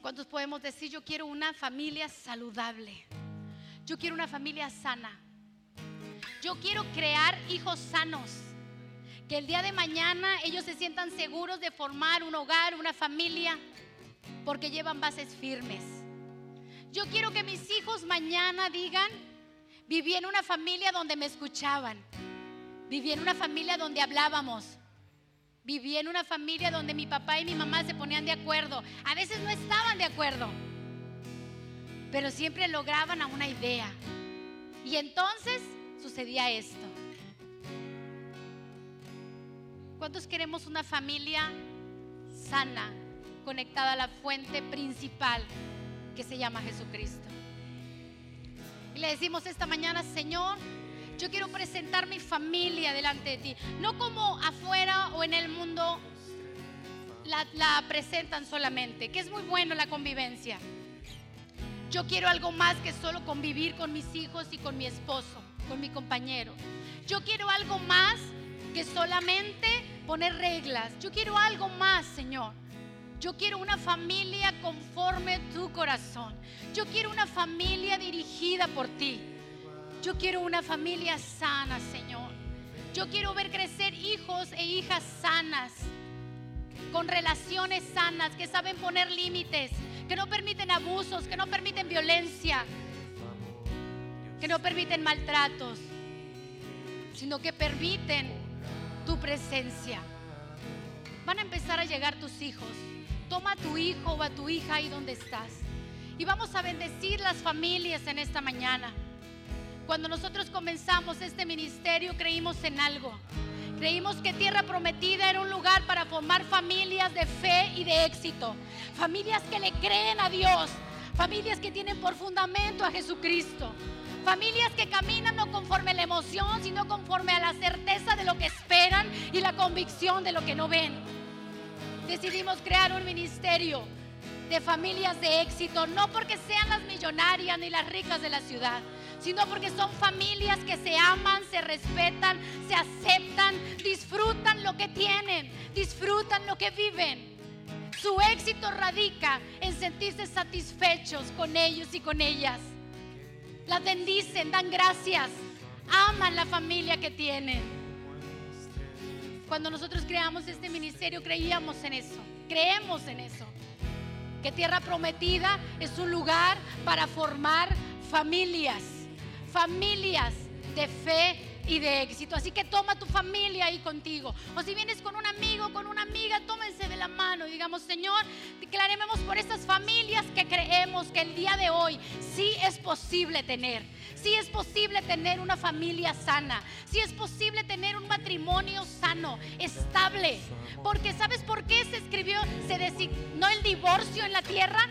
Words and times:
¿Cuántos 0.00 0.26
podemos 0.26 0.60
decir, 0.60 0.90
yo 0.90 1.02
quiero 1.02 1.26
una 1.26 1.54
familia 1.54 2.08
saludable? 2.08 3.06
Yo 3.84 3.98
quiero 3.98 4.14
una 4.14 4.28
familia 4.28 4.68
sana. 4.68 5.18
Yo 6.42 6.56
quiero 6.60 6.84
crear 6.92 7.38
hijos 7.48 7.78
sanos. 7.78 8.30
Que 9.28 9.38
el 9.38 9.46
día 9.46 9.62
de 9.62 9.72
mañana 9.72 10.28
ellos 10.44 10.64
se 10.64 10.74
sientan 10.74 11.10
seguros 11.10 11.58
de 11.58 11.70
formar 11.70 12.22
un 12.22 12.34
hogar, 12.34 12.74
una 12.74 12.92
familia, 12.92 13.58
porque 14.44 14.70
llevan 14.70 15.00
bases 15.00 15.34
firmes. 15.34 15.82
Yo 16.92 17.06
quiero 17.06 17.32
que 17.32 17.42
mis 17.42 17.70
hijos 17.70 18.04
mañana 18.04 18.68
digan, 18.68 19.10
viví 19.86 20.14
en 20.14 20.26
una 20.26 20.42
familia 20.42 20.92
donde 20.92 21.16
me 21.16 21.26
escuchaban. 21.26 22.04
Viví 22.94 23.10
en 23.10 23.18
una 23.18 23.34
familia 23.34 23.76
donde 23.76 24.00
hablábamos. 24.00 24.64
Viví 25.64 25.96
en 25.96 26.06
una 26.06 26.22
familia 26.22 26.70
donde 26.70 26.94
mi 26.94 27.08
papá 27.08 27.40
y 27.40 27.44
mi 27.44 27.56
mamá 27.56 27.82
se 27.82 27.92
ponían 27.92 28.24
de 28.24 28.30
acuerdo. 28.30 28.84
A 29.04 29.16
veces 29.16 29.40
no 29.40 29.50
estaban 29.50 29.98
de 29.98 30.04
acuerdo, 30.04 30.46
pero 32.12 32.30
siempre 32.30 32.68
lograban 32.68 33.20
a 33.20 33.26
una 33.26 33.48
idea. 33.48 33.90
Y 34.84 34.94
entonces 34.94 35.60
sucedía 36.00 36.52
esto. 36.52 36.86
¿Cuántos 39.98 40.28
queremos 40.28 40.68
una 40.68 40.84
familia 40.84 41.50
sana, 42.48 42.92
conectada 43.44 43.94
a 43.94 43.96
la 43.96 44.08
fuente 44.22 44.62
principal 44.62 45.42
que 46.14 46.22
se 46.22 46.38
llama 46.38 46.62
Jesucristo? 46.62 47.26
Y 48.94 49.00
le 49.00 49.08
decimos 49.08 49.46
esta 49.46 49.66
mañana, 49.66 50.04
Señor, 50.04 50.58
yo 51.18 51.30
quiero 51.30 51.48
presentar 51.48 52.06
mi 52.06 52.18
familia 52.18 52.92
delante 52.92 53.30
de 53.30 53.38
ti, 53.38 53.56
no 53.80 53.96
como 53.98 54.38
afuera 54.38 55.08
o 55.14 55.24
en 55.24 55.34
el 55.34 55.48
mundo 55.48 56.00
la, 57.24 57.46
la 57.54 57.84
presentan 57.88 58.44
solamente, 58.46 59.10
que 59.10 59.20
es 59.20 59.30
muy 59.30 59.42
bueno 59.42 59.74
la 59.74 59.86
convivencia. 59.86 60.58
Yo 61.90 62.06
quiero 62.06 62.28
algo 62.28 62.50
más 62.50 62.76
que 62.78 62.92
solo 62.92 63.24
convivir 63.24 63.76
con 63.76 63.92
mis 63.92 64.14
hijos 64.14 64.48
y 64.50 64.58
con 64.58 64.76
mi 64.76 64.86
esposo, 64.86 65.40
con 65.68 65.80
mi 65.80 65.90
compañero. 65.90 66.52
Yo 67.06 67.22
quiero 67.22 67.48
algo 67.48 67.78
más 67.78 68.16
que 68.72 68.84
solamente 68.84 69.68
poner 70.06 70.34
reglas. 70.34 70.92
Yo 71.00 71.12
quiero 71.12 71.38
algo 71.38 71.68
más, 71.68 72.04
Señor. 72.04 72.52
Yo 73.20 73.36
quiero 73.36 73.58
una 73.58 73.78
familia 73.78 74.52
conforme 74.60 75.38
tu 75.54 75.70
corazón. 75.72 76.34
Yo 76.74 76.84
quiero 76.86 77.10
una 77.10 77.26
familia 77.26 77.96
dirigida 77.96 78.66
por 78.68 78.88
ti. 78.88 79.33
Yo 80.04 80.18
quiero 80.18 80.40
una 80.40 80.60
familia 80.60 81.16
sana, 81.16 81.80
Señor. 81.80 82.30
Yo 82.92 83.08
quiero 83.08 83.32
ver 83.32 83.50
crecer 83.50 83.94
hijos 83.94 84.52
e 84.52 84.62
hijas 84.62 85.02
sanas, 85.22 85.72
con 86.92 87.08
relaciones 87.08 87.82
sanas, 87.94 88.32
que 88.36 88.46
saben 88.46 88.76
poner 88.76 89.10
límites, 89.10 89.70
que 90.06 90.14
no 90.14 90.26
permiten 90.26 90.70
abusos, 90.70 91.24
que 91.24 91.38
no 91.38 91.46
permiten 91.46 91.88
violencia, 91.88 92.66
que 94.42 94.46
no 94.46 94.58
permiten 94.58 95.02
maltratos, 95.02 95.78
sino 97.14 97.38
que 97.38 97.54
permiten 97.54 98.30
tu 99.06 99.18
presencia. 99.18 100.00
Van 101.24 101.38
a 101.38 101.42
empezar 101.42 101.80
a 101.80 101.86
llegar 101.86 102.14
tus 102.16 102.42
hijos. 102.42 102.68
Toma 103.30 103.52
a 103.52 103.56
tu 103.56 103.78
hijo 103.78 104.12
o 104.12 104.22
a 104.22 104.28
tu 104.28 104.50
hija 104.50 104.74
ahí 104.74 104.90
donde 104.90 105.12
estás. 105.12 105.50
Y 106.18 106.26
vamos 106.26 106.54
a 106.54 106.60
bendecir 106.60 107.20
las 107.20 107.38
familias 107.38 108.06
en 108.06 108.18
esta 108.18 108.42
mañana. 108.42 108.92
Cuando 109.86 110.08
nosotros 110.08 110.48
comenzamos 110.48 111.20
este 111.20 111.44
ministerio 111.44 112.16
creímos 112.16 112.62
en 112.64 112.80
algo. 112.80 113.12
Creímos 113.78 114.16
que 114.16 114.32
Tierra 114.32 114.62
Prometida 114.62 115.28
era 115.28 115.42
un 115.42 115.50
lugar 115.50 115.82
para 115.86 116.06
formar 116.06 116.42
familias 116.44 117.12
de 117.12 117.26
fe 117.26 117.70
y 117.76 117.84
de 117.84 118.06
éxito. 118.06 118.56
Familias 118.96 119.42
que 119.50 119.58
le 119.58 119.72
creen 119.72 120.20
a 120.20 120.30
Dios. 120.30 120.70
Familias 121.16 121.58
que 121.58 121.70
tienen 121.70 122.00
por 122.00 122.14
fundamento 122.14 122.82
a 122.82 122.90
Jesucristo. 122.90 123.74
Familias 124.24 124.72
que 124.72 124.88
caminan 124.88 125.36
no 125.36 125.52
conforme 125.52 125.90
a 125.90 125.94
la 125.94 126.02
emoción, 126.04 126.62
sino 126.62 126.88
conforme 126.88 127.32
a 127.32 127.40
la 127.40 127.52
certeza 127.52 128.16
de 128.16 128.24
lo 128.24 128.38
que 128.38 128.46
esperan 128.46 129.06
y 129.34 129.40
la 129.40 129.52
convicción 129.52 130.24
de 130.24 130.32
lo 130.32 130.42
que 130.46 130.54
no 130.54 130.66
ven. 130.66 130.94
Decidimos 132.08 132.58
crear 132.64 132.92
un 132.92 133.04
ministerio 133.04 133.82
de 134.48 134.60
familias 134.62 135.20
de 135.20 135.42
éxito, 135.42 135.86
no 135.86 136.08
porque 136.08 136.38
sean 136.38 136.68
las 136.70 136.82
millonarias 136.82 137.58
ni 137.58 137.68
las 137.68 137.86
ricas 137.90 138.22
de 138.22 138.30
la 138.30 138.40
ciudad, 138.40 138.80
sino 139.24 139.46
porque 139.46 139.70
son 139.70 139.90
familias 139.92 140.58
que 140.66 140.76
se 140.76 140.98
aman, 140.98 141.42
se 141.50 141.62
respetan, 141.62 142.38
se 142.68 142.74
aceptan, 142.74 143.54
disfrutan 143.82 144.62
lo 144.62 144.76
que 144.76 144.88
tienen, 144.88 145.50
disfrutan 145.74 146.46
lo 146.46 146.56
que 146.58 146.70
viven. 146.70 147.34
Su 147.98 148.20
éxito 148.20 148.70
radica 148.70 149.40
en 149.62 149.74
sentirse 149.74 150.26
satisfechos 150.26 151.24
con 151.38 151.56
ellos 151.56 151.88
y 151.94 152.00
con 152.00 152.20
ellas. 152.20 152.60
Las 153.66 153.82
bendicen, 153.82 154.50
dan 154.50 154.70
gracias, 154.70 155.30
aman 155.90 156.36
la 156.36 156.44
familia 156.44 156.98
que 156.98 157.10
tienen. 157.10 157.62
Cuando 159.48 159.70
nosotros 159.70 160.04
creamos 160.06 160.46
este 160.48 160.68
ministerio 160.68 161.22
creíamos 161.22 161.82
en 161.82 161.94
eso, 161.94 162.20
creemos 162.46 163.06
en 163.06 163.20
eso. 163.20 163.46
Que 164.42 164.52
Tierra 164.52 164.80
Prometida 164.80 165.58
es 165.80 165.98
un 165.98 166.10
lugar 166.10 166.58
para 166.84 167.06
formar 167.06 167.70
familias, 168.10 168.82
familias 169.54 170.34
de 170.74 170.88
fe 170.88 171.38
y 171.68 171.78
de 171.78 172.02
éxito. 172.02 172.34
Así 172.34 172.50
que 172.50 172.64
toma 172.64 172.98
tu 172.98 173.06
familia 173.06 173.66
ahí 173.66 173.78
contigo. 173.78 174.34
O 174.56 174.62
si 174.62 174.74
vienes 174.74 175.00
con 175.00 175.14
un 175.14 175.24
amigo, 175.24 175.72
con 175.72 175.86
una 175.86 176.02
amiga, 176.02 176.40
tómense 176.44 176.88
de 176.88 176.96
la 176.96 177.06
mano 177.06 177.46
y 177.46 177.52
digamos, 177.52 177.82
Señor, 177.82 178.20
declaremos 178.60 179.20
por 179.20 179.38
estas 179.38 179.60
familias 179.60 180.24
que 180.34 180.46
creemos 180.46 181.06
que 181.12 181.20
el 181.20 181.36
día 181.36 181.56
de 181.56 181.70
hoy 181.70 182.00
sí 182.34 182.50
es 182.64 182.78
posible 182.78 183.44
tener. 183.44 183.84
Sí 184.16 184.34
es 184.34 184.48
posible 184.48 185.02
tener 185.02 185.38
una 185.38 185.56
familia 185.56 186.14
sana. 186.14 186.60
Sí 186.84 186.98
es 186.98 187.12
posible 187.12 187.62
tener 187.62 187.96
un 187.96 188.08
matrimonio 188.08 188.84
sano, 188.84 189.38
estable. 189.60 190.40
Porque 190.82 191.12
¿sabes 191.12 191.42
por 191.44 191.62
qué 191.64 191.84
se 191.84 191.98
escribió, 191.98 192.40
se 192.66 192.76
designó 192.76 193.48
el 193.48 193.62
divorcio 193.62 194.24
en 194.24 194.32
la 194.32 194.42
tierra? 194.42 194.88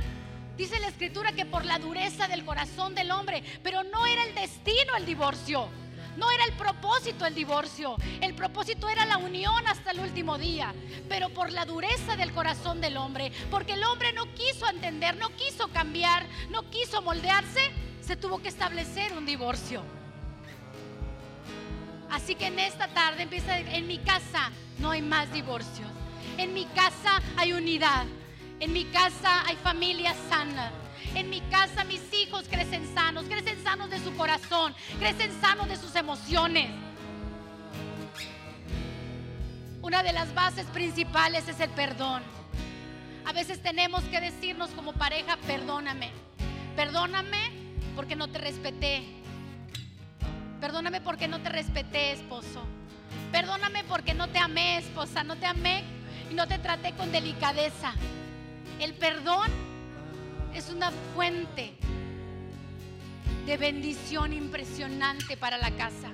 Dice 0.58 0.80
la 0.80 0.88
escritura 0.88 1.32
que 1.32 1.46
por 1.46 1.66
la 1.66 1.80
dureza 1.80 2.28
del 2.28 2.46
corazón 2.46 2.94
del 2.94 3.10
hombre, 3.12 3.44
pero 3.64 3.84
no 3.84 4.06
era 4.06 4.24
el 4.24 4.36
destino 4.36 4.96
el 4.96 5.06
divorcio. 5.06 5.70
No 6.16 6.30
era 6.30 6.46
el 6.46 6.54
propósito 6.54 7.26
el 7.26 7.34
divorcio, 7.34 7.96
el 8.22 8.36
propósito 8.36 8.88
era 8.88 9.04
la 9.04 9.18
unión 9.18 9.66
hasta 9.68 9.90
el 9.90 10.00
último 10.00 10.38
día, 10.38 10.72
pero 11.10 11.30
por 11.30 11.52
la 11.52 11.66
dureza 11.66 12.16
del 12.16 12.32
corazón 12.34 12.82
del 12.82 12.98
hombre, 12.98 13.32
porque 13.50 13.74
el 13.74 13.84
hombre 13.84 14.14
no 14.14 14.32
quiso 14.36 14.70
entender, 14.70 15.18
no 15.18 15.30
quiso 15.30 15.70
cambiar, 15.70 16.28
no 16.52 16.70
quiso 16.70 17.02
moldearse, 17.02 17.72
se 18.02 18.16
tuvo 18.16 18.40
que 18.40 18.50
establecer 18.50 19.14
un 19.14 19.26
divorcio. 19.26 19.82
Así 22.12 22.36
que 22.36 22.46
en 22.46 22.60
esta 22.60 22.88
tarde 22.90 23.24
empieza, 23.24 23.58
en 23.58 23.88
mi 23.88 23.98
casa 23.98 24.52
no 24.78 24.92
hay 24.92 25.02
más 25.02 25.34
divorcios, 25.34 25.90
en 26.38 26.54
mi 26.54 26.66
casa 26.66 27.24
hay 27.38 27.54
unidad, 27.54 28.06
en 28.64 28.72
mi 28.72 28.86
casa 28.86 29.44
hay 29.46 29.56
familia 29.58 30.16
sana 30.30 30.72
en 31.16 31.30
mi 31.30 31.42
casa 31.42 31.84
mis 31.84 32.02
hijos 32.14 32.46
crecen 32.50 32.92
sanos, 32.94 33.26
crecen 33.26 33.62
sanos 33.64 33.90
de 33.90 34.00
su 34.00 34.16
corazón, 34.16 34.74
crecen 34.98 35.32
sanos 35.42 35.68
de 35.70 35.76
sus 35.76 35.96
emociones. 35.96 36.72
Una 39.82 40.02
de 40.02 40.12
las 40.12 40.34
bases 40.34 40.66
principales 40.68 41.48
es 41.48 41.60
el 41.60 41.70
perdón. 41.70 42.24
A 43.26 43.34
veces 43.34 43.62
tenemos 43.62 44.04
que 44.06 44.20
decirnos 44.22 44.72
como 44.72 44.94
pareja, 44.94 45.38
perdóname. 45.46 46.10
Perdóname 46.76 47.52
porque 47.96 48.16
no 48.16 48.28
te 48.28 48.40
respeté. 48.40 49.04
Perdóname 50.60 51.00
porque 51.00 51.28
no 51.28 51.40
te 51.42 51.50
respeté, 51.50 52.14
esposo. 52.14 52.66
Perdóname 53.32 53.84
porque 53.84 54.16
no 54.16 54.30
te 54.30 54.40
amé, 54.40 54.78
esposa. 54.78 55.24
No 55.24 55.36
te 55.36 55.46
amé 55.46 55.84
y 56.32 56.34
no 56.34 56.48
te 56.48 56.58
traté 56.58 56.94
con 56.94 57.12
delicadeza. 57.12 57.94
El 58.80 58.94
perdón 58.94 59.50
es 60.54 60.70
una 60.70 60.92
fuente 61.16 61.74
de 63.46 63.58
bendición 63.58 64.34
impresionante 64.34 65.38
para 65.38 65.58
la 65.58 65.72
casa. 65.72 66.10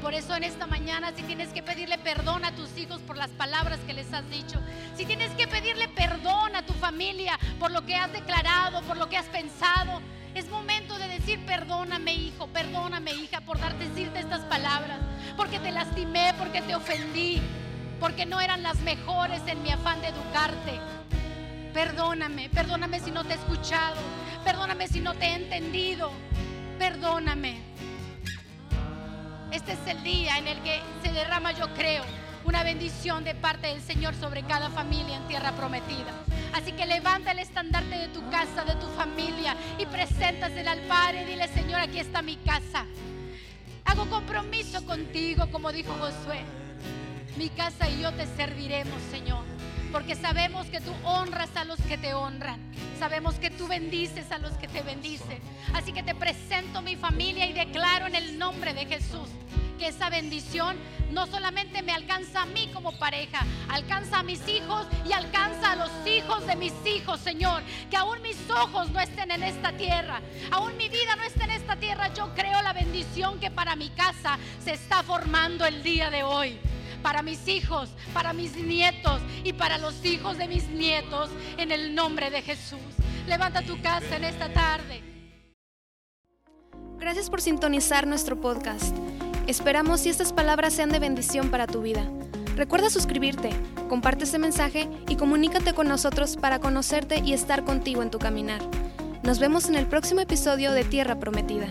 Por 0.00 0.12
eso 0.12 0.36
en 0.36 0.44
esta 0.44 0.66
mañana, 0.66 1.12
si 1.16 1.22
tienes 1.22 1.48
que 1.48 1.62
pedirle 1.62 1.96
perdón 1.98 2.44
a 2.44 2.54
tus 2.54 2.76
hijos 2.76 3.00
por 3.00 3.16
las 3.16 3.30
palabras 3.30 3.80
que 3.86 3.94
les 3.94 4.12
has 4.12 4.28
dicho, 4.28 4.60
si 4.96 5.06
tienes 5.06 5.30
que 5.32 5.48
pedirle 5.48 5.88
perdón 5.88 6.54
a 6.54 6.66
tu 6.66 6.74
familia 6.74 7.38
por 7.58 7.70
lo 7.70 7.86
que 7.86 7.96
has 7.96 8.12
declarado, 8.12 8.82
por 8.82 8.98
lo 8.98 9.08
que 9.08 9.16
has 9.16 9.26
pensado, 9.26 10.02
es 10.34 10.50
momento 10.50 10.98
de 10.98 11.08
decir 11.08 11.44
perdóname 11.46 12.14
hijo, 12.14 12.48
perdóname 12.48 13.12
hija 13.12 13.40
por 13.40 13.58
darte 13.58 13.88
decirte 13.88 14.18
estas 14.18 14.42
palabras, 14.42 14.98
porque 15.36 15.58
te 15.58 15.70
lastimé, 15.70 16.34
porque 16.38 16.60
te 16.60 16.74
ofendí, 16.74 17.40
porque 17.98 18.26
no 18.26 18.40
eran 18.40 18.62
las 18.62 18.80
mejores 18.80 19.40
en 19.46 19.62
mi 19.62 19.70
afán 19.70 20.00
de 20.02 20.08
educarte. 20.08 20.80
Perdóname, 21.74 22.48
perdóname 22.50 23.00
si 23.00 23.10
no 23.10 23.24
te 23.24 23.32
he 23.32 23.36
escuchado, 23.36 24.00
perdóname 24.44 24.86
si 24.86 25.00
no 25.00 25.12
te 25.14 25.24
he 25.24 25.34
entendido, 25.34 26.12
perdóname. 26.78 27.60
Este 29.50 29.72
es 29.72 29.80
el 29.88 30.04
día 30.04 30.38
en 30.38 30.46
el 30.46 30.62
que 30.62 30.80
se 31.02 31.10
derrama, 31.10 31.50
yo 31.50 31.74
creo, 31.74 32.04
una 32.44 32.62
bendición 32.62 33.24
de 33.24 33.34
parte 33.34 33.66
del 33.66 33.82
Señor 33.82 34.14
sobre 34.14 34.44
cada 34.44 34.70
familia 34.70 35.16
en 35.16 35.26
tierra 35.26 35.50
prometida. 35.50 36.12
Así 36.52 36.70
que 36.70 36.86
levanta 36.86 37.32
el 37.32 37.40
estandarte 37.40 37.98
de 37.98 38.08
tu 38.08 38.20
casa, 38.30 38.64
de 38.64 38.76
tu 38.76 38.86
familia 38.90 39.56
y 39.76 39.86
preséntasela 39.86 40.72
al 40.72 40.80
Padre. 40.82 41.26
Dile, 41.26 41.48
Señor, 41.48 41.80
aquí 41.80 41.98
está 41.98 42.22
mi 42.22 42.36
casa. 42.36 42.86
Hago 43.84 44.08
compromiso 44.08 44.86
contigo, 44.86 45.48
como 45.50 45.72
dijo 45.72 45.92
Josué. 45.94 46.44
Mi 47.36 47.48
casa 47.48 47.90
y 47.90 48.00
yo 48.00 48.12
te 48.12 48.26
serviremos, 48.36 49.02
Señor 49.10 49.53
porque 49.94 50.16
sabemos 50.16 50.66
que 50.66 50.80
tú 50.80 50.92
honras 51.04 51.50
a 51.54 51.64
los 51.64 51.78
que 51.82 51.96
te 51.96 52.14
honran. 52.14 52.58
Sabemos 52.98 53.36
que 53.36 53.48
tú 53.48 53.68
bendices 53.68 54.32
a 54.32 54.38
los 54.38 54.50
que 54.54 54.66
te 54.66 54.82
bendicen. 54.82 55.38
Así 55.72 55.92
que 55.92 56.02
te 56.02 56.16
presento 56.16 56.82
mi 56.82 56.96
familia 56.96 57.46
y 57.46 57.52
declaro 57.52 58.08
en 58.08 58.16
el 58.16 58.36
nombre 58.36 58.74
de 58.74 58.86
Jesús 58.86 59.28
que 59.78 59.86
esa 59.86 60.10
bendición 60.10 60.76
no 61.12 61.28
solamente 61.28 61.80
me 61.82 61.92
alcanza 61.92 62.42
a 62.42 62.46
mí 62.46 62.68
como 62.74 62.98
pareja, 62.98 63.46
alcanza 63.68 64.18
a 64.18 64.22
mis 64.24 64.40
hijos 64.48 64.84
y 65.08 65.12
alcanza 65.12 65.72
a 65.72 65.76
los 65.76 65.90
hijos 66.08 66.44
de 66.44 66.56
mis 66.56 66.74
hijos, 66.84 67.20
Señor. 67.20 67.62
Que 67.88 67.96
aún 67.96 68.20
mis 68.20 68.50
ojos 68.50 68.90
no 68.90 68.98
estén 68.98 69.30
en 69.30 69.44
esta 69.44 69.76
tierra, 69.76 70.20
aún 70.50 70.76
mi 70.76 70.88
vida 70.88 71.14
no 71.14 71.22
esté 71.22 71.44
en 71.44 71.52
esta 71.52 71.76
tierra. 71.76 72.12
Yo 72.14 72.34
creo 72.34 72.60
la 72.62 72.72
bendición 72.72 73.38
que 73.38 73.52
para 73.52 73.76
mi 73.76 73.90
casa 73.90 74.40
se 74.58 74.72
está 74.72 75.04
formando 75.04 75.64
el 75.64 75.84
día 75.84 76.10
de 76.10 76.24
hoy 76.24 76.58
para 77.04 77.22
mis 77.22 77.46
hijos, 77.48 77.90
para 78.14 78.32
mis 78.32 78.56
nietos 78.56 79.20
y 79.44 79.52
para 79.52 79.76
los 79.76 80.02
hijos 80.06 80.38
de 80.38 80.48
mis 80.48 80.70
nietos 80.70 81.28
en 81.58 81.70
el 81.70 81.94
nombre 81.94 82.30
de 82.30 82.40
Jesús. 82.40 82.80
Levanta 83.28 83.60
tu 83.60 83.78
casa 83.82 84.16
en 84.16 84.24
esta 84.24 84.50
tarde. 84.50 85.02
Gracias 86.98 87.28
por 87.28 87.42
sintonizar 87.42 88.06
nuestro 88.06 88.40
podcast. 88.40 88.96
Esperamos 89.46 90.00
si 90.00 90.08
estas 90.08 90.32
palabras 90.32 90.72
sean 90.72 90.88
de 90.88 90.98
bendición 90.98 91.50
para 91.50 91.66
tu 91.66 91.82
vida. 91.82 92.10
Recuerda 92.56 92.88
suscribirte, 92.88 93.50
comparte 93.90 94.24
este 94.24 94.38
mensaje 94.38 94.88
y 95.06 95.16
comunícate 95.16 95.74
con 95.74 95.86
nosotros 95.86 96.38
para 96.38 96.58
conocerte 96.58 97.18
y 97.18 97.34
estar 97.34 97.64
contigo 97.64 98.02
en 98.02 98.10
tu 98.10 98.18
caminar. 98.18 98.62
Nos 99.22 99.40
vemos 99.40 99.68
en 99.68 99.74
el 99.74 99.86
próximo 99.86 100.20
episodio 100.22 100.72
de 100.72 100.84
Tierra 100.84 101.20
Prometida. 101.20 101.68